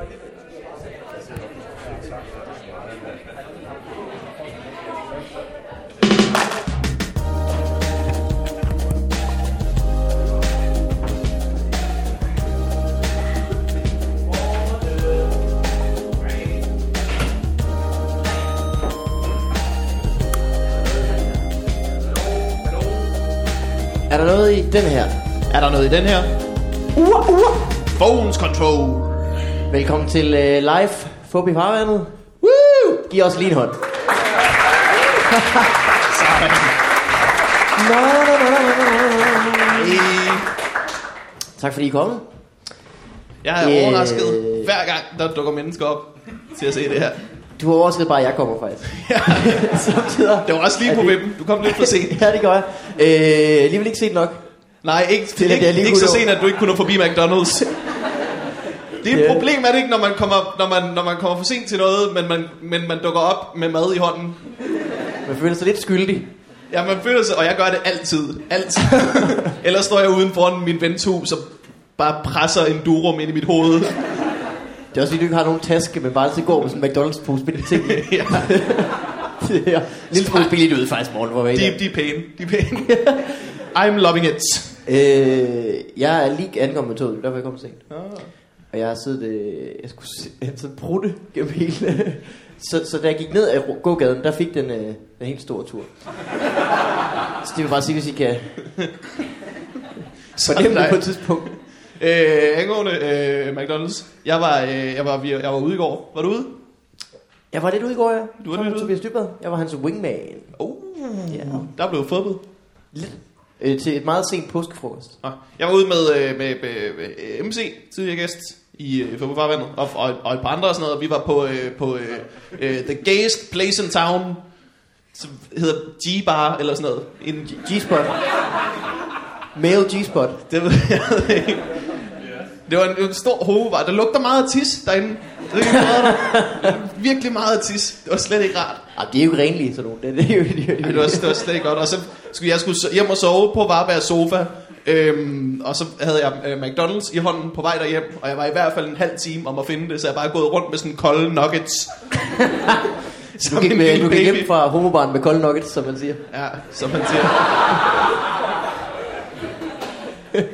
Er 0.00 0.06
der 24.16 24.24
noget 24.24 24.52
i 24.52 24.70
den 24.70 24.82
her? 24.82 25.04
Er 25.54 25.60
der 25.60 25.70
noget 25.70 25.92
i 25.92 25.96
den 25.96 26.04
her? 26.04 26.22
Uh, 26.96 27.28
uh. 27.28 27.56
Phones 27.98 28.36
control. 28.36 29.09
Velkommen 29.72 30.08
til 30.08 30.26
uh, 30.26 30.62
live 30.62 30.88
Fup 31.30 31.48
i 31.48 31.54
farvandet. 31.54 32.06
Woo! 32.42 32.96
Giv 33.10 33.22
os 33.24 33.38
lige 33.38 33.50
en 33.50 33.56
hånd. 33.56 33.70
Nå, 37.88 37.94
nå, 37.94 38.22
nå, 38.28 38.48
nå. 39.88 39.96
Tak 41.60 41.72
fordi 41.72 41.84
I 41.86 41.88
er 41.88 41.92
kommet. 41.92 42.18
Jeg 43.44 43.64
er 43.64 43.68
Øh. 43.68 43.84
overrasket 43.88 44.22
hver 44.64 44.86
gang, 44.86 45.00
der 45.18 45.34
dukker 45.34 45.52
mennesker 45.52 45.86
op 45.86 45.98
til 46.58 46.66
at 46.66 46.74
se 46.74 46.88
det 46.88 46.98
her. 47.00 47.10
Du 47.60 47.68
har 47.68 47.74
overrasket 47.76 48.08
bare, 48.08 48.18
at 48.20 48.24
jeg 48.24 48.34
kommer 48.36 48.56
faktisk. 48.60 48.90
Samtidig. 49.84 50.40
Det 50.46 50.54
var 50.54 50.60
også 50.60 50.80
lige 50.80 50.90
Er 50.90 50.94
på 50.94 51.00
det- 51.02 51.08
vippen. 51.10 51.34
Du 51.38 51.44
kom 51.44 51.62
lidt 51.62 51.76
for 51.76 51.84
sent. 51.84 52.20
ja, 52.20 52.32
det 52.32 52.40
gør 52.40 52.52
jeg. 52.52 52.62
Øh, 52.98 53.64
alligevel 53.64 53.86
ikke 53.86 53.98
set 53.98 54.14
nok. 54.14 54.34
Nej, 54.84 55.06
ikke, 55.10 55.26
Til 55.26 55.50
ikke, 55.50 55.72
lige 55.72 55.86
ikke 55.86 55.98
så 55.98 56.12
sent, 56.12 56.30
at 56.30 56.38
du 56.40 56.46
ikke 56.46 56.58
kunne 56.58 56.70
nå 56.70 56.76
forbi 56.76 56.96
McDonald's. 56.96 57.64
Det 59.04 59.12
er 59.12 59.16
et 59.16 59.22
Ja. 59.22 59.32
problem, 59.32 59.64
er 59.66 59.70
det 59.70 59.76
ikke, 59.76 59.90
når 59.90 59.98
man 59.98 60.10
kommer, 60.16 60.54
når 60.58 60.68
man, 60.68 60.94
når 60.94 61.04
man 61.04 61.16
kommer 61.16 61.36
for 61.36 61.44
sent 61.44 61.68
til 61.68 61.78
noget, 61.78 62.14
men 62.14 62.28
man, 62.28 62.44
men 62.62 62.88
man 62.88 62.98
dukker 63.02 63.20
op 63.20 63.56
med 63.56 63.68
mad 63.68 63.94
i 63.94 63.98
hånden. 63.98 64.34
Man 65.28 65.36
føler 65.36 65.54
sig 65.54 65.66
lidt 65.66 65.82
skyldig. 65.82 66.26
Ja, 66.72 66.84
man 66.86 66.96
føler 67.02 67.24
sig, 67.24 67.36
og 67.36 67.44
jeg 67.44 67.54
gør 67.56 67.64
det 67.64 67.78
altid. 67.84 68.40
Altid. 68.50 68.82
Ellers 69.64 69.84
står 69.84 70.00
jeg 70.00 70.08
uden 70.10 70.30
foran 70.30 70.64
min 70.64 70.80
vens 70.80 71.04
hus 71.04 71.32
og 71.32 71.38
bare 71.96 72.20
presser 72.24 72.64
en 72.64 72.80
durum 72.84 73.20
ind 73.20 73.30
i 73.30 73.34
mit 73.34 73.44
hoved. 73.44 73.72
Det 73.80 74.96
er 74.96 75.00
også 75.00 75.12
fordi, 75.12 75.16
du 75.18 75.22
ikke 75.24 75.34
har 75.36 75.44
nogen 75.44 75.60
taske, 75.60 76.00
men 76.00 76.12
bare 76.12 76.28
altid 76.28 76.42
går 76.42 76.62
med 76.62 76.70
sådan 76.70 76.84
en 76.84 76.90
McDonald's-pose 76.90 77.44
med 77.44 77.52
de 77.52 77.62
ting. 77.62 77.84
i. 77.90 78.16
ja, 78.16 78.24
det 79.48 79.74
er 79.74 79.80
lille 80.10 80.28
smule 80.28 80.44
billigt 80.50 80.72
ud 80.72 80.86
faktisk, 80.86 81.14
morgen, 81.14 81.30
hvor 81.30 81.46
de, 81.46 81.56
de 81.78 81.86
er 81.86 81.94
pæne. 81.94 82.22
De 82.38 82.42
er 82.42 82.46
pæne. 82.46 82.80
I'm 83.76 83.96
loving 84.00 84.26
it. 84.26 84.70
Øh, 84.88 85.74
jeg 85.96 86.26
er 86.28 86.36
lige 86.36 86.60
ankommet 86.60 86.88
med 86.88 86.96
toget, 86.98 87.16
derfor 87.16 87.30
er 87.30 87.34
jeg 87.34 87.42
kommet 87.44 87.60
sent. 87.60 87.74
Og 88.72 88.78
jeg 88.78 88.88
har 88.88 88.96
siddet, 89.04 89.22
øh, 89.28 89.68
jeg 89.82 89.90
skulle 89.90 90.08
sådan 90.56 90.76
prutte 90.76 91.14
gennem 91.34 91.52
hele... 91.52 92.16
så, 92.70 92.84
så 92.90 92.98
da 92.98 93.06
jeg 93.08 93.18
gik 93.18 93.34
ned 93.34 93.48
ad 93.48 93.62
gågaden, 93.82 94.22
der 94.22 94.32
fik 94.32 94.54
den 94.54 94.70
øh, 94.70 94.86
en 95.20 95.26
helt 95.26 95.42
stor 95.42 95.62
tur. 95.62 95.82
Så 97.44 97.52
det 97.56 97.64
vil 97.64 97.70
bare 97.70 97.82
sige, 97.82 97.94
hvis 97.94 98.06
I 98.06 98.12
kan 98.12 98.36
fornemme 100.38 100.80
det 100.80 100.86
på 100.90 100.96
et 100.96 101.02
tidspunkt. 101.02 101.50
Øh, 102.00 102.58
angående 102.58 102.92
øh, 102.92 103.56
McDonald's. 103.56 104.04
Jeg 104.24 104.40
var, 104.40 104.62
øh, 104.62 104.68
jeg, 104.94 105.04
var, 105.04 105.24
jeg 105.24 105.52
var 105.52 105.60
ude 105.60 105.74
i 105.74 105.76
går. 105.76 106.12
Var 106.14 106.22
du 106.22 106.28
ude? 106.28 106.46
Jeg 107.52 107.62
var 107.62 107.70
lidt 107.70 107.82
ude 107.82 107.92
i 107.92 107.96
går, 107.96 108.10
ja. 108.10 108.18
Du 108.18 108.50
var 108.50 108.56
Sammen 108.56 108.64
lidt 108.64 108.74
ude? 108.74 108.82
Tobias 108.82 109.00
Dybvad. 109.00 109.26
Jeg 109.42 109.50
var 109.50 109.56
hans 109.56 109.74
wingman. 109.76 110.36
Oh, 110.58 110.76
Ja. 111.34 111.44
der 111.78 111.90
blev 111.90 112.08
fodbold. 112.08 112.34
Lidt. 112.92 113.12
Øh, 113.60 113.80
til 113.80 113.96
et 113.96 114.04
meget 114.04 114.24
sent 114.30 114.48
påskefrokost. 114.48 115.18
Nå, 115.22 115.30
Jeg 115.58 115.66
var 115.66 115.74
ude 115.74 115.86
med, 115.88 116.16
øh, 116.16 116.38
med, 116.38 116.54
med, 116.62 116.94
med 116.96 117.44
MC, 117.48 117.74
tidligere 117.94 118.16
gæst 118.16 118.38
i 118.80 119.02
øh, 119.02 119.18
Fodboldfarvandet, 119.18 119.66
og, 119.76 119.88
og, 119.94 120.14
og 120.24 120.34
et 120.34 120.40
par 120.40 120.48
andre 120.48 120.68
og 120.68 120.74
sådan 120.74 120.82
noget. 120.82 120.94
og 120.94 121.00
Vi 121.00 121.10
var 121.10 121.22
på, 121.26 121.46
øh, 121.46 121.72
på 121.72 121.96
øh, 121.96 122.18
øh, 122.60 122.84
The 122.84 122.94
Gayest 122.94 123.50
Place 123.52 123.84
in 123.84 123.90
Town, 123.90 124.36
som 125.14 125.30
hedder 125.58 125.74
G-Bar 126.06 126.58
eller 126.60 126.74
sådan 126.74 126.90
noget. 126.90 127.04
En, 127.24 127.48
G-spot. 127.68 128.06
Male 129.56 129.84
G-spot. 129.84 130.50
det 130.50 130.64
ved 130.64 130.72
jeg 130.90 131.46
ikke. 131.46 131.62
Det 132.70 132.78
var 132.78 132.84
en, 132.84 133.04
en 133.04 133.14
stor 133.14 133.44
hovedbar. 133.44 133.82
Der 133.84 133.92
lugter 133.92 134.20
meget 134.20 134.42
af 134.42 134.50
tis 134.50 134.82
derinde. 134.84 135.16
Det 135.54 135.62
er. 135.74 136.72
Virkelig 136.96 137.32
meget 137.32 137.56
af 137.56 137.62
tis. 137.62 138.00
Det 138.04 138.10
var 138.10 138.18
slet 138.18 138.42
ikke 138.42 138.58
rart. 138.58 138.76
Ah, 138.96 139.06
de 139.12 139.20
er 139.20 139.24
jo 139.24 139.30
ikke 139.30 139.42
renlige, 139.42 139.74
sådan 139.74 139.90
nogle. 139.90 140.16
Det, 140.16 140.28
det 140.28 140.36
er 140.36 140.38
jo, 140.38 140.44
det 140.44 140.68
jo, 140.68 140.72
Ej, 140.72 140.88
det, 140.88 140.96
var, 140.96 141.06
det 141.06 141.22
var 141.22 141.32
slet 141.32 141.54
ikke 141.54 141.66
godt. 141.66 141.78
Og 141.78 141.88
så 141.88 141.96
jeg 142.42 142.60
skulle 142.60 142.76
hjem 142.92 143.10
og 143.10 143.16
sove 143.16 143.54
på 143.54 143.64
Varberg 143.66 144.02
sofa. 144.02 144.44
Øhm, 144.86 145.60
og 145.64 145.76
så 145.76 145.84
havde 146.00 146.20
jeg 146.24 146.32
øh, 146.46 146.62
McDonald's 146.62 147.16
i 147.16 147.18
hånden 147.18 147.50
på 147.54 147.62
vej 147.62 147.76
derhjem. 147.78 148.18
Og 148.22 148.28
jeg 148.28 148.36
var 148.36 148.46
i 148.46 148.50
hvert 148.52 148.72
fald 148.72 148.88
en 148.88 148.96
halv 148.96 149.18
time 149.18 149.48
om 149.48 149.58
at 149.58 149.66
finde 149.66 149.88
det. 149.88 150.00
Så 150.00 150.06
jeg 150.06 150.14
bare 150.14 150.28
gået 150.28 150.52
rundt 150.52 150.70
med 150.70 150.78
sådan 150.78 150.96
kolde 150.96 151.34
nuggets. 151.34 151.74
Du 153.50 153.60
gik, 153.60 153.72
en 153.72 153.78
med, 153.78 154.00
du 154.00 154.08
gik 154.08 154.22
hjem 154.22 154.46
fra 154.46 154.68
homobaren 154.68 155.12
med 155.12 155.20
kolde 155.20 155.40
nuggets, 155.40 155.72
som 155.72 155.84
man 155.84 155.98
siger. 155.98 156.14
Ja, 156.34 156.46
som 156.72 156.90
man 156.90 157.00
siger. 157.10 157.22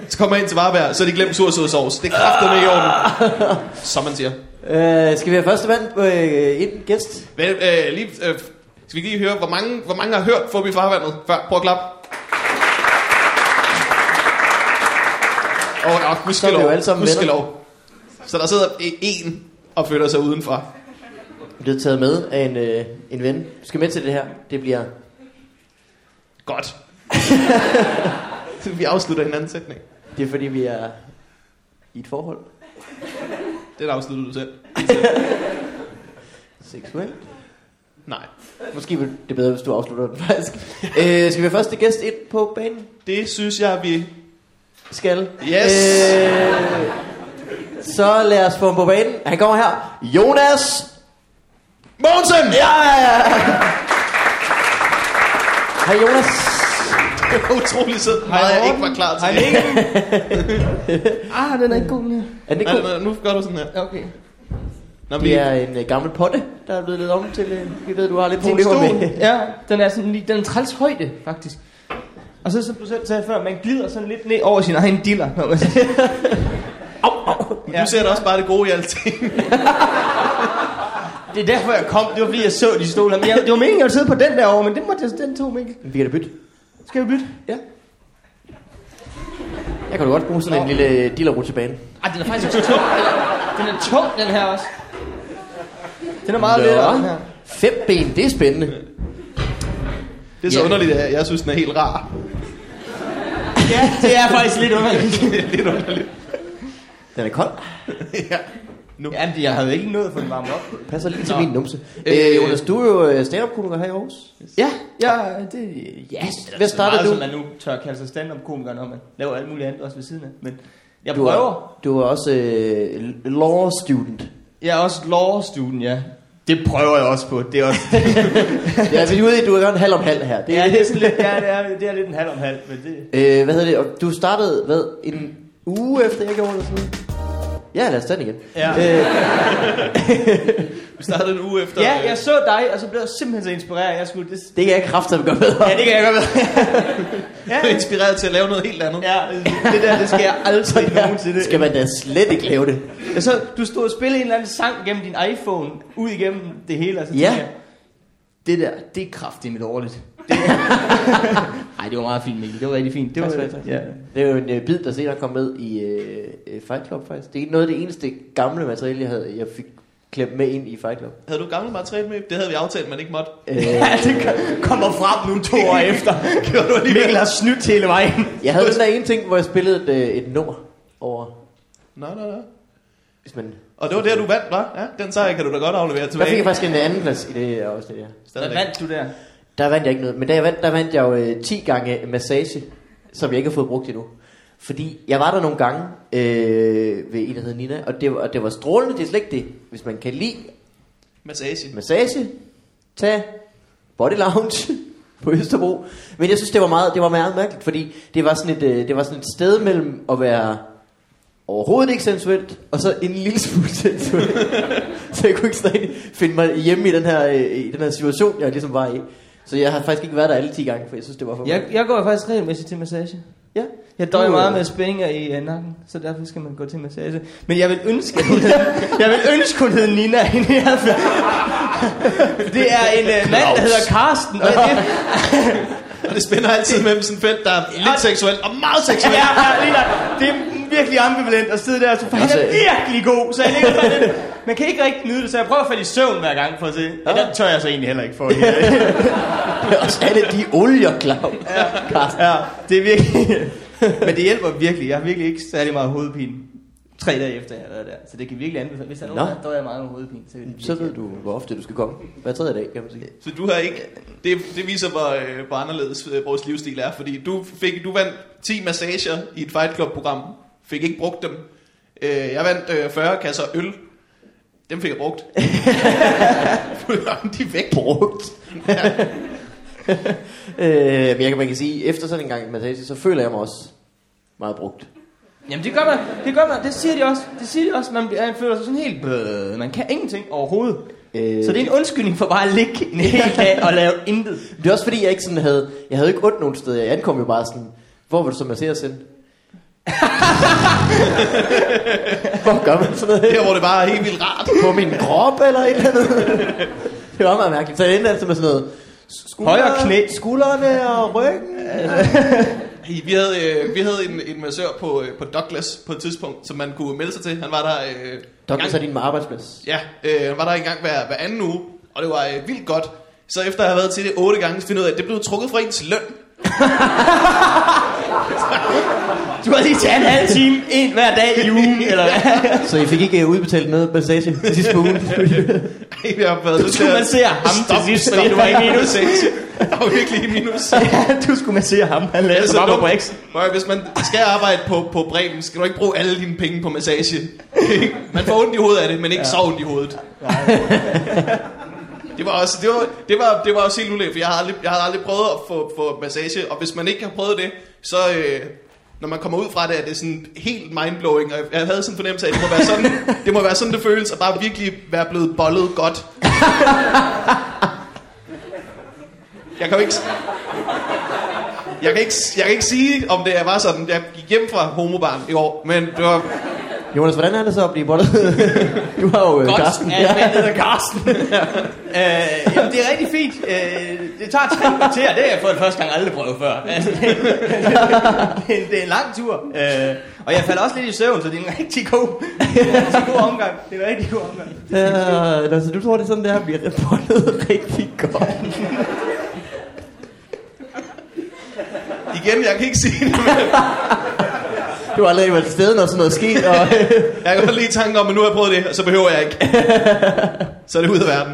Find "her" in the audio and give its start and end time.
24.13-24.25, 49.57-49.99, 63.57-63.67, 94.27-94.45, 97.03-97.17, 113.79-113.85, 130.25-130.45, 217.03-217.29, 217.81-217.91, 396.33-396.41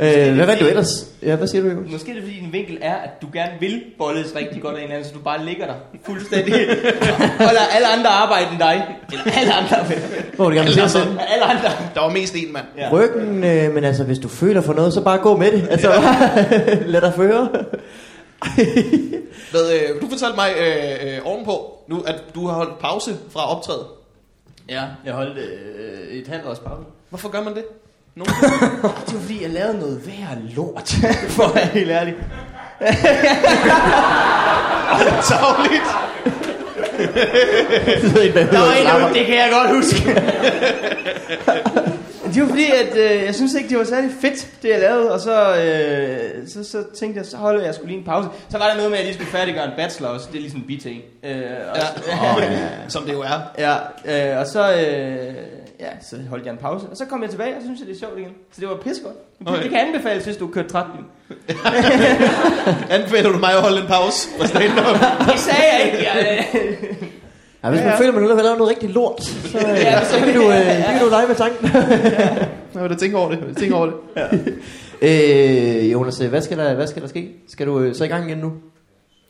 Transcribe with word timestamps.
øh, 0.00 0.34
hvad 0.36 0.46
vandt 0.46 0.60
du 0.60 0.66
ellers? 0.66 1.06
Ja, 1.22 1.36
hvad 1.36 1.48
siger 1.48 1.62
du, 1.62 1.68
Jonas? 1.68 1.92
Måske 1.92 2.10
er 2.10 2.14
det 2.14 2.22
fordi 2.22 2.36
din 2.40 2.52
vinkel 2.52 2.78
er, 2.82 2.94
at 2.94 3.10
du 3.22 3.26
gerne 3.32 3.50
vil 3.60 3.82
bolles 3.98 4.26
rigtig 4.36 4.62
godt 4.62 4.76
af 4.76 4.84
en 4.84 4.90
anden, 4.90 5.04
så 5.04 5.10
du 5.14 5.18
bare 5.18 5.44
ligger 5.44 5.66
der 5.66 5.74
fuldstændig. 6.06 6.54
og 7.48 7.52
lader 7.56 7.68
alle 7.74 7.88
andre 7.96 8.10
arbejde 8.10 8.46
end 8.52 8.58
dig. 8.58 8.84
Eller 9.12 9.24
alle 9.40 9.52
andre. 9.54 9.76
Hvor 10.36 10.48
vil 10.50 10.58
du 10.58 10.64
gerne 10.64 10.88
så- 10.88 10.98
hen? 10.98 11.18
alle 11.32 11.44
andre. 11.44 11.68
Der 11.94 12.00
var 12.00 12.08
mest 12.10 12.34
en 12.36 12.52
mand. 12.52 12.64
Ja. 12.78 12.88
Ryggen, 12.92 13.44
øh, 13.44 13.74
men 13.74 13.84
altså, 13.84 14.04
hvis 14.04 14.18
du 14.18 14.28
føler 14.28 14.60
for 14.60 14.72
noget, 14.72 14.92
så 14.94 15.00
bare 15.00 15.18
gå 15.18 15.36
med 15.36 15.50
det. 15.52 15.66
Altså, 15.70 15.92
lad 16.86 17.00
dig 17.00 17.12
føre. 17.16 17.48
Hvad, 19.50 19.72
øh, 19.72 20.02
du 20.02 20.08
fortalte 20.08 20.36
mig 20.36 20.50
øh, 20.58 21.14
øh, 21.14 21.18
ovenpå, 21.24 21.78
nu, 21.88 22.00
at 22.06 22.22
du 22.34 22.46
har 22.46 22.54
holdt 22.54 22.78
pause 22.78 23.16
fra 23.32 23.56
optræde. 23.56 23.86
Ja, 24.68 24.82
jeg 25.04 25.14
holdt 25.14 25.38
øh, 25.38 26.08
et 26.08 26.28
halvt 26.28 26.46
års 26.46 26.58
pause. 26.58 26.82
Hvorfor 27.08 27.28
gør 27.28 27.42
man 27.42 27.54
det? 27.54 27.64
Nogen? 28.14 28.32
Det 29.06 29.14
var 29.14 29.20
fordi, 29.20 29.42
jeg 29.42 29.50
lavede 29.50 29.78
noget 29.78 30.06
værre 30.06 30.38
lort, 30.56 30.88
for 31.36 31.42
at 31.42 31.54
være 31.54 31.66
helt 31.66 31.90
ærlig. 31.90 32.14
Tavligt. 35.28 35.88
Der 38.34 38.58
var 38.58 38.72
en, 38.72 38.86
der, 38.86 39.12
det 39.12 39.26
kan 39.26 39.34
jeg 39.34 39.50
godt 39.52 39.76
huske. 39.76 40.22
Det 42.34 42.42
var 42.42 42.48
fordi, 42.48 42.64
at 42.70 42.96
øh, 42.96 43.24
jeg 43.24 43.34
synes 43.34 43.54
ikke, 43.54 43.68
det 43.68 43.78
var 43.78 43.84
særlig 43.84 44.10
fedt, 44.20 44.48
det 44.62 44.68
jeg 44.68 44.80
lavede. 44.80 45.12
Og 45.12 45.20
så, 45.20 45.56
øh, 45.56 46.48
så, 46.48 46.64
så 46.70 46.84
tænkte 46.98 47.18
jeg, 47.18 47.26
så 47.26 47.36
holder 47.36 47.64
jeg 47.64 47.74
skulle 47.74 47.88
lige 47.88 47.98
en 47.98 48.04
pause. 48.04 48.28
Så 48.48 48.58
var 48.58 48.68
der 48.68 48.74
noget 48.76 48.90
med, 48.90 48.98
at 48.98 49.04
jeg 49.04 49.12
lige 49.12 49.14
skulle 49.14 49.30
færdiggøre 49.38 49.64
en 49.64 49.70
bachelor 49.76 50.08
også. 50.08 50.26
Det 50.32 50.36
er 50.36 50.40
ligesom 50.40 50.60
en 50.60 50.66
biting. 50.66 51.02
Øh, 51.24 51.32
og, 51.70 51.76
Ja. 51.76 52.42
Ja. 52.52 52.58
Som 52.88 53.04
det 53.04 53.12
jo 53.12 53.20
er. 53.20 53.40
ja, 53.58 53.74
øh, 54.32 54.40
og 54.40 54.46
så, 54.46 54.72
øh, 54.72 55.34
ja, 55.80 55.88
så 56.02 56.16
holdt 56.30 56.44
jeg 56.44 56.52
en 56.52 56.58
pause. 56.58 56.86
Og 56.90 56.96
så 56.96 57.04
kom 57.04 57.22
jeg 57.22 57.30
tilbage, 57.30 57.56
og 57.56 57.62
så 57.62 57.66
synes 57.66 57.80
jeg, 57.80 57.88
det 57.88 57.94
er 57.94 57.98
sjovt 57.98 58.18
igen. 58.18 58.30
Så 58.52 58.60
det 58.60 58.68
var 58.68 58.76
pissegodt. 58.76 59.14
Okay. 59.46 59.62
det 59.62 59.70
kan 59.70 59.78
anbefales, 59.78 60.24
hvis 60.24 60.36
du 60.36 60.46
har 60.46 60.52
kørt 60.52 60.66
træt. 60.66 60.84
Anbefaler 62.90 63.32
du 63.32 63.38
mig 63.38 63.52
at 63.54 63.60
holde 63.62 63.80
en 63.80 63.86
pause? 63.86 64.28
Det 65.32 65.40
sagde 65.40 65.62
jeg 65.72 65.92
ikke. 65.92 66.08
Jeg, 66.14 66.46
Ja, 67.64 67.70
hvis 67.70 67.80
man 67.80 67.88
Ja, 67.88 67.92
ja. 67.94 67.98
føler, 67.98 68.08
at 68.08 68.14
man 68.14 68.22
nu 68.22 68.28
har 68.34 68.42
lavet 68.42 68.58
noget 68.58 68.70
rigtig 68.70 68.90
lort, 68.90 69.22
så, 69.24 69.58
øh, 69.68 69.78
Ja, 69.78 70.04
så 70.04 70.18
kan 70.18 70.34
du, 70.34 70.42
øh, 70.42 70.84
kan 70.86 71.00
du 71.04 71.08
lege 71.10 71.26
med 71.26 71.34
tanken. 71.36 71.68
Jeg 72.74 72.82
vil 72.82 72.90
da 72.90 72.94
tænke 72.96 73.16
over 73.16 73.30
det. 73.30 73.38
Jeg 73.38 73.46
vil 73.46 73.54
tænke 73.54 73.74
over 73.74 73.86
det. 73.86 73.94
øh, 75.86 75.92
Jonas, 75.92 76.18
hvad 76.18 76.40
skal, 76.40 76.58
der, 76.58 76.74
hvad 76.74 76.86
skal 76.86 77.02
der 77.02 77.08
ske? 77.08 77.30
Skal 77.48 77.66
du 77.66 77.80
øh, 77.80 77.94
så 77.94 78.04
i 78.04 78.08
gang 78.08 78.26
igen 78.28 78.38
nu? 78.38 78.52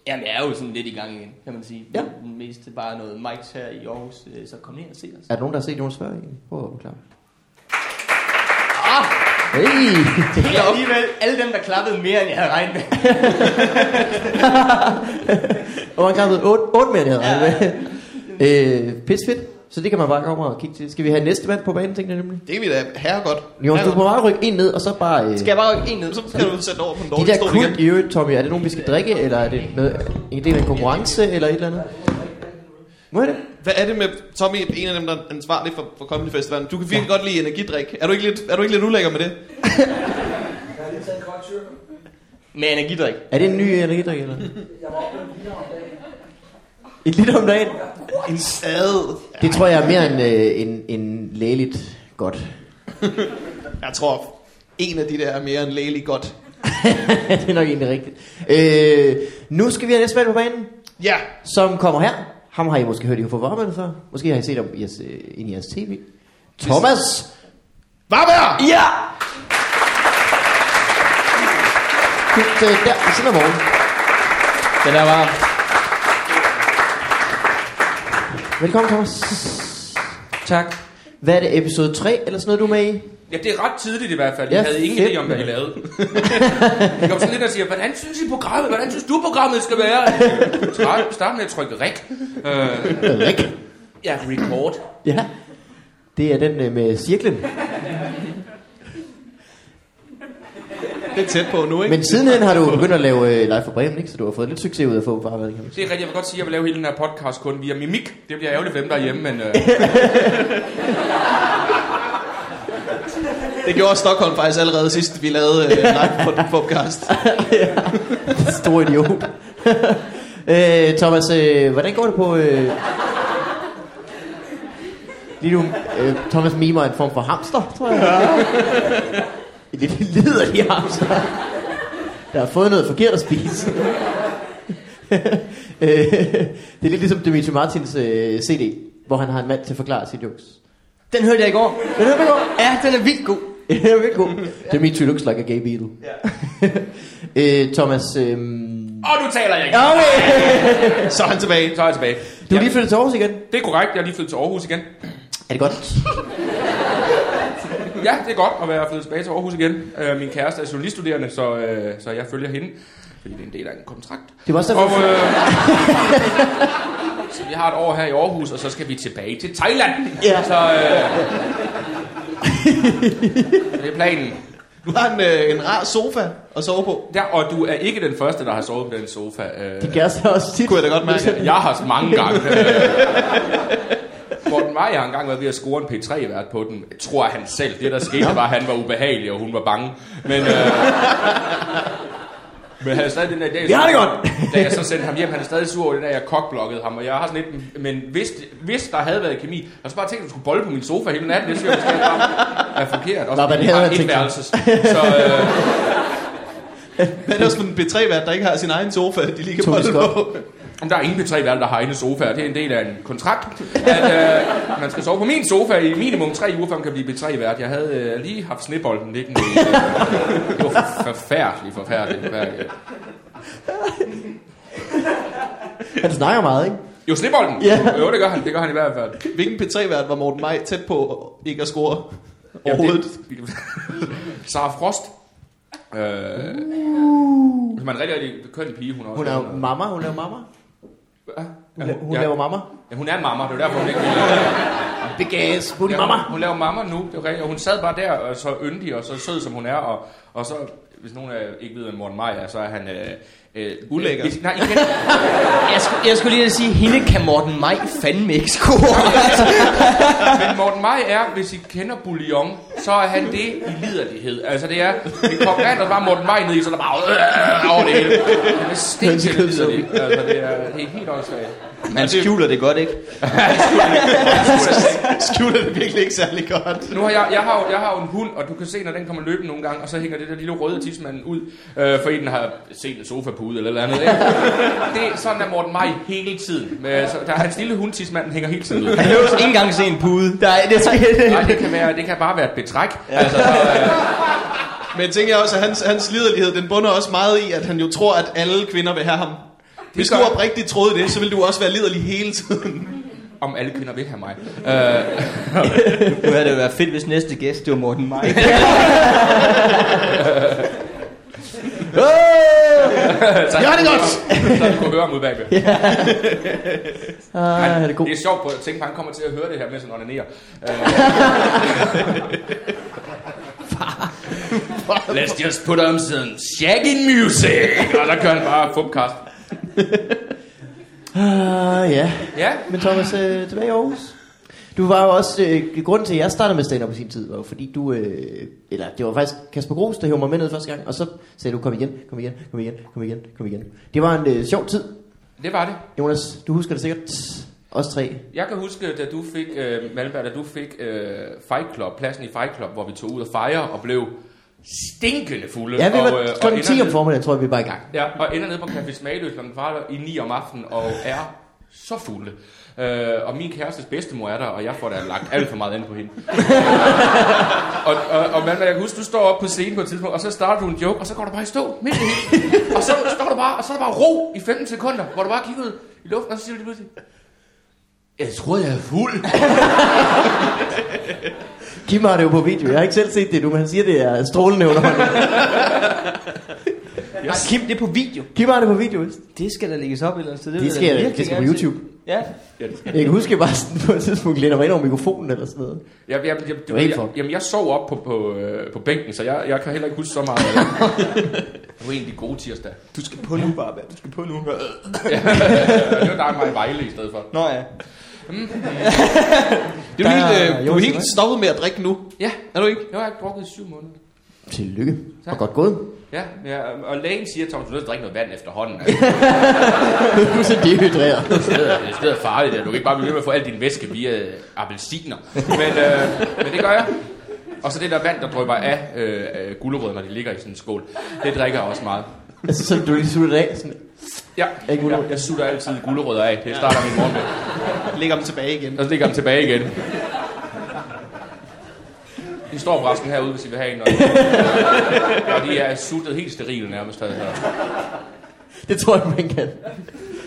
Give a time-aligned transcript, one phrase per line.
[0.06, 1.84] Jamen, jeg er jo sådan lidt i gang igen, kan man sige.
[1.94, 2.00] Ja.
[2.38, 5.26] Mest bare noget mics her i Aarhus, øh, så kom ned og se os.
[5.30, 6.30] Er der nogen, der har set Jonas før egentlig?
[6.48, 6.98] Prøv at klappe.
[8.84, 9.04] Ah,
[9.54, 9.90] Hey!
[10.34, 12.82] det er alligevel alle dem, der klappede mere, end jeg havde regnet med.
[15.94, 16.40] Hvor mange klappede?
[16.42, 17.72] 8, 8 mere, end jeg havde regnet med.
[18.40, 19.40] Øh, fedt.
[19.70, 20.90] Så det kan man bare komme og kigge til.
[20.90, 22.40] Skal vi have næste mand på banen, tænkte jeg nemlig?
[22.46, 23.42] Det er vi da herregodt.
[23.62, 25.24] Jonas, du er på vej at rykke en ned, og så bare...
[25.24, 26.12] Øh, Skal jeg bare rykke en ned?
[26.14, 28.32] Så kan du sætte over på en de dårlig der stol kult i øvrigt, Tommy,
[28.32, 31.30] er det nogen, vi skal drikke, eller er det noget, en del af en konkurrence,
[31.30, 31.82] eller et eller andet?
[33.10, 33.36] Må jeg det?
[33.62, 36.66] Hvad er det med Tommy, en af dem, der er ansvarlig for, for Comedy Festivalen?
[36.70, 37.16] Du kan virkelig ja.
[37.16, 37.96] godt lide energidrik.
[38.00, 39.32] Er du ikke lidt, er du ikke lidt ulækker med det?
[42.56, 43.14] Med energidrik.
[43.30, 44.36] Er det en ny energidrik, eller?
[47.04, 47.68] Et liter om dagen?
[48.28, 49.16] En sad.
[49.42, 52.38] Det tror jeg er mere end, øh, end, end lægeligt godt.
[53.82, 54.36] Jeg tror,
[54.78, 56.34] en af de der er mere end lægelig godt.
[57.28, 58.16] det er nok egentlig rigtigt.
[58.48, 59.16] Øh,
[59.48, 60.66] nu skal vi have næste mand på banen,
[61.02, 62.12] Ja, som kommer her.
[62.50, 63.90] Ham har I måske hørt i UFO Varmerne før.
[64.12, 65.98] Måske har I set ham i jeres, øh, ind i jeres tv.
[66.60, 67.28] Thomas!
[68.08, 68.68] Varberg!
[68.68, 68.82] Ja!
[72.34, 73.52] Det, øh, der, ved siden af morgen.
[74.84, 75.53] Den der var...
[78.60, 79.20] Velkommen, Thomas.
[80.46, 80.76] Tak.
[81.20, 83.02] Hvad er det, episode 3 eller sådan noget, du er med i?
[83.32, 84.48] Ja, det er ret tidligt i hvert fald.
[84.52, 85.72] Jeg Ja, havde ingen idé om, hvad I lavede.
[87.00, 88.70] Jeg kom sådan lidt og siger, hvordan synes I programmet?
[88.70, 90.72] Hvordan synes du, programmet skal være?
[90.74, 92.04] Start, start med at trykke ræk.
[92.44, 92.68] Øh,
[93.28, 93.48] Rik.
[94.04, 94.74] ja, record.
[95.06, 95.24] Ja.
[96.16, 97.36] Det er den øh, med cirklen.
[101.16, 101.96] Det er tæt på nu, ikke?
[101.96, 104.10] Men sidenhen har du begyndt at lave øh, live for Bremen, ikke?
[104.10, 105.56] Så du har fået lidt succes ud af at få sige.
[105.76, 106.00] Det er rigtigt.
[106.00, 108.14] Jeg vil godt sige, at jeg vil lave hele den her podcast kun via mimik.
[108.28, 109.40] Det bliver ærgerligt for dem, der er hjemme, men...
[109.40, 109.54] Øh,
[113.66, 117.04] Det gjorde Stockholm faktisk allerede sidst, vi lavede øh, live på den podcast.
[118.62, 119.10] Stor idiot.
[120.48, 122.36] øh, Thomas, øh, hvordan går det på...
[122.36, 122.70] Øh...
[125.40, 125.64] Lige nu,
[125.98, 129.24] øh, Thomas mimer en form for hamster, tror jeg.
[129.74, 131.06] En lille liderlig hamster.
[132.32, 133.70] Der har fået noget forkert at spise.
[135.80, 136.48] øh, det
[136.82, 138.74] er lidt ligesom Dimitri Martins øh, CD,
[139.06, 140.44] hvor han har en mand til at forklare sit jokes.
[141.12, 141.82] Den hørte jeg i går.
[141.98, 142.40] Den er god.
[142.58, 143.36] Ja, den er vildt god.
[143.68, 144.28] Det er virkelig god.
[144.72, 145.88] Dimitri looks like a gay beetle.
[147.36, 148.38] øh, Thomas, øh...
[149.04, 149.78] og nu taler jeg ikke.
[149.78, 151.10] Okay.
[151.10, 151.76] Så er han tilbage.
[151.76, 152.16] Så er jeg tilbage.
[152.50, 153.30] Du er lige flyttet til Aarhus igen.
[153.52, 153.90] Det er korrekt.
[153.94, 154.80] Jeg er lige flyttet til Aarhus igen.
[155.48, 155.94] Er det godt?
[158.04, 159.72] Ja, det er godt at være flyttet tilbage til Aarhus igen.
[159.98, 162.68] Øh, min kæreste er journaliststuderende, så, øh, så jeg følger hende.
[163.22, 164.22] Fordi det er en del af en kontrakt.
[164.46, 165.18] Det var også Og, derfor, øh,
[167.36, 169.92] så vi har et år her i Aarhus, og så skal vi tilbage til Thailand.
[170.22, 170.42] Ja.
[170.42, 171.00] Så, øh,
[173.82, 174.32] det er planen.
[174.86, 177.10] Du har en, øh, en rar sofa at sove på.
[177.14, 179.42] Der, og du er ikke den første, der har sovet på den sofa.
[179.42, 180.68] Øh, din kæreste har også tit.
[180.68, 181.44] Kunne jeg da godt mærke.
[181.44, 182.40] jeg har mange gange.
[182.50, 182.56] Øh,
[184.74, 186.84] Morten Meier har engang været ved at score en P3-vært på den.
[186.90, 187.74] Jeg tror han selv.
[187.80, 189.90] Det der skete var, at han var ubehagelig, og hun var bange.
[190.24, 190.46] Men, øh,
[192.84, 193.68] men han er stadig den der dag.
[193.68, 194.10] Vi har det godt.
[194.54, 196.80] Da jeg så sendte ham hjem, han er stadig sur over det der, jeg kokblokkede
[196.82, 196.96] ham.
[196.96, 200.08] Og jeg har sådan lidt, men hvis, hvis der havde været kemi, jeg så bare
[200.08, 201.50] tænkt, at du skulle bolle på min sofa hele natten.
[201.50, 203.28] Det synes jeg måske bare er forkert.
[203.28, 204.16] Også Nå, men det havde har jeg et tænkt mig.
[204.18, 204.46] værelses.
[204.46, 205.02] Så
[206.98, 209.62] øh, Hvad er det også for en B3-vært, der ikke har sin egen sofa, de
[209.66, 210.14] bolde skot.
[210.14, 210.36] på?
[210.82, 212.34] Om der er ingen P3-værter, der har egne sofaer.
[212.34, 215.74] Det er en del af en kontrakt, at øh, man skal sove på min sofa
[215.78, 217.60] i minimum tre uger, før man kan blive P3-vært.
[217.60, 219.40] Jeg havde øh, lige haft snebolden liggende.
[219.40, 222.70] i, Øh, det var for- forfærdeligt, forfærdeligt, forfærdeligt.
[226.02, 226.76] Han snakker meget, ikke?
[227.08, 227.62] Jo, snebolden.
[227.62, 227.98] Ja.
[227.98, 228.44] Jo, det gør han.
[228.44, 229.34] Det gør han i hvert fald.
[229.34, 231.96] Hvilken P3-vært var Morten Maj tæt på ikke at score
[232.66, 233.04] Jamen, overhovedet?
[233.30, 233.50] det-
[234.46, 235.02] Sarah Frost.
[235.94, 236.00] Øh,
[237.78, 239.16] Hun er en rigtig, rigtig køn pige, hun er også.
[239.16, 240.36] Hun er jo mamma, hun laver mamma.
[241.38, 241.42] Ja,
[241.76, 242.20] Hun, la- hun ja.
[242.20, 242.56] laver mamma.
[242.90, 244.00] Ja, hun er mamma, det er derfor, hun ikke
[245.18, 246.22] big ass, booty Ja, mama.
[246.28, 247.42] Hun laver mamma nu, det er rigtigt.
[247.42, 249.74] Og hun sad bare der, og så yndig og så sød, som hun er.
[249.74, 250.54] Og, og så,
[251.00, 252.88] hvis nogen af ikke ved, hvem Morten Maj er, så er han...
[252.88, 253.06] Øh,
[253.54, 254.26] øh, Ulækker.
[254.26, 254.82] Øh, nej, I kender,
[255.72, 258.96] Jeg skulle, jeg skulle lige sige, hende kan Morten Maj fandme ikke score.
[260.48, 262.50] men Morten Maj er, hvis I kender bouillon,
[262.84, 264.44] så er han det i liderlighed.
[264.44, 264.92] Altså det er,
[265.22, 266.96] det kommer vand, og bare Morten Maj ned i, så er der bare
[267.64, 268.18] øh, over det hele.
[268.60, 269.84] Han er stinket liderlig.
[269.92, 271.48] Altså det er, det er helt åndssvagt.
[271.94, 272.92] Man skjuler det godt, ikke?
[275.34, 276.94] Skjuler det virkelig ikke særlig godt.
[276.94, 278.84] Nu har jeg, jeg, har, jo- jeg har jo en hund, og du kan se,
[278.84, 281.40] når den kommer løbende nogle gange, og så hænger det der lille røde tidsmand ud,
[281.76, 284.00] øh, fordi den har set en sofapude eller et eller andet.
[284.00, 284.12] Ikke?
[284.94, 286.68] Det er sådan, der Morten Maj hele tiden.
[286.80, 288.88] Med, så der, hans lille hund tidsmand hænger hele tiden ud.
[288.88, 290.38] Han behøver ikke engang se en pude.
[290.40, 292.90] Nej, det skal Nej, det kan, være, det kan bare være et betræk.
[293.10, 293.88] Altså, så, øh,
[294.98, 297.80] Men tænker jeg også, at hans, hans liderlighed, den bunder også meget i, at han
[297.80, 299.28] jo tror, at alle kvinder vil have ham.
[299.94, 302.88] Hvis du oprigtigt troede det, så vil du også være liderlig hele tiden.
[303.40, 304.34] om alle kvinder vil have mig.
[304.66, 304.94] Øh,
[306.24, 308.34] Nu havde det jo været fedt, hvis næste gæst, det var Morten Maj.
[311.94, 314.08] så Ja, det er godt!
[314.58, 315.46] Så han kunne høre ham ud bagved.
[317.34, 318.06] Ah, er det god.
[318.06, 319.70] Det er sjovt på at tænke på, at han kommer til at høre det her,
[319.70, 320.24] mens han onanerer.
[325.08, 327.70] Let's just put on some shagging music.
[328.00, 329.14] Og så kører han bare fupkast.
[331.16, 332.12] Ah, ja.
[332.38, 334.13] Ja, Men Thomas, øh, tilbage i Aarhus.
[334.76, 337.28] Du var jo også, øh, grunden til, at jeg startede med stand-up på sin tid,
[337.28, 340.38] var jo fordi du, øh, eller det var faktisk Kasper Gros, der hævde mig med
[340.38, 343.18] ned første gang, og så sagde du, kom igen, kom igen, kom igen, kom igen,
[343.36, 343.64] kom igen.
[343.94, 344.84] Det var en øh, sjov tid.
[345.42, 345.74] det var det.
[345.98, 346.98] Jonas, du husker det sikkert.
[347.70, 348.16] Os tre.
[348.34, 352.24] Jeg kan huske, da du fik, øh, Malberg, da du fik øh, Fight Club, pladsen
[352.24, 354.06] i Fight Club, hvor vi tog ud og fejre og blev
[354.96, 355.76] stinkende fulde.
[355.76, 357.58] Ja, vi og, var øh, klokken og 10 ender om formiddagen, tror jeg, vi var
[357.58, 357.80] i gang.
[357.94, 361.34] Ja, og ender nede på Café Smagløs klokken kvart i 9 om aftenen og er
[361.70, 362.30] så fulde.
[362.78, 365.76] Øh, og min kærestes bedstemor er der, og jeg får da lagt alt for meget
[365.76, 366.10] ind på hende.
[367.88, 370.14] og, og, og man, jeg kan huske, du står op på scenen på et tidspunkt,
[370.14, 372.36] og så starter du en joke, og så går du bare i stå midt i
[372.36, 372.76] det.
[372.76, 375.22] Og så står du bare, og så er der bare ro i 15 sekunder, hvor
[375.22, 375.72] du bare kigger ud
[376.04, 376.88] i luften, og så siger du lige pludselig,
[378.18, 379.24] jeg tror, jeg er fuld.
[381.88, 382.68] Kim har det jo på video.
[382.68, 385.08] Jeg har ikke selv set det nu, men han siger, det er strålende underholdning.
[387.26, 387.46] Yes.
[387.48, 388.22] Kim, det er på video.
[388.34, 389.06] Kim har det på video.
[389.38, 390.52] Det skal der lægges op et eller andet sted.
[390.52, 391.72] Det jeg skal, da det skal på se.
[392.06, 392.22] Ja.
[392.60, 394.72] Ja, det skal Jeg kan huske, jeg bare sådan på et tidspunkt læner mig ind
[394.72, 395.80] over mikrofonen eller sådan noget.
[396.08, 399.12] Jeg, jeg, jeg, var helt jeg, jamen, jeg sov op på, på, øh, på bænken,
[399.12, 400.40] så jeg, jeg kan heller ikke huske så meget.
[401.14, 401.44] det.
[401.78, 402.72] Det var en af de gode tirsdag.
[402.96, 403.72] Du skal på nu, bare.
[403.90, 404.34] Du skal på nu.
[404.34, 404.46] det
[406.10, 407.22] var dig og mig i Vejle i stedet for.
[407.32, 407.62] Nå ja.
[409.98, 411.06] Det er helt, øh, du er helt ikke?
[411.14, 411.98] stoppet med at drikke nu.
[412.20, 412.80] Ja, Er du ikke?
[412.80, 413.92] det har jeg ikke drukket i syv måneder.
[414.50, 414.96] Tillykke.
[415.24, 415.32] Tak.
[415.32, 415.78] Og godt gået.
[416.14, 418.76] Ja, ja, og lægen siger, Thomas, du er nødt til at drikke noget vand efterhånden.
[420.34, 421.24] Du er så dehydreret.
[421.28, 423.24] Det er det er stedet farligt, at du kan ikke bare blive ved med at
[423.24, 424.20] få al din væske via
[424.56, 425.16] appelsiner.
[425.34, 426.86] Men, øh, men det gør jeg.
[427.62, 430.36] Og så det der vand, der drypper af øh, øh, gulerødder, når de ligger i
[430.36, 430.82] sådan en skål.
[431.24, 432.04] Det drikker jeg også meget.
[432.48, 433.54] altså, så du lige slutter af.
[433.56, 433.76] Sådan.
[434.38, 435.08] Ja, Af gulerødder?
[435.10, 436.40] jeg, sutter altid gulerødder af.
[436.44, 437.22] Det starter min morgen med.
[438.00, 438.78] Lægger dem tilbage igen.
[438.78, 439.62] Og så ligger den tilbage igen.
[442.54, 443.80] De står forresten herude, hvis I vil have en.
[443.80, 443.86] Og,
[445.34, 447.02] og de er suttet helt sterile nærmest.
[447.02, 447.22] Altså.
[448.68, 449.50] Det tror jeg, man kan.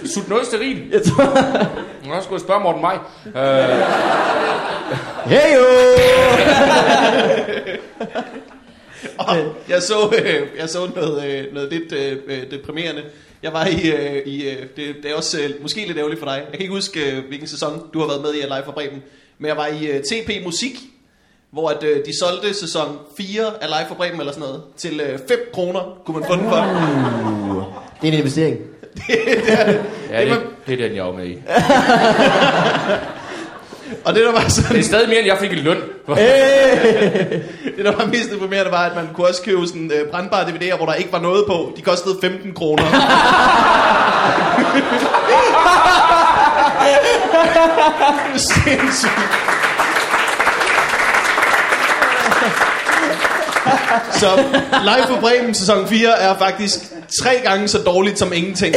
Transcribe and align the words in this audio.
Sut 0.05 0.29
noget 0.29 0.45
steril. 0.45 0.89
Jeg 0.91 1.03
tror... 1.03 1.23
Nu 2.05 2.13
har 2.13 2.21
skulle 2.21 2.33
jeg 2.33 2.41
spørge 2.41 2.63
Morten 2.63 2.81
Maj. 2.81 2.97
Øh, 3.25 3.83
Hey 5.25 5.55
jo! 5.55 5.65
Og 9.17 9.35
jeg 9.73 9.81
så, 9.81 10.15
øh, 10.23 10.47
jeg 10.59 10.69
så 10.69 10.89
noget, 10.95 11.25
øh, 11.25 11.53
noget 11.53 11.71
lidt 11.71 11.91
øh, 11.91 12.17
øh, 12.27 12.51
deprimerende. 12.51 13.03
Jeg 13.43 13.53
var 13.53 13.65
i, 13.65 13.91
øh, 13.91 14.27
i 14.27 14.49
øh, 14.49 14.61
det, 14.75 14.95
det 15.03 15.11
er 15.11 15.15
også 15.15 15.41
øh, 15.41 15.61
måske 15.61 15.85
lidt 15.87 15.97
ærgerligt 15.97 16.19
for 16.19 16.27
dig. 16.27 16.35
Jeg 16.35 16.51
kan 16.51 16.61
ikke 16.61 16.73
huske, 16.73 17.11
øh, 17.11 17.27
hvilken 17.27 17.47
sæson 17.47 17.81
du 17.93 17.99
har 17.99 18.07
været 18.07 18.21
med 18.21 18.33
i 18.33 18.37
Live 18.37 18.63
fra 18.65 18.71
Bremen. 18.71 19.03
Men 19.37 19.47
jeg 19.47 19.57
var 19.57 19.67
i 19.67 19.87
øh, 19.87 20.03
TP 20.03 20.43
Musik, 20.43 20.75
hvor 21.51 21.69
at, 21.69 21.83
øh, 21.83 22.05
de 22.05 22.19
solgte 22.19 22.53
sæson 22.53 22.97
4 23.17 23.41
af 23.61 23.67
Live 23.67 23.87
fra 23.87 23.95
Bremen 23.95 24.19
eller 24.19 24.33
sådan 24.33 24.47
noget. 24.47 24.61
Til 24.77 24.99
øh, 24.99 25.19
5 25.27 25.39
kroner 25.53 25.97
kunne 26.05 26.19
man 26.19 26.29
få 26.29 26.35
den 26.35 26.49
for. 26.49 26.55
Det 28.01 28.07
er 28.07 28.11
en 28.13 28.13
investering. 28.13 28.57
ja, 30.11 30.25
det, 30.25 30.39
det 30.67 30.73
er 30.73 30.87
den, 30.87 30.95
jeg 30.95 31.05
var 31.05 31.11
med 31.11 31.27
i. 31.27 31.37
Og 34.05 34.15
det 34.15 34.23
der 34.25 34.31
var 34.31 34.39
Det 34.39 34.51
sådan, 34.51 34.77
er 34.77 34.81
stadig 34.81 35.09
mere, 35.09 35.17
end 35.19 35.27
jeg 35.27 35.37
fik 35.37 35.51
i 35.51 35.55
løn. 35.55 35.77
det 37.77 37.85
der 37.85 37.95
var 37.95 38.05
mest 38.05 38.31
deprimerende 38.31 38.71
var, 38.71 38.85
at 38.89 38.95
man 38.95 39.07
kunne 39.13 39.27
også 39.27 39.41
købe 39.41 39.67
sådan 39.67 39.91
øh, 39.91 40.07
brandbare 40.11 40.43
DVD'er, 40.43 40.77
hvor 40.77 40.85
der 40.85 40.93
ikke 40.93 41.11
var 41.11 41.19
noget 41.21 41.43
på. 41.47 41.73
De 41.77 41.81
kostede 41.81 42.17
15 42.21 42.53
kroner. 42.53 42.83
Sindssygt. 48.37 49.66
Så 54.11 54.27
Live 54.83 55.07
for 55.07 55.19
Bremen 55.21 55.53
sæson 55.53 55.87
4 55.87 56.09
er 56.19 56.37
faktisk 56.37 56.79
tre 57.21 57.31
gange 57.43 57.67
så 57.67 57.77
dårligt 57.77 58.19
som 58.19 58.33
ingenting. 58.33 58.75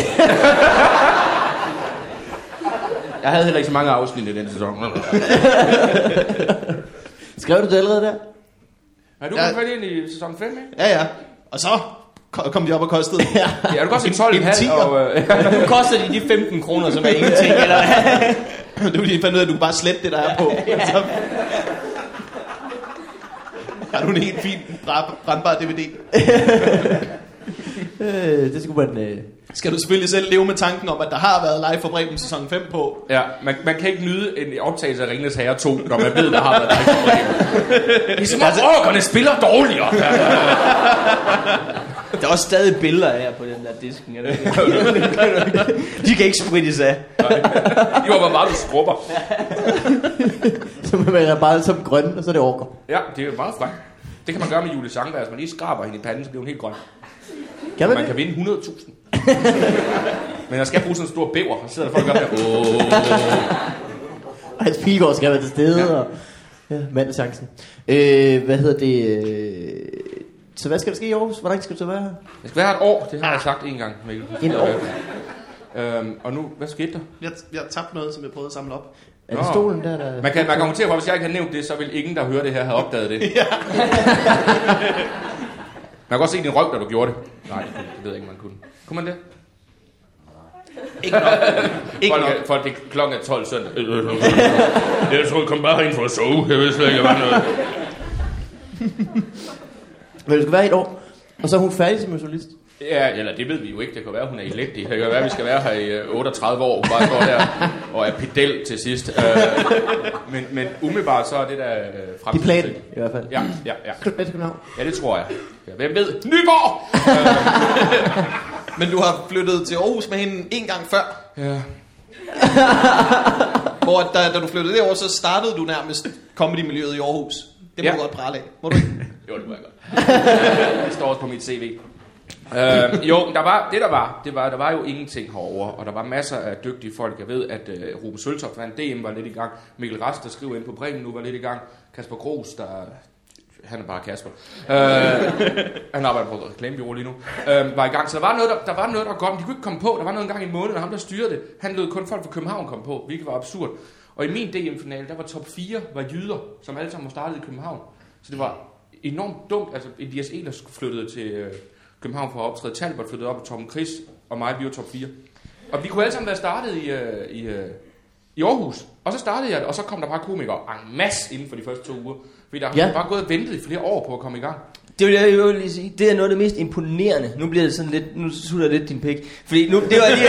Jeg 3.22 3.30
havde 3.30 3.44
heller 3.44 3.58
ikke 3.58 3.66
så 3.66 3.72
mange 3.72 3.90
afsnit 3.90 4.28
i 4.28 4.34
den 4.38 4.50
sæson. 4.52 4.74
Skrev 7.38 7.62
du 7.62 7.66
det 7.70 7.76
allerede 7.76 8.00
der? 8.00 8.12
Har 9.22 9.28
du 9.28 9.36
Ja. 9.36 9.46
ja. 9.46 9.52
fat 9.52 9.66
ind 9.76 9.84
i 9.84 10.12
sæson 10.12 10.36
5, 10.38 10.48
ikke? 10.48 10.60
Ja, 10.78 10.98
ja. 10.98 11.06
Og 11.52 11.60
så 11.60 11.68
ko- 12.30 12.50
kom 12.50 12.66
de 12.66 12.72
op 12.72 12.80
og 12.80 12.88
kostede. 12.88 13.22
Ja. 13.34 13.48
Ja, 13.74 13.84
du 13.84 13.88
En- 13.94 14.00
se 14.00 14.18
12 14.18 14.36
en 14.36 14.42
og, 14.70 15.00
øh, 15.00 15.28
Nu 15.60 15.66
koster 15.66 15.98
de 16.08 16.20
de 16.20 16.28
15 16.28 16.62
kroner, 16.62 16.90
som 16.90 17.04
er 17.04 17.08
ingenting, 17.08 17.52
eller 17.54 17.82
det 18.92 18.98
var 19.00 19.06
de 19.06 19.20
fandt 19.22 19.34
ud 19.34 19.38
af, 19.38 19.42
at 19.42 19.48
du 19.48 19.52
kan 19.52 19.60
bare 19.60 19.72
slette 19.72 20.02
det, 20.02 20.12
der 20.12 20.18
er 20.18 20.36
på. 20.36 20.52
Så 20.66 21.02
har 23.98 24.06
du 24.06 24.16
en 24.16 24.22
helt 24.22 24.40
fin 24.40 24.58
brandbar 25.24 25.54
DVD. 25.60 25.90
Øh, 28.00 28.52
det 28.52 28.62
skulle 28.62 28.86
man... 28.86 28.98
Øh... 28.98 29.18
skal 29.54 29.72
du 29.72 29.78
selvfølgelig 29.78 30.08
selv 30.08 30.30
leve 30.30 30.44
med 30.44 30.54
tanken 30.54 30.88
om, 30.88 31.00
at 31.00 31.08
der 31.10 31.16
har 31.16 31.42
været 31.42 31.70
live 31.70 31.80
for 31.80 31.88
Bremen 31.88 32.18
sæson 32.18 32.48
5 32.48 32.62
på. 32.70 33.06
Ja, 33.10 33.20
man, 33.42 33.54
man 33.64 33.74
kan 33.80 33.90
ikke 33.90 34.04
nyde 34.04 34.38
en 34.38 34.60
optagelse 34.60 35.04
af 35.04 35.10
Ringnes 35.10 35.34
Herre 35.34 35.54
2, 35.54 35.80
når 35.86 35.98
man 35.98 36.12
ved, 36.14 36.30
der 36.30 36.40
har 36.40 36.58
været 36.58 36.70
live 36.78 36.94
problem. 36.96 37.26
Det 38.16 38.22
er 38.22 38.26
som 38.26 38.40
om 38.42 38.48
orkerne 38.78 39.00
spiller 39.00 39.40
dårligere. 39.40 39.90
Der 42.20 42.26
er 42.26 42.30
også 42.30 42.44
stadig 42.44 42.80
billeder 42.80 43.08
af 43.08 43.24
jer 43.24 43.32
på 43.32 43.44
den 43.44 43.54
der 43.64 43.80
disken. 43.80 44.16
Er 44.16 44.22
det 44.22 44.30
ikke? 44.30 44.50
De 46.06 46.14
kan 46.14 46.26
ikke 46.26 46.38
sprittes 46.46 46.80
af. 46.80 46.96
Jo, 48.08 48.18
hvor 48.18 48.28
meget 48.28 48.48
du 48.48 48.54
skrubber. 48.54 49.02
Så 50.82 50.96
man 50.96 51.14
er 51.14 51.40
bare 51.40 51.62
som 51.62 51.82
grøn, 51.84 52.18
og 52.18 52.24
så 52.24 52.30
er 52.30 52.32
det 52.32 52.42
orker. 52.42 52.64
Ja, 52.88 52.98
det 53.16 53.24
er 53.24 53.36
meget 53.36 53.54
frækt. 53.58 53.72
Det 54.26 54.34
kan 54.34 54.40
man 54.40 54.48
gøre 54.48 54.66
med 54.66 54.74
Julie 54.74 54.90
Sangberg. 54.90 55.20
Hvis 55.20 55.30
man 55.30 55.40
lige 55.40 55.50
skraber 55.50 55.84
hende 55.84 55.98
i 55.98 56.00
panden, 56.02 56.24
så 56.24 56.30
bliver 56.30 56.40
hun 56.40 56.48
helt 56.48 56.60
grøn. 56.60 56.72
Kan 57.78 57.88
man 57.88 57.96
man 57.96 58.06
kan 58.06 58.16
vinde 58.16 58.32
100.000. 58.32 58.90
Men 60.50 60.58
jeg 60.58 60.66
skal 60.66 60.80
bruge 60.80 60.94
sådan 60.94 61.06
en 61.06 61.12
stor 61.12 61.32
bæver, 61.32 61.54
og 61.54 61.68
så 61.68 61.74
sidder 61.74 61.88
der 61.88 61.94
folk 61.94 62.08
og 62.08 62.14
gør 62.14 62.20
der. 62.20 63.10
Og 64.58 64.64
Hans 64.64 64.78
Pilgaard 64.78 65.14
skal 65.14 65.30
være 65.30 65.40
til 65.40 65.48
stede, 65.48 65.78
ja. 65.78 65.94
og 65.94 66.06
ja, 66.70 66.78
mand 66.92 67.12
chancen. 67.12 67.48
Øh, 67.88 68.44
hvad 68.44 68.58
hedder 68.58 68.78
det? 68.78 69.26
Øh, 69.26 69.82
så 70.56 70.68
hvad 70.68 70.78
skal 70.78 70.92
der 70.92 70.96
ske 70.96 71.08
i 71.08 71.12
Aarhus? 71.12 71.38
Hvor 71.38 71.48
lang 71.48 71.62
skal 71.62 71.74
du 71.74 71.78
så 71.78 71.84
være 71.86 72.00
her? 72.00 72.10
Jeg 72.42 72.50
skal 72.50 72.56
være 72.56 72.66
her 72.66 72.74
et 72.74 72.82
år, 72.82 73.08
det 73.10 73.22
har 73.22 73.32
jeg 73.32 73.40
sagt 73.40 73.64
en 73.64 73.78
gang, 73.78 73.94
Mikkel. 74.06 74.26
Et 74.42 74.56
år? 74.56 74.68
Øhm, 75.76 76.14
og 76.24 76.32
nu, 76.32 76.50
hvad 76.58 76.68
skete 76.68 76.92
der? 76.92 76.98
Jeg, 77.22 77.30
jeg 77.52 77.62
tabte 77.70 77.94
noget, 77.94 78.14
som 78.14 78.22
jeg 78.22 78.32
prøvede 78.32 78.46
at 78.46 78.52
samle 78.52 78.74
op. 78.74 78.94
Er 79.28 79.36
det 79.36 79.44
Nå. 79.44 79.52
stolen 79.52 79.84
der, 79.84 79.96
der... 79.96 80.22
Man 80.22 80.32
kan, 80.32 80.46
man 80.46 80.46
kan 80.46 80.58
kommentere 80.58 80.88
på, 80.88 80.94
hvis 80.94 81.06
jeg 81.06 81.14
ikke 81.14 81.26
havde 81.26 81.38
nævnt 81.38 81.52
det, 81.52 81.64
så 81.64 81.76
vil 81.76 81.98
ingen, 81.98 82.16
der 82.16 82.24
hører 82.24 82.42
det 82.42 82.52
her, 82.52 82.64
have 82.64 82.76
opdaget 82.76 83.10
det. 83.10 83.20
Ja. 83.36 83.44
Man 86.10 86.18
kan 86.18 86.18
godt 86.18 86.30
se 86.30 86.42
din 86.42 86.50
røv, 86.50 86.74
da 86.74 86.78
du 86.78 86.88
gjorde 86.88 87.10
det. 87.12 87.20
Nej, 87.50 87.62
det, 87.62 87.72
det 87.74 88.04
ved 88.04 88.10
jeg 88.10 88.14
ikke, 88.14 88.26
man 88.26 88.36
kunne. 88.36 88.52
Kunne 88.86 88.94
man 88.96 89.06
det? 89.06 89.14
Ikke 91.02 91.16
nok. 91.18 91.22
Ikke 92.02 92.14
Folk, 92.14 92.22
nok. 92.22 92.30
er, 92.42 92.46
folk 92.46 92.64
det 92.64 92.72
er 92.72 92.76
klokken 92.90 93.18
er 93.18 93.22
12 93.22 93.46
søndag. 93.46 93.72
Jeg 95.12 95.28
tror, 95.28 95.38
jeg 95.38 95.48
kom 95.48 95.62
bare 95.62 95.86
ind 95.86 95.94
for 95.94 96.04
at 96.04 96.10
sove. 96.10 96.46
Jeg 96.48 96.58
ved 96.58 96.72
slet 96.72 96.88
ikke, 96.88 97.00
hvad 97.00 97.10
noget. 97.18 97.44
Men 100.26 100.36
du 100.36 100.42
skal 100.42 100.52
være 100.52 100.66
et 100.66 100.72
år, 100.72 101.02
og 101.42 101.48
så 101.48 101.56
er 101.56 101.60
hun 101.60 101.72
færdig 101.72 102.00
som 102.00 102.14
journalist. 102.14 102.48
Ja, 102.80 103.08
eller 103.18 103.36
det 103.36 103.48
ved 103.48 103.58
vi 103.58 103.70
jo 103.70 103.80
ikke. 103.80 103.94
Det 103.94 104.04
kan 104.04 104.12
være, 104.12 104.26
hun 104.28 104.38
er 104.38 104.42
elendig. 104.42 104.74
Det 104.90 104.98
kan 104.98 105.10
være, 105.10 105.22
vi 105.24 105.28
skal 105.30 105.44
være 105.44 105.60
her 105.60 105.70
i 105.72 105.84
øh, 105.86 106.08
38 106.16 106.64
år. 106.64 106.74
Hun 106.76 106.84
bare 106.90 107.06
står 107.06 107.20
der 107.20 107.46
og 107.94 108.06
er 108.08 108.12
pedel 108.12 108.64
til 108.66 108.78
sidst. 108.78 109.08
Øh, 109.18 109.24
men, 110.32 110.46
men 110.50 110.66
umiddelbart 110.82 111.28
så 111.28 111.36
er 111.36 111.48
det 111.48 111.58
der 111.58 111.72
øh, 111.78 112.32
Det 112.32 112.40
er 112.40 112.42
planen, 112.42 112.70
i 112.70 112.98
hvert 112.98 113.10
fald. 113.12 113.26
Ja, 113.30 113.42
ja, 113.66 113.72
ja. 113.86 113.92
Skal 114.00 114.12
du 114.12 114.16
med 114.16 114.24
til 114.24 114.32
København? 114.32 114.56
Ja, 114.78 114.84
det 114.84 114.94
tror 114.94 115.16
jeg. 115.16 115.26
Ja, 115.68 115.72
hvem 115.72 115.94
ved? 115.94 116.12
Nyborg! 116.24 116.80
Men 118.78 118.90
du 118.90 118.98
har 118.98 119.26
flyttet 119.28 119.66
til 119.68 119.74
Aarhus 119.74 120.10
med 120.10 120.18
hende 120.18 120.44
en 120.50 120.66
gang 120.66 120.86
før. 120.90 121.32
Ja. 121.36 121.56
Hvor 123.82 124.10
da, 124.14 124.18
da 124.34 124.40
du 124.40 124.46
flyttede 124.46 124.74
derover, 124.76 124.94
så 124.94 125.08
startede 125.16 125.52
du 125.56 125.62
nærmest 125.64 126.08
comedy-miljøet 126.34 126.94
i 126.96 126.98
Aarhus. 126.98 127.34
Det 127.76 127.84
må 127.84 127.90
Ja. 127.90 127.92
du 127.92 128.00
godt 128.00 128.10
prale 128.10 128.36
af. 128.36 128.42
Må 128.62 128.68
du 128.68 128.76
ikke? 128.76 128.88
Jo, 129.28 129.34
det 129.38 129.46
må 129.48 129.54
jeg 129.54 129.62
godt. 129.62 130.06
det 130.86 130.94
står 130.94 131.06
også 131.06 131.20
på 131.20 131.26
mit 131.26 131.44
CV. 131.44 131.78
Øh, 132.52 133.08
jo, 133.08 133.16
der 133.34 133.40
var, 133.40 133.68
det 133.70 133.80
der 133.80 133.90
var, 133.90 134.20
det 134.24 134.34
var, 134.34 134.50
der 134.50 134.56
var 134.56 134.72
jo 134.72 134.82
ingenting 134.82 135.32
herover, 135.32 135.68
og 135.68 135.86
der 135.86 135.92
var 135.92 136.02
masser 136.02 136.36
af 136.36 136.56
dygtige 136.56 136.92
folk. 136.96 137.18
Jeg 137.18 137.28
ved, 137.28 137.48
at 137.48 137.68
øh, 137.68 138.04
Ruben 138.04 138.18
Søltoft 138.18 138.58
vandt 138.58 138.78
DM 138.78 139.02
var 139.02 139.10
lidt 139.10 139.26
i 139.26 139.32
gang. 139.32 139.52
Mikkel 139.76 140.02
Rast, 140.02 140.24
der 140.24 140.28
skriver 140.28 140.56
ind 140.56 140.64
på 140.64 140.72
Bremen 140.72 141.02
nu, 141.02 141.12
var 141.12 141.20
lidt 141.20 141.34
i 141.34 141.38
gang. 141.38 141.60
Kasper 141.94 142.16
Gros, 142.16 142.54
der 142.54 142.66
han 143.64 143.80
er 143.80 143.84
bare 143.84 144.00
Kasper. 144.04 144.30
Øh, 144.70 144.76
han 145.94 146.06
arbejder 146.06 146.30
på 146.30 146.36
et 146.36 146.50
reklamebureau 146.50 146.92
lige 146.92 147.04
nu. 147.04 147.14
Øh, 147.52 147.76
var 147.76 147.84
i 147.84 147.88
gang. 147.88 148.10
Så 148.10 148.16
der 148.16 148.26
var 148.26 148.36
noget, 148.36 148.50
der, 148.50 148.64
der 148.64 148.80
var 148.80 148.92
noget, 148.92 149.06
der 149.06 149.14
godt, 149.14 149.30
men 149.30 149.38
de 149.40 149.44
kunne 149.44 149.54
ikke 149.54 149.62
komme 149.62 149.80
på. 149.80 149.94
Der 149.98 150.04
var 150.04 150.12
noget 150.12 150.24
en 150.24 150.32
gang 150.32 150.44
i 150.44 150.52
måneden, 150.52 150.74
og 150.74 150.80
ham, 150.80 150.90
der 150.90 150.96
styrede 150.96 151.30
det, 151.30 151.42
han 151.60 151.76
lød 151.76 151.90
kun 151.90 152.06
folk 152.06 152.24
fra 152.24 152.30
København 152.30 152.66
komme 152.66 152.84
på, 152.84 153.04
hvilket 153.06 153.26
var 153.26 153.34
absurd. 153.34 153.70
Og 154.16 154.24
i 154.24 154.28
min 154.28 154.52
DM-finale, 154.52 155.08
der 155.08 155.16
var 155.16 155.22
top 155.22 155.48
4 155.48 155.80
var 155.94 156.04
jyder, 156.12 156.38
som 156.62 156.76
alle 156.76 156.90
sammen 156.90 157.04
var 157.04 157.10
startet 157.10 157.36
i 157.36 157.40
København. 157.40 157.80
Så 158.22 158.30
det 158.30 158.38
var 158.38 158.58
enormt 159.02 159.50
dumt. 159.50 159.74
Altså, 159.74 159.88
Elias 159.98 160.30
Ehlers 160.30 160.64
flyttede 160.68 161.10
til 161.10 161.30
øh, 161.30 161.52
København 162.00 162.30
for 162.32 162.40
at 162.40 162.44
optræde. 162.50 162.74
Talbot 162.74 163.08
flyttede 163.08 163.30
op, 163.30 163.36
og 163.40 163.46
Tom 163.46 163.70
Chris 163.70 163.88
og 164.30 164.38
mig, 164.38 164.54
vi 164.58 164.64
var 164.64 164.70
top 164.70 164.90
4. 164.92 165.06
Og 165.72 165.82
vi 165.82 165.88
kunne 165.88 166.02
alle 166.02 166.12
sammen 166.12 166.26
være 166.26 166.36
startet 166.36 166.76
i, 166.76 166.90
øh, 166.90 167.30
i, 167.30 167.42
øh, 167.46 167.66
i 168.36 168.42
Aarhus. 168.42 168.84
Og 169.04 169.12
så 169.12 169.18
startede 169.18 169.52
jeg, 169.52 169.64
og 169.64 169.74
så 169.74 169.82
kom 169.82 170.00
der 170.00 170.08
bare 170.08 170.18
komikere 170.18 170.56
en 170.90 170.96
masse 170.96 171.34
inden 171.34 171.48
for 171.48 171.56
de 171.56 171.62
første 171.64 171.84
to 171.84 171.92
uger. 172.04 172.14
Fordi 172.48 172.60
der 172.60 172.70
Ja. 172.76 172.86
ja. 172.86 172.92
bare 172.92 173.08
gået 173.08 173.22
og 173.22 173.28
ventet 173.28 173.54
i 173.54 173.60
flere 173.66 173.80
år 173.80 174.06
på 174.08 174.14
at 174.14 174.20
komme 174.20 174.38
i 174.38 174.40
gang. 174.40 174.56
Det 174.98 175.06
vil 175.06 175.14
jeg 175.14 175.34
jo 175.34 175.52
lige 175.52 175.70
sige. 175.72 175.92
Det 175.98 176.10
er 176.10 176.14
noget 176.14 176.30
af 176.30 176.36
det 176.36 176.38
mest 176.38 176.56
imponerende. 176.56 177.32
Nu 177.38 177.46
bliver 177.46 177.64
det 177.64 177.74
sådan 177.74 177.90
lidt, 177.90 178.16
nu 178.16 178.30
sutter 178.30 178.66
jeg 178.70 178.78
lidt 178.78 178.88
din 178.88 179.00
pik. 179.00 179.16
Fordi 179.46 179.70
nu, 179.70 179.80
det 179.80 179.98
var 179.98 180.08
lige, 180.16 180.28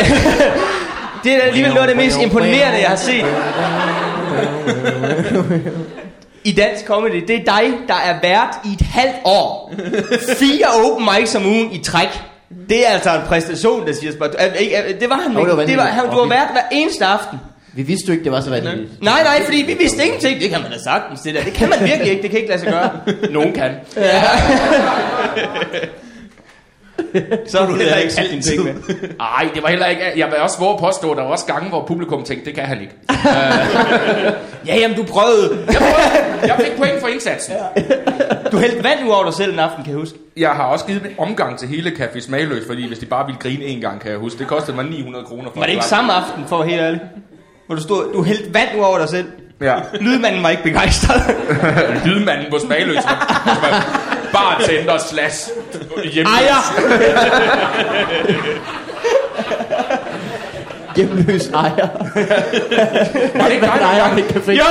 det 1.23 1.33
er 1.35 1.41
alligevel 1.47 1.73
noget 1.73 1.89
af 1.89 1.95
det 1.95 2.03
mest 2.05 2.17
imponerende, 2.21 2.79
jeg 2.79 2.89
har 2.89 2.95
set. 2.95 3.25
I 6.43 6.51
dansk 6.51 6.85
comedy, 6.85 7.23
det 7.27 7.35
er 7.35 7.43
dig, 7.43 7.73
der 7.87 7.93
er 7.93 8.19
vært 8.21 8.57
i 8.65 8.73
et 8.73 8.81
halvt 8.81 9.15
år. 9.25 9.73
Fire 10.39 10.65
open 10.83 11.07
mics 11.15 11.35
om 11.35 11.45
ugen 11.45 11.71
i 11.71 11.83
træk. 11.83 12.21
Det 12.69 12.87
er 12.87 12.91
altså 12.91 13.15
en 13.15 13.21
præstation, 13.27 13.87
der 13.87 13.93
siger 13.93 14.11
spørgsmål. 14.11 14.39
Det 14.99 15.09
var 15.09 15.15
han 15.15 15.33
Jo, 15.33 15.45
det 15.45 15.55
var 15.55 15.61
ikke. 15.61 15.71
Det 15.71 15.77
var, 15.77 15.85
han, 15.85 16.09
du 16.09 16.15
var 16.15 16.27
vært 16.27 16.47
hver 16.51 16.61
eneste 16.71 17.05
aften. 17.05 17.39
Vi 17.73 17.81
vidste 17.81 18.07
jo 18.07 18.13
ikke, 18.13 18.23
det 18.23 18.31
var 18.31 18.41
så 18.41 18.49
vanvittigt. 18.49 19.03
Nej, 19.03 19.23
nej, 19.23 19.43
fordi 19.45 19.57
vi 19.57 19.73
vidste 19.73 20.05
ingenting. 20.05 20.41
Det 20.41 20.49
kan 20.49 20.61
man 20.61 20.71
da 20.71 20.77
sagtens, 20.83 21.21
det 21.21 21.35
der. 21.35 21.43
Det 21.43 21.53
kan 21.53 21.69
man 21.69 21.79
virkelig 21.79 22.11
ikke. 22.11 22.21
Det 22.21 22.29
kan 22.29 22.39
ikke 22.39 22.49
lade 22.49 22.61
sig 22.61 22.71
gøre. 22.71 22.89
Nogen 23.37 23.53
kan. 23.53 23.71
Så 27.49 27.59
har 27.59 27.67
du 27.67 27.75
heller 27.75 27.95
ikke 27.95 28.13
set 28.13 28.31
din 28.31 28.41
ting 28.41 28.63
med. 28.63 28.73
Ej, 29.37 29.49
det 29.53 29.63
var 29.63 29.69
heller 29.69 29.85
ikke... 29.85 30.01
Jeg 30.15 30.27
vil 30.27 30.35
også 30.37 30.59
våge 30.59 30.73
at 30.73 30.79
påstå, 30.79 31.11
at 31.11 31.17
der 31.17 31.23
var 31.23 31.29
også 31.31 31.45
gange, 31.45 31.69
hvor 31.69 31.85
publikum 31.87 32.23
tænkte, 32.23 32.45
det 32.45 32.55
kan 32.55 32.63
han 32.63 32.81
ikke. 32.81 32.93
Ja, 34.67 34.77
jamen 34.79 34.97
du 34.97 35.03
prøvede. 35.03 35.65
Jeg, 35.67 35.75
prøvede, 35.75 36.47
jeg 36.47 36.55
fik 36.65 36.77
point 36.77 36.99
for 37.01 37.07
indsatsen. 37.07 37.53
Du 38.51 38.57
hældte 38.57 38.83
vand 38.83 38.99
ud 39.05 39.11
over 39.11 39.23
dig 39.25 39.33
selv 39.33 39.53
en 39.53 39.59
aften, 39.59 39.83
kan 39.83 39.93
jeg 39.93 39.99
huske. 39.99 40.17
Jeg 40.37 40.49
har 40.49 40.63
også 40.63 40.85
givet 40.85 41.01
en 41.03 41.11
omgang 41.17 41.59
til 41.59 41.67
hele 41.67 41.89
Café 41.89 42.19
Smagløs, 42.21 42.63
fordi 42.67 42.87
hvis 42.87 42.99
de 42.99 43.05
bare 43.05 43.25
ville 43.25 43.39
grine 43.39 43.65
en 43.65 43.81
gang, 43.81 44.01
kan 44.01 44.11
jeg 44.11 44.19
huske. 44.19 44.39
Det 44.39 44.47
kostede 44.47 44.75
mig 44.75 44.85
900 44.85 45.25
kroner. 45.25 45.49
for 45.53 45.59
Var 45.59 45.65
det 45.65 45.73
ikke 45.73 45.85
samme 45.85 46.13
aften, 46.13 46.43
for 46.47 46.55
at 46.55 46.59
være 46.59 46.69
helt 46.69 46.81
ærlig? 46.81 47.01
Hvor 47.65 47.75
du 47.75 47.81
stod, 47.81 48.13
du 48.13 48.23
hældte 48.23 48.53
vand 48.53 48.69
ud 48.77 48.83
over 48.83 48.97
dig 48.97 49.09
selv. 49.09 49.25
Ja. 49.61 49.75
Lydmanden 49.99 50.43
var 50.43 50.49
ikke 50.49 50.63
begejstret. 50.63 51.21
Lydmanden 52.05 52.45
på 52.51 52.59
Smagløs, 52.59 53.03
som 53.03 53.11
er 53.11 54.10
bartender 54.33 54.97
slash. 54.97 55.49
Ejer! 56.25 56.61
Hjemløs 60.95 61.47
ejer. 61.47 61.87
Var 63.37 63.45
det 63.45 63.51
ikke 63.53 63.65
dig, 63.65 63.79
ejer 63.81 64.15
en 64.15 64.23
café. 64.23 64.51
Jo! 64.51 64.63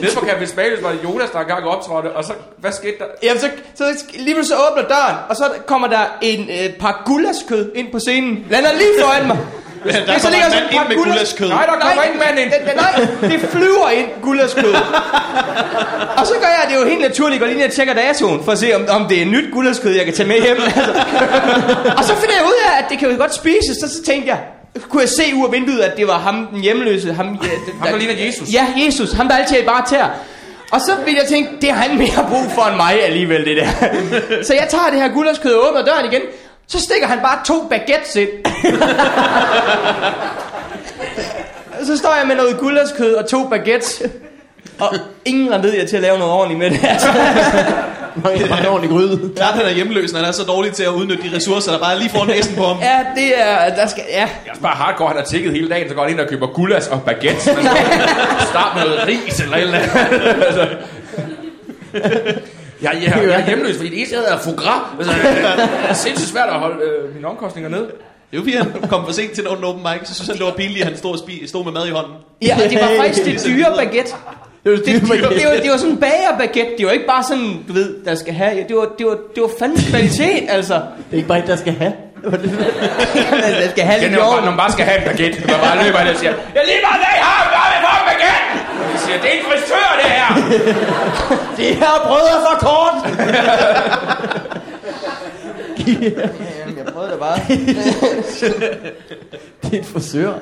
Nede 0.00 0.14
på 0.14 0.26
Café 0.26 0.46
Smagløs 0.46 0.82
var 0.82 0.90
det 0.90 1.04
Jonas, 1.04 1.30
der 1.30 1.40
engang 1.40 1.64
optrådte, 1.64 2.06
og 2.12 2.24
så, 2.24 2.32
hvad 2.58 2.72
skete 2.72 2.98
der? 2.98 3.04
Jamen, 3.22 3.40
så, 3.40 3.50
så 3.74 3.84
lige 4.18 4.44
så 4.44 4.54
åbner 4.70 4.88
døren, 4.88 5.16
og 5.28 5.36
så 5.36 5.44
kommer 5.66 5.88
der 5.88 6.04
en 6.22 6.40
øh, 6.40 6.76
par 6.80 7.02
gullaskød 7.06 7.72
ind 7.74 7.92
på 7.92 7.98
scenen. 7.98 8.46
Lander 8.50 8.72
lige 8.72 8.88
foran 9.00 9.26
mig. 9.26 9.38
Der 9.84 9.92
så 9.92 10.04
kommer 10.06 10.30
ligger 10.30 10.46
en 10.46 10.52
sådan 10.52 10.68
ind 10.72 10.88
med 10.88 10.96
gullaschkød. 10.96 11.48
Nej, 11.48 11.66
der 11.66 11.72
kommer 11.80 12.02
ikke 12.02 12.14
en 12.14 12.22
mand 12.26 12.38
ind. 12.38 12.50
Det, 12.50 12.60
det, 12.66 12.76
nej, 12.76 13.30
det 13.30 13.50
flyver 13.50 13.90
ind 13.90 14.08
gullaskød. 14.22 14.74
og 16.18 16.26
så 16.26 16.34
gør 16.42 16.52
jeg 16.58 16.64
det 16.68 16.74
jo 16.80 16.84
helt 16.88 17.00
naturligt, 17.00 17.40
går 17.40 17.46
lige 17.46 17.58
ned 17.58 17.66
og 17.66 17.72
tjekker 17.72 17.94
datoen, 17.94 18.44
for 18.44 18.52
at 18.52 18.58
se, 18.58 18.74
om, 18.74 18.82
om 18.88 19.08
det 19.08 19.22
er 19.22 19.26
nyt 19.26 19.52
gullaskød, 19.52 19.92
jeg 19.96 20.04
kan 20.04 20.14
tage 20.14 20.28
med 20.28 20.42
hjem. 20.42 20.56
Altså. 20.64 20.80
og 21.98 22.04
så 22.04 22.14
finder 22.20 22.36
jeg 22.40 22.44
ud 22.46 22.58
af, 22.68 22.78
at 22.78 22.84
det 22.90 22.98
kan 22.98 23.10
jo 23.10 23.16
godt 23.16 23.34
spises, 23.34 23.76
så, 23.80 23.88
så 23.88 24.02
tænkte 24.02 24.28
jeg, 24.28 24.38
kunne 24.88 25.00
jeg 25.00 25.08
se 25.08 25.34
ud 25.34 25.44
af 25.46 25.52
vinduet, 25.52 25.80
at 25.80 25.96
det 25.96 26.06
var 26.06 26.18
ham, 26.18 26.46
den 26.46 26.60
hjemløse. 26.60 27.12
Ham, 27.12 27.26
ja, 27.26 27.48
det, 27.66 27.74
Ham, 27.80 27.88
der 27.88 27.98
ligner 27.98 28.26
Jesus. 28.26 28.48
Ja, 28.52 28.66
Jesus. 28.76 29.12
Ham, 29.12 29.28
der 29.28 29.36
altid 29.36 29.56
er 29.56 29.66
bare 29.66 29.84
tær. 29.88 30.06
Og 30.72 30.80
så 30.80 30.92
vil 31.04 31.14
jeg 31.14 31.26
tænke, 31.28 31.50
det 31.60 31.70
har 31.70 31.82
han 31.88 31.98
mere 31.98 32.26
brug 32.28 32.50
for 32.54 32.62
end 32.62 32.76
mig 32.76 33.04
alligevel, 33.04 33.44
det 33.44 33.56
der. 33.56 33.68
så 34.48 34.54
jeg 34.54 34.66
tager 34.68 34.90
det 34.90 35.00
her 35.00 35.08
guldårskød 35.08 35.52
og 35.52 35.68
åbner 35.68 35.84
døren 35.84 36.12
igen. 36.12 36.22
Så 36.66 36.80
stikker 36.80 37.06
han 37.08 37.18
bare 37.18 37.38
to 37.46 37.66
baguettes 37.70 38.16
ind. 38.16 38.28
så 41.86 41.96
står 41.98 42.14
jeg 42.18 42.26
med 42.26 42.36
noget 42.36 42.58
guldårskød 42.58 43.14
og 43.14 43.28
to 43.28 43.48
baguettes. 43.48 44.02
Og 44.80 44.94
ingen 45.24 45.52
har 45.52 45.58
ved 45.58 45.74
jeg 45.74 45.88
til 45.88 45.96
at 45.96 46.02
lave 46.02 46.18
noget 46.18 46.32
ordentligt 46.32 46.58
med 46.58 46.70
det. 46.70 46.88
Altså, 46.88 47.06
mange 48.50 48.68
ordentlig 48.68 48.90
gryde. 48.90 49.32
Klart, 49.36 49.54
han 49.54 49.64
er 49.64 49.70
hjemløs, 49.70 50.12
når 50.12 50.18
han 50.20 50.28
er 50.28 50.32
så 50.32 50.42
dårlig 50.44 50.72
til 50.72 50.82
at 50.82 50.88
udnytte 50.88 51.30
de 51.30 51.36
ressourcer, 51.36 51.72
der 51.72 51.78
bare 51.78 51.94
er 51.94 51.98
lige 51.98 52.10
foran 52.10 52.26
næsen 52.26 52.56
på 52.56 52.64
ham. 52.66 52.78
ja, 52.78 52.98
det 53.16 53.40
er... 53.40 53.74
Der 53.74 53.86
skal, 53.86 54.02
ja. 54.10 54.20
Jeg 54.20 54.28
er 54.54 54.60
bare 54.62 54.74
hardcore, 54.76 55.08
han 55.08 55.16
har 55.16 55.24
tækket 55.24 55.52
hele 55.52 55.68
dagen, 55.68 55.88
så 55.88 55.94
går 55.94 56.02
han 56.02 56.10
ind 56.10 56.20
og 56.20 56.28
køber 56.28 56.46
gulas 56.46 56.88
og 56.88 57.02
baguettes. 57.02 57.46
Man 57.46 57.64
start 58.50 58.76
med 58.76 58.84
noget 58.84 59.06
ris 59.06 59.40
eller 59.40 59.56
et 59.56 59.62
eller 59.62 59.78
andet. 59.78 60.78
Altså. 62.88 63.10
Jeg, 63.10 63.22
jeg, 63.22 63.28
jeg 63.30 63.40
er 63.40 63.46
hjemløs, 63.46 63.76
fordi 63.76 63.88
det 63.90 63.98
eneste, 63.98 64.14
jeg 64.14 64.22
havde, 64.24 64.34
er 64.38 64.42
foie 64.42 64.56
gras. 64.56 64.82
Altså, 64.98 65.12
det 65.82 65.88
er 65.88 65.94
sindssygt 65.94 66.30
svært 66.30 66.48
at 66.48 66.54
holde 66.54 66.78
øh, 66.84 67.14
mine 67.14 67.26
omkostninger 67.28 67.70
ned. 67.70 67.84
Det 68.30 68.32
er 68.32 68.36
jo 68.36 68.40
fordi, 68.42 68.56
han 68.56 68.88
kom 68.88 69.04
for 69.06 69.12
sent 69.12 69.32
til 69.32 69.46
en 69.46 69.64
open 69.64 69.82
mic, 69.82 70.08
så 70.08 70.14
synes 70.14 70.28
han, 70.28 70.36
det 70.38 70.46
var 70.46 70.52
pinligt, 70.52 70.80
at 70.80 70.88
han 70.88 70.96
stod, 70.98 71.12
og 71.12 71.18
spi, 71.18 71.46
stod 71.46 71.64
med 71.64 71.72
mad 71.72 71.86
i 71.86 71.90
hånden. 71.90 72.14
Ja, 72.42 72.54
og 72.64 72.70
det 72.70 72.78
var 72.80 72.90
faktisk 73.02 73.24
det 73.24 73.34
dyre 73.48 73.70
baguette. 73.76 74.12
Det 74.64 74.72
var 74.72 74.76
Det, 74.76 74.86
det, 74.86 75.02
det, 75.02 75.10
det, 75.38 75.46
var, 75.48 75.56
det 75.64 75.70
var 75.70 75.76
sådan 75.76 75.92
en 75.92 76.00
bagerbaguette. 76.06 76.72
Det 76.78 76.86
var 76.86 76.92
ikke 76.92 77.06
bare 77.06 77.24
sådan, 77.30 77.48
du 77.68 77.72
ved, 77.72 77.88
der 78.04 78.14
skal 78.14 78.34
have. 78.34 78.64
Det 78.68 78.76
var, 78.76 78.86
det 78.98 79.06
var, 79.06 79.16
det 79.34 79.40
var 79.42 79.50
fandme 79.58 79.78
kvalitet, 79.90 80.44
altså. 80.56 80.74
Det 80.74 81.12
er 81.12 81.16
ikke 81.16 81.28
bare 81.28 81.38
et, 81.38 81.46
der 81.46 81.56
skal 81.56 81.72
have. 81.82 81.92
Den 82.24 83.70
skal 83.74 83.84
have 83.90 84.00
lidt 84.00 84.12
er 84.12 84.18
jord. 84.24 84.36
når 84.44 84.50
man 84.52 84.58
bare 84.62 84.72
skal 84.76 84.84
have 84.88 84.98
en 85.02 85.04
baguette. 85.08 85.36
Man 85.52 85.60
bare 85.66 85.76
løber 85.84 85.98
og 86.12 86.16
siger, 86.22 86.34
jeg 86.56 86.62
lige 86.70 86.80
meget 86.86 87.00
hvad 87.02 87.12
I 87.18 87.20
har, 87.28 87.40
hvad 87.52 87.64
er 87.74 87.80
for 87.84 87.92
en 88.00 88.06
baguette? 88.10 88.42
Og 88.82 88.83
de 88.94 88.98
siger, 88.98 89.20
det 89.20 89.28
er 89.34 89.38
en 89.38 89.44
frisør, 89.50 89.88
det 90.02 90.10
her. 90.10 90.28
Det 91.56 91.74
her 91.74 91.94
brød 92.06 92.26
er 92.34 92.40
for 92.46 92.56
kort! 92.66 92.94
Jamen, 96.58 96.76
jeg 96.78 96.86
prøvede 96.92 97.10
det 97.10 97.18
bare. 97.18 97.38
det 99.62 99.72
er 99.72 99.78
en 99.78 99.84
frisør. 99.84 100.32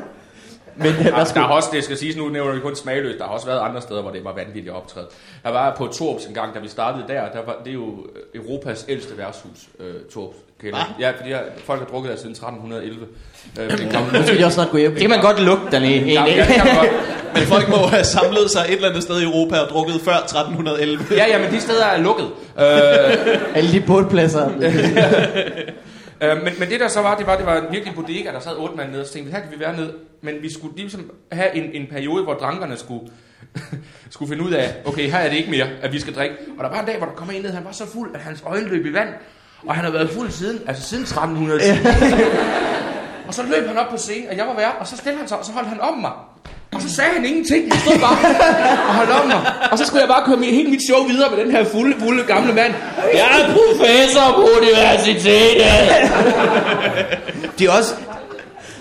Men 0.83 0.91
øh, 0.93 0.97
hvad 0.97 1.05
Der, 1.13 1.17
der 1.19 1.25
skulle... 1.25 1.47
har 1.47 1.55
også, 1.55 1.69
det 1.73 1.85
skal 1.85 1.97
siges 1.97 2.17
nu, 2.17 2.29
nævner 2.29 2.53
vi 2.55 2.61
kun 2.61 2.77
smagløst, 2.77 3.19
der 3.19 3.25
har 3.25 3.31
også 3.33 3.47
været 3.47 3.61
andre 3.61 3.81
steder, 3.81 4.03
hvor 4.03 4.11
det 4.11 4.25
var 4.25 4.33
vanvittigt 4.35 4.75
optræde. 4.75 5.07
Der 5.45 5.51
var 5.51 5.75
på 5.79 5.87
Torps 5.87 6.25
en 6.25 6.35
gang, 6.35 6.55
da 6.55 6.61
vi 6.61 6.69
startede 6.69 7.05
der, 7.09 7.21
der 7.33 7.39
var, 7.47 7.57
det 7.65 7.71
er 7.71 7.75
jo 7.75 8.07
Europas 8.35 8.85
ældste 8.89 9.19
værtshus, 9.19 9.59
øh, 9.81 9.95
Torps. 10.15 10.37
Kender. 10.63 10.95
Ja, 11.01 11.11
fordi 11.11 11.29
her, 11.29 11.39
folk 11.65 11.81
har 11.81 11.87
drukket 11.87 12.11
der 12.11 12.17
siden 12.17 12.31
1311. 12.31 13.07
Øh, 13.61 13.71
det 13.71 13.81
en 13.81 13.89
gammel- 13.89 14.13
Nu 14.21 14.23
skal 14.27 14.39
de 14.39 14.45
også 14.45 14.55
snart 14.55 14.71
gå 14.71 14.77
hjem. 14.79 14.93
Det 14.93 15.01
kan 15.01 15.11
man 15.11 15.21
godt 15.21 15.43
lugte 15.43 15.67
dernede. 15.71 16.13
Ja, 16.13 16.25
ja. 16.25 16.47
Men 17.35 17.43
folk 17.43 17.69
må 17.69 17.77
have 17.77 18.05
samlet 18.05 18.51
sig 18.51 18.61
et 18.69 18.75
eller 18.75 18.89
andet 18.89 19.03
sted 19.03 19.21
i 19.21 19.25
Europa 19.25 19.59
og 19.59 19.69
drukket 19.69 20.01
før 20.05 20.13
1311. 20.13 21.05
Ja, 21.11 21.25
ja, 21.29 21.39
men 21.39 21.51
de 21.51 21.61
steder 21.61 21.85
er 21.85 21.99
lukket. 22.01 22.25
Øh, 22.59 23.55
Alle 23.57 23.73
de 23.73 23.81
bådpladser. 23.81 24.49
Øh, 26.23 26.43
men, 26.45 26.53
men 26.59 26.71
det 26.71 26.81
der 26.81 26.89
så 26.89 27.01
var, 27.01 27.17
det 27.17 27.27
var, 27.27 27.37
det 27.37 27.47
var 27.47 27.57
en 27.57 27.65
virkelig 27.71 27.95
bodega, 27.95 28.31
der 28.33 28.41
sad 28.41 28.53
otte 28.59 28.77
mand 28.77 28.91
nede, 28.91 29.01
og 29.03 29.07
så 29.07 29.13
tænkte 29.13 29.31
vi, 29.31 29.37
her 29.37 29.43
kan 29.43 29.51
vi 29.59 29.61
være 29.61 29.77
nede. 29.77 29.93
Men 30.23 30.35
vi 30.43 30.53
skulle 30.53 30.77
ligesom 30.77 31.11
have 31.33 31.57
en, 31.57 31.83
en 31.83 31.87
periode, 31.91 32.23
hvor 32.25 32.35
drankerne 32.35 32.77
skulle, 32.77 33.05
skulle 34.11 34.29
finde 34.29 34.45
ud 34.45 34.51
af, 34.51 34.75
okay, 34.85 35.11
her 35.11 35.19
er 35.19 35.29
det 35.29 35.37
ikke 35.37 35.51
mere, 35.51 35.67
at 35.83 35.93
vi 35.93 36.01
skal 36.01 36.15
drikke. 36.15 36.35
Og 36.59 36.65
der 36.65 36.71
var 36.71 36.81
en 36.81 36.87
dag, 36.87 36.99
hvor 36.99 37.07
der 37.07 37.15
kom 37.15 37.31
en 37.31 37.43
ned, 37.43 37.53
han 37.53 37.65
var 37.65 37.73
så 37.73 37.87
fuld, 37.87 38.15
at 38.15 38.21
hans 38.21 38.43
øjne 38.47 38.69
løb 38.69 38.87
i 38.87 38.93
vand. 38.93 39.09
Og 39.67 39.75
han 39.75 39.85
har 39.85 39.93
været 39.93 40.11
fuld 40.11 40.31
siden, 40.31 40.61
altså 40.67 40.83
siden 40.83 41.03
1300. 41.03 41.61
og 43.29 43.35
så 43.35 43.43
løb 43.43 43.67
han 43.67 43.79
op 43.79 43.91
på 43.91 43.97
scenen, 43.97 44.29
og 44.31 44.37
jeg 44.37 44.47
var 44.47 44.55
vært, 44.55 44.75
og 44.81 44.87
så 44.87 44.97
stillede 44.97 45.19
han 45.19 45.29
sig, 45.29 45.39
og 45.39 45.45
så 45.45 45.53
holdt 45.53 45.69
han 45.69 45.81
om 45.81 45.99
mig. 45.99 46.13
Og 46.75 46.81
så 46.83 46.95
sagde 46.95 47.11
han 47.17 47.25
ingenting. 47.25 47.73
Han 47.73 47.81
stod 47.81 47.99
bare 47.99 48.17
og 48.89 48.95
holdt 48.95 49.11
om 49.11 49.27
mig. 49.27 49.53
Og 49.73 49.79
så 49.79 49.85
skulle 49.87 50.01
jeg 50.01 50.09
bare 50.09 50.25
køre 50.27 50.37
mit, 50.37 50.55
hele 50.55 50.71
mit 50.71 50.83
show 50.89 51.07
videre 51.07 51.31
med 51.31 51.45
den 51.45 51.51
her 51.51 51.65
fulde, 51.65 51.97
fulde 52.01 52.25
gamle 52.25 52.55
mand. 52.55 52.75
Jeg 53.15 53.41
er 53.41 53.55
professor 53.59 54.33
på 54.37 54.49
universitetet. 54.59 55.63
Det 57.59 57.67
er 57.67 57.73
også... 57.73 57.95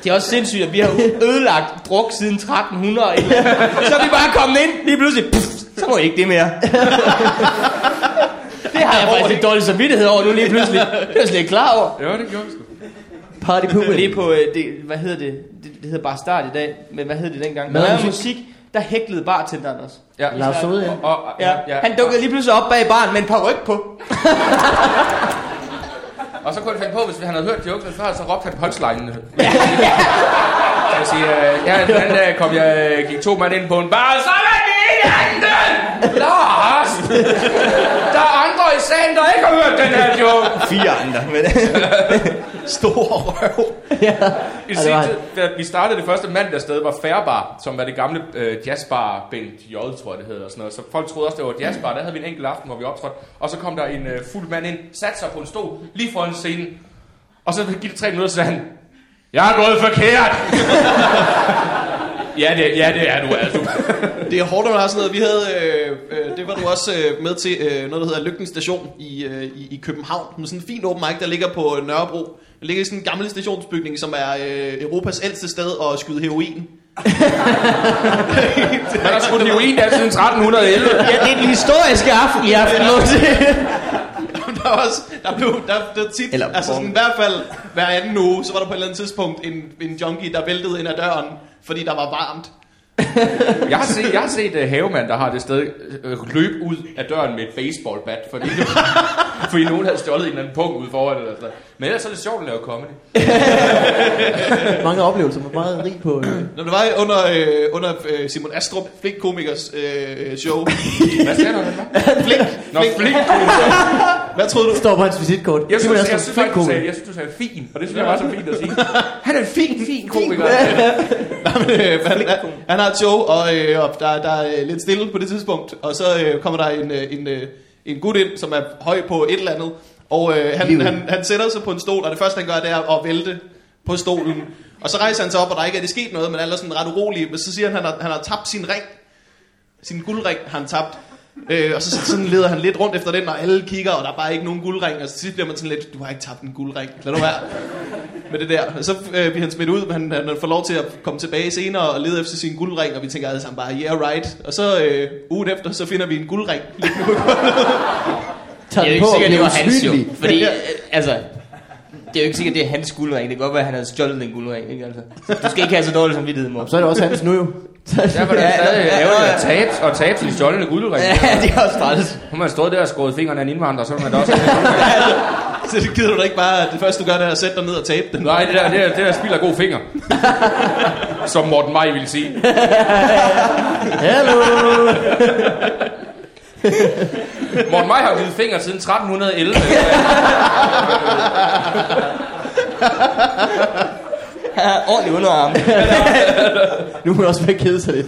Det 0.04 0.10
er 0.10 0.14
også 0.14 0.30
sindssygt, 0.30 0.64
at 0.64 0.74
vi 0.74 0.80
har 0.80 0.90
ødelagt 1.22 1.90
druk 1.90 2.12
siden 2.20 2.36
1300. 2.36 3.08
og 3.08 3.14
et 3.14 3.20
eller. 3.24 3.44
Så 3.88 3.96
er 3.96 4.04
vi 4.04 4.10
bare 4.10 4.32
kommet 4.36 4.58
ind, 4.60 4.72
lige 4.86 4.98
pludselig, 4.98 5.32
puff, 5.32 5.46
så 5.78 5.86
må 5.90 5.98
I 5.98 6.02
ikke 6.02 6.18
det 6.18 6.28
mere. 6.28 6.50
Det 8.74 8.82
har 8.82 9.00
jeg 9.00 9.08
faktisk 9.10 9.30
lidt 9.30 9.44
dårlig 9.44 9.64
samvittighed 9.64 10.08
over 10.08 10.24
nu 10.26 10.32
lige 10.32 10.50
pludselig. 10.50 10.82
Det 10.82 10.88
er 10.92 11.20
jeg 11.20 11.28
slet 11.28 11.38
ikke 11.40 11.50
klar 11.50 11.72
over. 11.78 12.12
Ja, 12.12 12.18
det 12.18 12.28
gjorde 12.30 12.46
vi 12.46 12.52
sgu. 12.52 12.62
Party 13.42 13.66
pooper. 13.68 13.94
Lige 13.94 14.16
på, 14.16 14.32
øh, 14.32 14.38
det, 14.54 14.66
hvad 14.86 14.98
hedder 14.98 15.18
det? 15.18 15.34
det? 15.64 15.72
Det 15.82 15.90
hedder 15.90 16.04
bare 16.04 16.18
start 16.18 16.46
i 16.46 16.50
dag, 16.54 16.76
men 16.94 17.06
hvad 17.06 17.16
hed 17.16 17.34
det 17.34 17.44
dengang? 17.44 17.72
Mad 17.72 17.82
og 17.82 17.92
musik. 17.92 18.06
musik, 18.06 18.38
der 18.74 18.80
hæklede 18.80 19.24
bartenderen 19.24 19.80
også. 19.84 19.96
Ja. 20.20 20.28
Lars 20.38 20.56
Sode, 20.62 20.84
ja. 20.84 20.92
Og, 21.04 21.24
og, 21.24 21.32
Ja, 21.40 21.52
ja. 21.68 21.78
Han 21.84 21.98
dukkede 21.98 22.20
lige 22.22 22.30
pludselig 22.30 22.54
op 22.62 22.70
bag 22.70 22.88
baren 22.88 23.14
med 23.14 23.22
en 23.22 23.28
par 23.28 23.50
ryg 23.50 23.56
på. 23.66 24.02
Og 26.45 26.54
så 26.54 26.60
kunne 26.62 26.71
han 26.71 26.82
finde 26.82 26.93
på, 26.93 27.04
hvis 27.06 27.17
han 27.17 27.34
havde 27.36 27.45
hørt 27.49 27.67
jokes 27.67 27.95
før, 27.97 28.13
så 28.13 28.23
råbte 28.23 28.45
han 28.49 28.58
punchline. 28.62 29.08
jeg 30.97 31.04
siger, 31.12 31.32
øh, 31.54 31.60
ja, 31.67 31.75
den 31.88 31.95
anden 31.95 32.15
dag 32.15 32.36
kom 32.38 32.56
jeg, 32.56 32.69
øh, 32.91 33.10
gik 33.10 33.21
to 33.21 33.38
mand 33.38 33.54
ind 33.54 33.67
på 33.67 33.80
en 33.80 33.89
bar, 33.89 34.13
så 34.27 34.34
er 34.49 34.60
det 34.69 34.82
i 34.95 35.01
anden! 35.21 36.17
Lars! 36.23 36.93
Der 38.15 38.31
sagen, 38.82 39.15
der 39.15 39.32
ikke 39.36 39.46
har 39.48 39.54
hørt 39.54 39.80
den 39.80 39.88
her 39.88 40.20
joke. 40.20 40.67
Fire 40.67 40.89
andre. 40.89 41.20
Men 41.32 41.46
Stor 42.78 43.04
røv. 43.04 43.65
ja. 44.02 44.15
I 44.70 44.76
sin 44.76 44.91
var 44.91 45.08
da 45.36 45.50
vi 45.58 45.63
startede 45.63 46.00
det 46.00 46.06
første 46.06 46.28
mandag 46.28 46.62
sted, 46.62 46.84
var 46.84 46.96
Fairbar, 47.02 47.60
som 47.63 47.78
var 47.78 47.84
det 47.84 47.96
gamle 47.96 48.24
øh, 48.34 48.67
jazzbar, 48.67 49.28
Bent 49.32 49.62
J, 49.70 49.74
tror 49.74 50.12
jeg 50.13 50.17
det 50.20 50.28
hedder. 50.28 50.46
Og 50.46 50.52
sådan 50.52 50.60
noget. 50.62 50.74
Så 50.74 50.82
folk 50.91 51.08
troede 51.08 51.28
også, 51.28 51.38
det 51.38 51.46
var 51.46 51.52
et 51.52 51.60
jazzbar. 51.60 51.94
Der 51.94 52.00
havde 52.02 52.13
vi 52.13 52.20
en 52.20 52.26
enkelt 52.26 52.46
aften, 52.46 52.70
hvor 52.70 52.78
vi 52.80 52.84
optrådte. 52.84 53.15
Og 53.39 53.50
så 53.50 53.58
kom 53.58 53.76
der 53.76 53.86
en 53.86 54.08
øh, 54.08 54.22
fuld 54.34 54.48
mand 54.48 54.65
ind, 54.65 54.78
satte 54.94 55.20
sig 55.20 55.30
på 55.34 55.39
en 55.39 55.46
stol 55.48 55.78
lige 55.94 56.13
foran 56.13 56.34
scenen. 56.34 56.67
Og 57.46 57.54
så 57.54 57.65
gik 57.82 57.91
det 57.91 58.00
tre 58.00 58.08
minutter, 58.10 58.30
så 58.30 58.36
sagde 58.36 58.50
han, 58.50 58.62
jeg 59.34 59.52
er 59.52 59.56
gået 59.56 59.78
forkert. 59.82 60.36
ja, 62.38 62.54
det, 62.58 62.78
ja, 62.78 62.91
det 62.94 63.10
er 63.10 63.28
du 63.28 63.36
altså. 63.36 63.60
Det 64.32 64.39
er 64.39 64.44
hårdt, 64.44 64.65
når 64.65 64.72
man 64.72 64.82
har 64.82 64.88
sådan 64.88 65.00
noget. 65.00 65.13
Vi 65.13 65.20
havde, 65.20 65.44
øh, 65.62 65.91
øh, 66.12 66.38
det 66.38 66.48
var 66.48 66.56
du 66.56 66.67
også 66.67 66.91
øh, 66.91 67.24
med 67.24 67.36
til, 67.36 67.58
øh, 67.60 67.89
noget 67.89 68.02
der 68.02 68.08
hedder 68.15 68.24
Lygten 68.24 68.48
Station 68.48 68.89
i, 69.00 69.24
øh, 69.24 69.44
i, 69.44 69.67
i 69.72 69.80
København. 69.84 70.26
Med 70.38 70.48
sådan 70.48 70.60
en 70.60 70.65
fin 70.67 70.86
open 70.86 71.04
mic, 71.10 71.20
der 71.20 71.28
ligger 71.28 71.54
på 71.54 71.78
Nørrebro. 71.88 72.24
Det 72.60 72.67
ligger 72.67 72.82
i 72.82 72.86
sådan 72.86 73.00
en 73.00 73.04
gammel 73.04 73.30
stationsbygning, 73.30 74.00
som 74.00 74.13
er 74.17 74.32
øh, 74.48 74.82
Europas 74.82 75.22
ældste 75.24 75.48
sted 75.50 75.72
at 75.94 76.00
skyde 76.00 76.22
heroin. 76.22 76.67
Man 79.04 79.13
har 79.13 79.20
skudt 79.20 79.44
heroin 79.44 79.76
der 79.78 79.89
siden 79.89 80.08
1311. 80.08 80.89
ja, 80.96 81.04
det 81.24 81.32
er 81.32 81.36
den 81.36 81.50
historiske 81.50 82.12
aften 82.12 82.48
i 82.50 82.52
aften. 82.52 83.08
sige. 83.08 83.71
Der 84.63 84.69
var 84.69 84.86
også, 84.88 85.02
der 85.24 85.38
blev, 85.38 85.62
der, 85.67 85.93
der 85.95 86.12
tit, 86.12 86.34
Eller 86.34 86.47
altså 86.54 86.74
sådan, 86.74 86.89
i 86.89 86.91
hvert 86.91 87.13
fald 87.17 87.41
hver 87.74 87.86
anden 87.86 88.17
uge, 88.17 88.45
så 88.45 88.54
var 88.54 88.60
der 88.60 88.65
på 88.65 88.74
et 88.74 88.76
eller 88.76 88.88
andet 88.88 88.97
tidspunkt 88.97 89.45
en, 89.45 89.63
en 89.82 89.95
junkie, 89.95 90.34
der 90.34 90.45
væltede 90.45 90.80
ind 90.80 90.88
ad 90.88 90.97
døren, 90.97 91.26
fordi 91.63 91.84
der 91.84 91.95
var 91.95 92.10
varmt. 92.10 92.52
Jeg 93.70 93.78
har 93.78 93.86
set, 93.86 94.14
jeg 94.14 94.22
har 94.22 94.30
set 94.30 94.56
uh, 94.64 94.70
havemand, 94.70 95.08
der 95.08 95.18
har 95.18 95.32
det 95.32 95.42
sted 95.42 95.68
uh, 96.04 96.34
løbe 96.34 96.64
ud 96.64 96.76
af 96.98 97.06
døren 97.06 97.36
med 97.36 97.44
et 97.44 97.50
baseballbat, 97.56 98.20
fordi, 98.32 98.50
fordi 99.52 99.64
nogen 99.64 99.86
havde 99.86 99.98
stjålet 99.98 100.24
en 100.24 100.30
eller 100.30 100.42
anden 100.42 100.56
punkt 100.56 100.78
ud 100.78 100.90
foran 100.92 101.18
eller 101.18 101.36
sådan. 101.36 101.50
Men 101.78 101.86
ellers 101.88 102.06
er 102.06 102.10
det 102.10 102.20
sjovt 102.20 102.42
at 102.42 102.48
lave 102.48 102.60
comedy. 102.64 102.90
Mange 104.88 105.02
oplevelser, 105.02 105.40
man 105.40 105.50
er 105.50 105.54
meget 105.54 105.86
rig 105.86 106.00
på. 106.04 106.18
Øh. 106.26 106.42
Når 106.58 106.64
det 106.64 106.72
var 106.72 106.84
under, 106.98 107.18
øh, 107.36 107.46
under 107.72 107.90
øh, 108.10 108.30
Simon 108.30 108.52
Astrup, 108.54 108.84
Flink 109.02 109.18
Komikers 109.20 109.72
øh, 109.74 110.38
show. 110.38 110.58
Hvad 111.26 111.36
siger 111.36 111.52
du? 111.52 111.60
Flink, 112.24 112.42
Nå, 112.74 112.80
Flink. 112.82 112.98
flink. 112.98 113.16
Hvad 114.36 114.50
troede 114.50 114.70
du? 114.70 114.76
Står 114.76 114.96
på 114.96 115.04
hans 115.04 115.20
visitkort. 115.20 115.62
Jeg 115.70 115.80
synes, 115.80 115.82
Simon 115.82 115.96
jeg, 115.98 116.04
Astrup, 116.06 116.20
synes, 116.20 116.34
flink 116.34 116.48
sagde, 116.48 116.54
komiker. 116.54 116.82
jeg 116.86 116.94
synes, 116.94 117.08
du 117.10 117.14
sagde 117.14 117.30
fin, 117.38 117.70
og 117.74 117.80
det 117.80 117.90
synes 117.90 118.00
jeg 118.00 118.08
var 118.08 118.18
så 118.18 118.24
fint 118.36 118.50
at 118.50 118.58
sige. 118.58 118.72
Han 119.24 119.36
er 119.36 119.40
en 119.40 119.46
fin, 119.46 119.86
fin 119.86 120.08
komiker. 120.08 120.44
Nej, 121.44 121.60
men, 121.60 121.70
øh, 121.82 122.06
han, 122.06 122.18
han, 122.28 122.38
han 122.70 122.80
har 122.80 122.90
et 122.91 122.97
show, 122.97 123.19
og, 123.19 123.56
øh, 123.56 123.84
og 123.84 123.99
der, 123.99 124.21
der 124.21 124.32
er 124.32 124.65
lidt 124.65 124.82
stille 124.82 125.12
på 125.12 125.17
det 125.17 125.27
tidspunkt. 125.27 125.73
Og 125.82 125.95
så 125.95 126.04
øh, 126.23 126.41
kommer 126.41 126.63
der 126.63 126.69
en, 126.69 126.91
øh, 126.91 127.13
en, 127.13 127.27
øh, 127.27 127.47
en 127.86 127.99
gut 127.99 128.15
ind, 128.15 128.38
som 128.38 128.51
er 128.54 128.62
høj 128.82 129.01
på 129.08 129.23
et 129.23 129.39
eller 129.39 129.51
andet. 129.51 129.71
Og 130.10 130.38
øh, 130.38 130.58
han, 130.58 130.67
Livet. 130.67 130.86
han, 130.86 131.10
han 131.10 131.25
sætter 131.25 131.49
sig 131.49 131.63
på 131.63 131.71
en 131.71 131.80
stol, 131.80 132.04
og 132.04 132.12
det 132.12 132.19
første 132.19 132.38
han 132.38 132.47
gør, 132.47 132.60
det 132.60 132.69
er 132.69 132.97
at 132.97 133.04
vælte 133.04 133.39
på 133.86 133.97
stolen. 133.97 134.43
Og 134.82 134.89
så 134.89 134.97
rejser 134.97 135.23
han 135.23 135.32
sig 135.32 135.39
op, 135.39 135.51
og 135.51 135.58
der 135.58 135.65
ikke 135.65 135.77
er 135.77 135.82
det 135.82 135.89
sket 135.89 136.13
noget, 136.13 136.32
men 136.32 136.39
alle 136.39 136.54
er 136.54 136.58
sådan 136.58 136.75
ret 136.75 136.88
urolige. 136.88 137.25
Men 137.25 137.39
så 137.39 137.54
siger 137.54 137.69
han, 137.69 137.77
at 137.77 137.84
han 137.84 137.93
har, 137.93 138.01
han 138.01 138.12
har 138.12 138.21
tabt 138.21 138.47
sin 138.47 138.69
ring. 138.69 138.84
Sin 139.84 140.01
guldring 140.01 140.38
har 140.47 140.60
han 140.60 140.67
tabt. 140.67 140.97
Øh, 141.50 141.72
og 141.76 141.82
så 141.82 142.06
sådan 142.06 142.26
leder 142.26 142.48
han 142.48 142.60
lidt 142.60 142.80
rundt 142.80 142.96
efter 142.96 143.12
den, 143.12 143.28
og 143.28 143.41
alle 143.41 143.63
kigger, 143.67 143.91
og 143.91 144.04
der 144.04 144.12
er 144.12 144.15
bare 144.15 144.34
ikke 144.34 144.46
nogen 144.46 144.62
guldring. 144.62 145.02
Og 145.02 145.10
så 145.10 145.34
bliver 145.34 145.48
man 145.48 145.58
sådan 145.58 145.70
lidt, 145.70 145.94
du 145.94 146.04
har 146.04 146.10
ikke 146.10 146.22
tabt 146.22 146.41
en 146.41 146.52
guldring. 146.56 146.91
Lad 147.04 147.13
nu 147.13 147.20
være 147.20 147.39
med 148.32 148.39
det 148.39 148.50
der. 148.50 148.62
Og 148.78 148.86
så 148.86 148.91
øh, 148.91 149.30
bliver 149.32 149.39
han 149.39 149.52
smidt 149.52 149.70
ud, 149.70 149.86
men 149.86 149.91
han, 149.91 150.12
han 150.12 150.38
får 150.39 150.48
lov 150.48 150.65
til 150.65 150.74
at 150.74 150.86
komme 151.04 151.20
tilbage 151.20 151.52
senere 151.52 151.89
og 151.89 152.02
lede 152.02 152.22
efter 152.22 152.36
sin 152.38 152.56
guldring, 152.56 152.96
og 152.96 153.02
vi 153.02 153.08
tænker 153.08 153.30
alle 153.30 153.41
sammen 153.41 153.56
bare, 153.56 153.74
yeah 153.74 154.02
right. 154.02 154.38
Og 154.44 154.54
så 154.54 154.84
øh, 154.84 155.10
ugen 155.30 155.50
efter, 155.50 155.72
så 155.72 155.86
finder 155.86 156.06
vi 156.06 156.17
en 156.17 156.28
guldring. 156.28 156.62
på 156.82 156.88
gulvet. 157.06 157.24
Tager 158.70 158.86
Det 158.86 158.91
er 158.91 158.96
ikke 158.96 159.08
og 159.08 159.13
sikkert, 159.15 159.32
det 159.32 159.39
var 159.39 159.50
hans 159.50 159.86
jo. 159.86 159.94
Fordi, 160.20 160.44
øh, 160.44 160.50
altså, 160.91 161.17
det 162.13 162.19
er 162.19 162.24
jo 162.24 162.26
ikke 162.26 162.38
sikkert, 162.38 162.56
det 162.56 162.65
er 162.65 162.69
hans 162.69 162.91
guldring. 162.91 163.30
Det 163.30 163.38
kan 163.38 163.45
godt 163.45 163.54
være, 163.54 163.60
at 163.62 163.65
han 163.65 163.74
havde 163.74 163.88
stjålet 163.88 164.21
den 164.21 164.32
guldring. 164.32 164.71
Ikke? 164.71 164.86
Altså, 164.86 165.02
du 165.43 165.50
skal 165.52 165.63
ikke 165.63 165.76
have 165.76 165.86
så 165.86 165.91
dårlig 165.91 166.15
samvittighed, 166.15 166.52
mor. 166.52 166.65
Så 166.65 166.76
er 166.76 166.80
det 166.82 166.89
også 166.89 167.04
hans 167.04 167.24
nu 167.24 167.34
jo. 167.34 167.47
Derfor 167.95 168.34
er 168.34 168.38
det 168.38 168.43
Ja, 168.43 168.52
stadig 168.65 168.86
ja, 168.86 169.00
ja, 169.00 169.02
ærgerligt 169.02 169.34
at 169.36 169.41
tabe, 169.41 169.71
og 169.82 169.97
tabe 169.97 170.19
sin 170.19 170.32
stjålne 170.34 170.65
guldring. 170.65 171.04
Ja, 171.04 171.41
det 171.41 171.52
er 171.52 171.62
også 171.62 171.80
træls. 171.80 172.15
Nu 172.15 172.30
har 172.30 172.38
man 172.38 172.50
stået 172.50 172.71
der 172.71 172.82
og 172.82 172.88
skåret 172.88 173.15
fingrene 173.15 173.39
af 173.41 173.43
en 173.43 173.50
indvandrer, 173.50 173.84
så 173.86 173.93
man 174.04 174.12
da 174.12 174.17
også... 174.17 174.32
så 175.69 175.80
det 175.80 175.93
gider 175.95 176.10
du 176.10 176.17
da 176.17 176.21
ikke 176.24 176.36
bare, 176.36 176.65
det 176.71 176.80
første 176.80 177.04
du 177.04 177.10
gør, 177.10 177.17
det 177.17 177.28
er 177.28 177.32
at 177.32 177.38
sætte 177.38 177.56
dig 177.56 177.65
ned 177.65 177.74
og 177.74 177.86
tabe 177.86 178.08
den. 178.13 178.24
Nej, 178.24 178.45
det 178.45 178.54
der, 178.56 178.69
det 178.69 178.80
der, 178.80 178.88
det 178.88 178.97
der 179.06 179.12
spilder 179.12 179.38
god 179.38 179.56
finger. 179.56 179.78
Som 181.34 181.47
Morten 181.47 181.74
Maj 181.74 181.91
ville 181.91 182.08
sige. 182.08 182.41
Hallo! 183.84 184.32
Morten 187.72 187.88
Maj 187.88 188.02
har 188.02 188.16
givet 188.18 188.34
fingre 188.34 188.60
siden 188.60 188.78
1311. 188.78 189.56
Ja, 194.58 194.72
ordentlig 194.88 195.16
underarm. 195.16 195.56
Nu 197.04 197.14
må 197.14 197.22
du 197.22 197.28
også 197.28 197.46
være 197.46 197.58
kede 197.58 197.82
sig 197.82 197.94
lidt. 197.94 198.08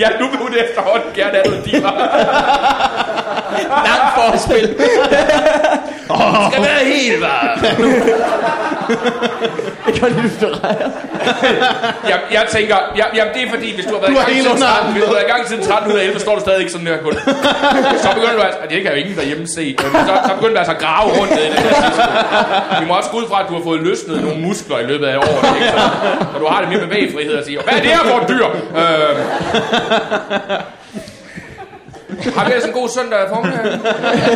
ja, 0.00 0.08
nu 0.20 0.28
vil 0.30 0.38
hun 0.38 0.54
efterhånden 0.54 1.10
gerne 1.14 1.30
have 1.30 1.44
noget 1.46 1.64
diva. 1.64 1.88
Langt 3.88 4.10
forspil. 4.16 4.66
Skal 6.52 6.62
være 6.62 6.84
helt 6.84 7.20
varm. 7.20 7.58
Jeg 9.86 9.94
kan 9.94 10.08
lide, 10.22 10.32
du 10.40 10.48
drejer. 10.60 10.90
Jeg, 12.08 12.18
jeg 12.32 12.44
tænker, 12.50 12.76
jeg, 12.96 13.06
jamen 13.16 13.34
det 13.34 13.42
er 13.46 13.50
fordi, 13.50 13.74
hvis 13.74 13.84
du 13.86 13.92
har 13.94 14.00
været 14.00 14.12
Du 14.12 14.18
i 14.18 14.22
gang 14.22 14.32
siden 14.36 14.50
under 14.52 14.66
13, 14.66 14.78
armen. 14.78 14.92
hvis 14.92 15.02
du 15.02 15.08
har 15.08 15.14
været 15.18 15.28
i 15.28 15.32
gang 15.34 15.42
siden 15.48 15.62
1311, 15.62 16.20
står 16.20 16.34
du 16.34 16.40
stadig 16.40 16.60
ikke 16.60 16.72
sådan 16.72 16.86
her 16.86 16.98
kun. 17.06 17.14
Så 18.04 18.08
begynder 18.16 18.36
du 18.38 18.42
altså, 18.48 18.60
at 18.64 18.68
det 18.70 18.82
kan 18.82 18.90
jo 18.94 18.96
ingen 19.02 19.16
derhjemme 19.20 19.46
se, 19.56 19.64
så, 19.80 19.86
så 20.28 20.32
begynder 20.38 20.54
du 20.56 20.60
altså 20.64 20.74
at 20.78 20.82
grave 20.86 21.08
rundt 21.18 21.32
i 21.32 21.34
det 21.44 21.52
der. 21.66 22.80
Vi 22.80 22.86
må 22.88 22.92
også 23.00 23.10
gå 23.10 23.16
ud 23.22 23.26
fra, 23.30 23.38
at 23.42 23.46
du 23.50 23.54
har 23.58 23.62
fået 23.68 23.80
løsnet 23.88 24.16
nogle 24.26 24.38
muskler 24.46 24.78
i 24.84 24.86
løbet 24.92 25.06
af 25.06 25.16
året, 25.16 25.44
ikke? 25.56 25.68
Så, 25.76 25.80
så 26.32 26.36
du 26.42 26.46
har 26.52 26.58
det 26.62 26.68
mere 26.72 26.80
bevægelighed 26.86 27.36
at 27.40 27.44
sige, 27.46 27.58
hvad 27.64 27.74
er 27.78 27.82
det 27.86 27.90
her 27.96 28.02
for 28.10 28.16
et 28.22 28.28
dyr? 28.32 28.46
Øh, 28.82 29.12
har 32.34 32.44
vi 32.46 32.52
ellers 32.52 32.64
en 32.64 32.72
god 32.72 32.88
søndag 32.88 33.18
formiddag? 33.28 33.78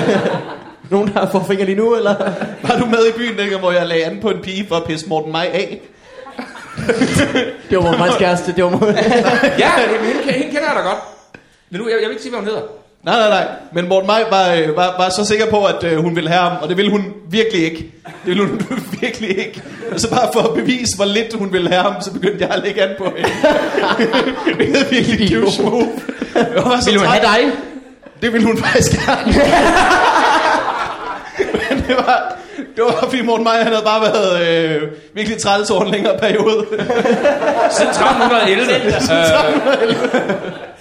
Nogen, 0.90 1.08
der 1.14 1.30
får 1.30 1.44
fingre 1.48 1.64
lige 1.64 1.76
nu, 1.76 1.94
eller? 1.96 2.14
Var 2.62 2.78
du 2.78 2.86
med 2.86 3.06
i 3.08 3.12
byen, 3.16 3.38
ikke, 3.38 3.56
hvor 3.56 3.72
jeg 3.72 3.86
lagde 3.86 4.04
an 4.04 4.18
på 4.20 4.30
en 4.30 4.40
pige 4.42 4.66
for 4.68 4.76
at 4.76 4.84
pisse 4.84 5.08
Morten 5.08 5.32
Maj 5.32 5.50
af? 5.52 5.80
Det 7.70 7.78
var 7.78 7.98
mig 7.98 8.10
kæreste, 8.18 8.52
det 8.56 8.64
var 8.64 8.70
mig. 8.70 8.80
Ja, 9.58 9.70
hende, 9.78 10.32
hende 10.32 10.46
kender 10.46 10.66
jeg 10.66 10.74
da 10.76 10.80
godt. 10.80 10.98
Men 11.70 11.80
nu, 11.80 11.88
jeg, 11.88 11.96
jeg 12.00 12.08
vil 12.08 12.10
ikke 12.10 12.22
sige, 12.22 12.30
hvad 12.30 12.40
hun 12.40 12.48
hedder. 12.48 12.62
Nej, 13.04 13.16
nej, 13.16 13.28
nej. 13.28 13.46
Men 13.72 13.88
Morten 13.88 14.06
Maj 14.06 14.24
var, 14.30 14.52
øh, 14.52 14.76
var, 14.76 14.94
var 14.98 15.08
så 15.08 15.24
sikker 15.24 15.46
på, 15.46 15.64
at 15.64 15.84
øh, 15.84 15.98
hun 15.98 16.16
ville 16.16 16.30
have 16.30 16.42
ham, 16.42 16.52
og 16.62 16.68
det 16.68 16.76
ville 16.76 16.90
hun 16.90 17.12
virkelig 17.30 17.64
ikke. 17.64 17.78
Det 18.04 18.12
ville 18.24 18.46
hun 18.46 18.60
virkelig 19.00 19.38
ikke. 19.38 19.62
Og 19.92 20.00
så 20.00 20.10
bare 20.10 20.28
for 20.32 20.40
at 20.40 20.54
bevise, 20.54 20.96
hvor 20.96 21.04
lidt 21.04 21.34
hun 21.34 21.52
ville 21.52 21.70
have 21.70 21.82
ham, 21.82 21.94
så 22.00 22.12
begyndte 22.12 22.44
jeg 22.44 22.50
at 22.50 22.62
lægge 22.62 22.82
an 22.82 22.90
på 22.98 23.04
hende. 23.04 23.30
det 24.58 24.80
er 24.80 24.88
virkelig 24.90 25.30
douche 25.30 25.62
move. 25.62 25.88
Jeg 26.34 26.64
var 26.64 26.80
så 26.80 26.90
Vil 26.90 26.98
hun 26.98 27.08
have 27.08 27.22
dig? 27.22 27.52
Det 28.22 28.32
ville 28.32 28.46
hun 28.46 28.58
faktisk 28.58 29.06
gerne. 29.06 29.34
Men 31.70 31.84
det 31.88 31.96
var, 31.96 32.36
det 32.76 32.84
var 32.84 33.00
fordi 33.00 33.22
Morten 33.22 33.44
Maj, 33.44 33.56
han 33.56 33.72
havde 33.72 33.84
bare 33.84 34.00
været 34.00 34.48
øh, 34.48 34.82
virkelig 35.14 35.38
træls 35.38 35.70
over 35.70 35.84
en 35.84 35.90
længere 35.90 36.18
periode. 36.18 36.66
Siden 37.70 37.90
1311. 37.90 38.72
øh, 39.82 40.71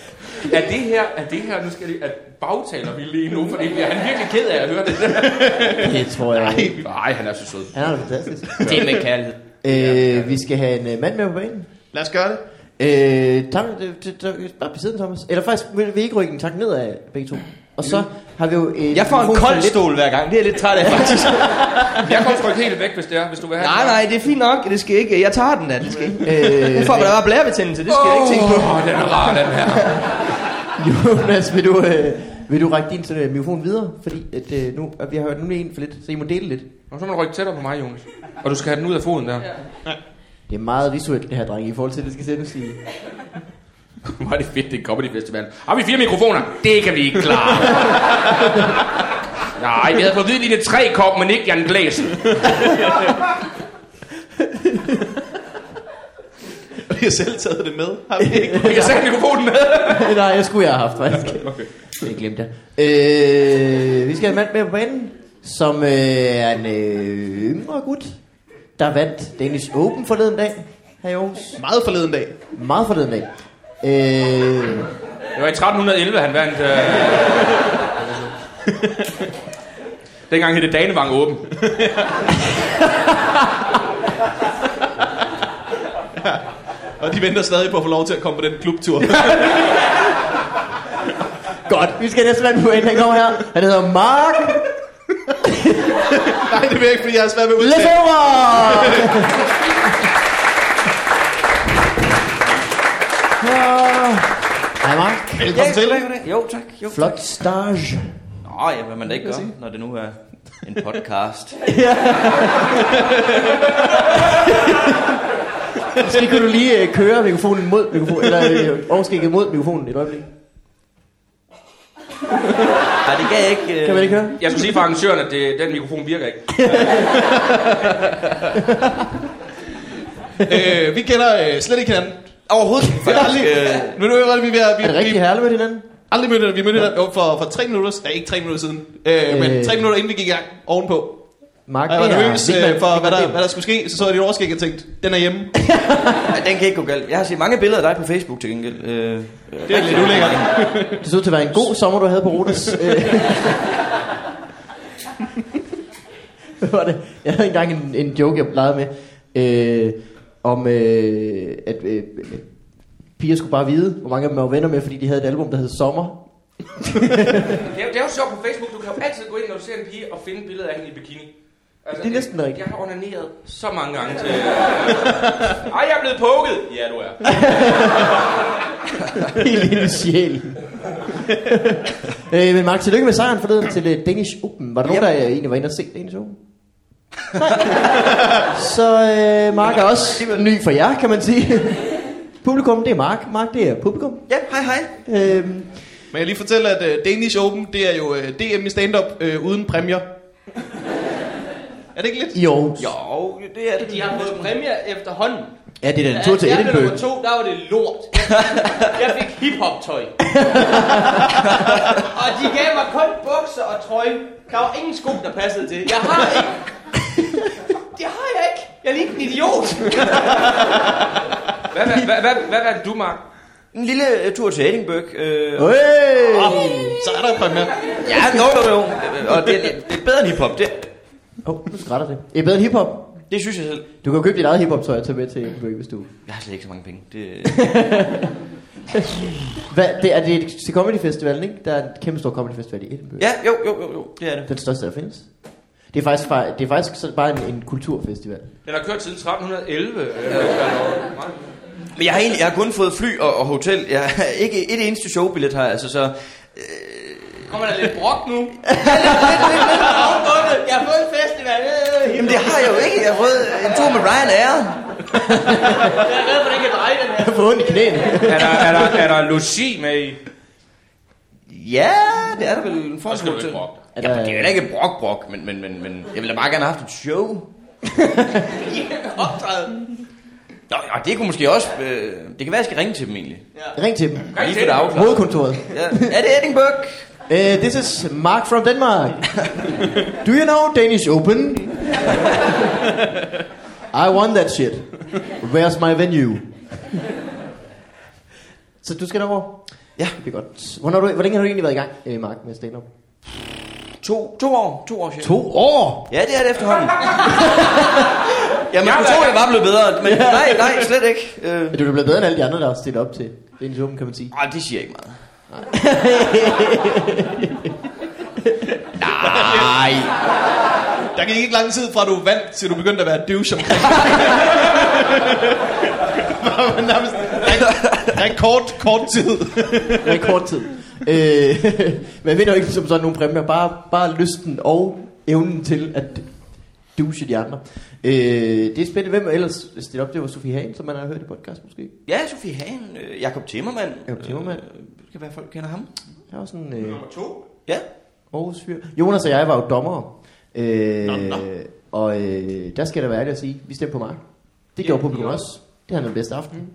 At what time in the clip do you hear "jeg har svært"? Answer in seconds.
97.15-97.47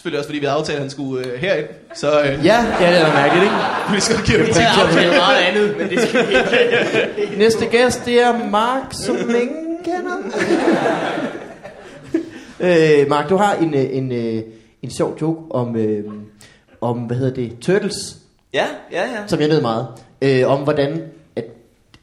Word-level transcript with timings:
Selvfølgelig 0.00 0.18
også, 0.18 0.28
fordi 0.28 0.38
vi 0.38 0.44
havde 0.46 0.58
aftalt, 0.58 0.76
at 0.76 0.82
han 0.82 0.90
skulle 0.90 1.26
øh, 1.26 1.40
herind. 1.40 1.66
Så 1.94 2.20
øh, 2.20 2.26
Ja, 2.26 2.64
ja, 2.80 2.90
det 2.92 3.00
er 3.00 3.12
mærkeligt, 3.14 3.44
ikke? 3.44 3.56
vi 3.94 4.00
skal 4.00 4.16
give 4.26 4.38
det 4.38 4.56
Jeg 4.56 4.70
har 4.70 4.86
aftalt 4.86 5.16
meget 5.16 5.36
andet, 5.48 5.78
men 5.78 5.88
det 5.88 6.00
skal 6.08 6.28
vi 6.28 6.34
ikke. 7.22 7.38
Næste 7.44 7.66
gæst, 7.66 8.04
det 8.04 8.22
er 8.22 8.50
Mark, 8.50 8.82
som 8.92 9.16
ingen 9.16 9.76
kender. 9.84 10.16
øh, 13.02 13.08
Mark, 13.08 13.28
du 13.28 13.36
har 13.36 13.54
en, 13.54 13.74
øh, 13.74 13.86
en, 13.90 14.12
øh, 14.12 14.42
en 14.82 14.90
sjov 14.90 15.18
joke 15.20 15.54
om, 15.54 15.76
øh, 15.76 16.04
om, 16.80 16.98
hvad 16.98 17.16
hedder 17.16 17.34
det, 17.34 17.58
Turtles, 17.60 18.16
Ja, 18.54 18.66
ja, 18.92 19.02
ja. 19.02 19.26
som 19.26 19.40
jeg 19.40 19.48
ved 19.48 19.60
meget. 19.60 19.86
Øh, 20.22 20.48
om 20.50 20.60
hvordan, 20.60 21.02
at, 21.36 21.44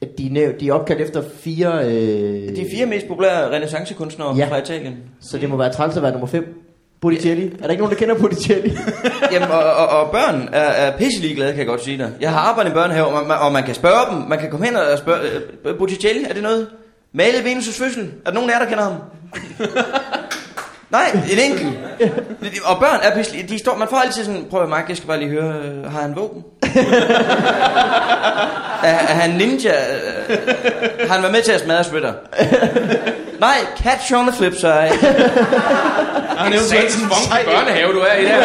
at 0.01 0.17
de, 0.17 0.43
er 0.43 0.51
de 0.51 0.67
er 0.69 0.73
opkaldt 0.73 1.01
efter 1.01 1.23
fire... 1.39 1.85
Øh, 1.85 2.55
De 2.55 2.65
fire 2.71 2.85
mest 2.85 3.07
populære 3.07 3.51
renaissancekunstnere 3.51 4.35
ja. 4.35 4.47
fra 4.47 4.57
Italien. 4.57 4.97
Så 5.21 5.37
det 5.37 5.49
må 5.49 5.57
være 5.57 5.73
træls 5.73 5.97
at 5.97 6.03
være 6.03 6.11
nummer 6.11 6.27
5. 6.27 6.66
Botticelli. 7.01 7.45
Er 7.45 7.63
der 7.63 7.69
ikke 7.69 7.83
nogen, 7.83 7.95
der 7.95 7.99
kender 7.99 8.15
Botticelli? 8.15 8.77
Jamen, 9.31 9.51
og, 9.51 9.63
og, 9.63 9.87
og 9.87 10.11
børn 10.11 10.49
er, 10.53 10.59
er 10.59 10.97
pisselig 10.97 11.35
glade, 11.35 11.51
kan 11.51 11.59
jeg 11.59 11.67
godt 11.67 11.83
sige 11.83 11.97
dig. 11.97 12.11
Jeg 12.21 12.31
har 12.31 12.39
arbejdet 12.39 12.69
i 12.69 12.71
en 12.71 12.75
børnehave, 12.75 13.05
og 13.07 13.27
man, 13.27 13.37
og 13.37 13.51
man 13.51 13.63
kan 13.63 13.75
spørge 13.75 14.11
dem. 14.15 14.23
Man 14.29 14.39
kan 14.39 14.49
komme 14.49 14.65
hen 14.65 14.75
og 14.75 14.97
spørge, 14.97 15.19
øh, 15.65 15.77
Botticelli, 15.77 16.23
er 16.29 16.33
det 16.33 16.43
noget? 16.43 16.67
Malet 17.13 17.39
Venus' 17.39 17.83
fødsel. 17.83 18.11
Er 18.25 18.29
der 18.29 18.33
nogen 18.33 18.49
af 18.49 18.53
jer, 18.53 18.59
der 18.59 18.69
kender 18.69 18.83
ham? 18.83 18.93
Nej, 20.89 21.11
en 21.31 21.39
enkelt. 21.51 21.79
Og 22.65 22.79
børn 22.79 22.99
er 23.03 23.15
pisselig. 23.15 23.49
De 23.49 23.59
står, 23.59 23.77
man 23.77 23.87
får 23.87 23.97
altid 23.97 24.25
sådan, 24.25 24.45
prøv 24.49 24.63
at 24.63 24.69
Mark, 24.69 24.89
jeg 24.89 24.97
skal 24.97 25.07
bare 25.07 25.19
lige 25.19 25.29
høre, 25.29 25.53
øh, 25.63 25.91
har 25.91 26.01
han 26.01 26.15
våben? 26.15 26.43
er, 28.83 28.89
er 28.89 29.13
han 29.13 29.29
ninja? 29.29 29.71
Øh, 30.29 30.37
Har 31.07 31.13
han 31.13 31.21
været 31.21 31.31
med 31.33 31.41
til 31.41 31.51
at 31.51 31.61
smadre 31.61 31.83
splitter? 31.83 32.13
Nej, 33.39 33.57
catch 33.83 34.13
on 34.13 34.27
the 34.27 34.35
flip 34.37 34.53
side. 34.53 34.71
Han 36.37 36.53
er 36.53 36.57
jo 36.57 36.63
sådan 36.63 36.81
Satans 36.81 36.95
en 36.95 37.01
funky 37.01 37.31
sej- 37.31 37.45
børnehave, 37.45 37.93
du 37.93 37.99
er 37.99 38.13
i 38.15 38.23
der. 38.25 38.37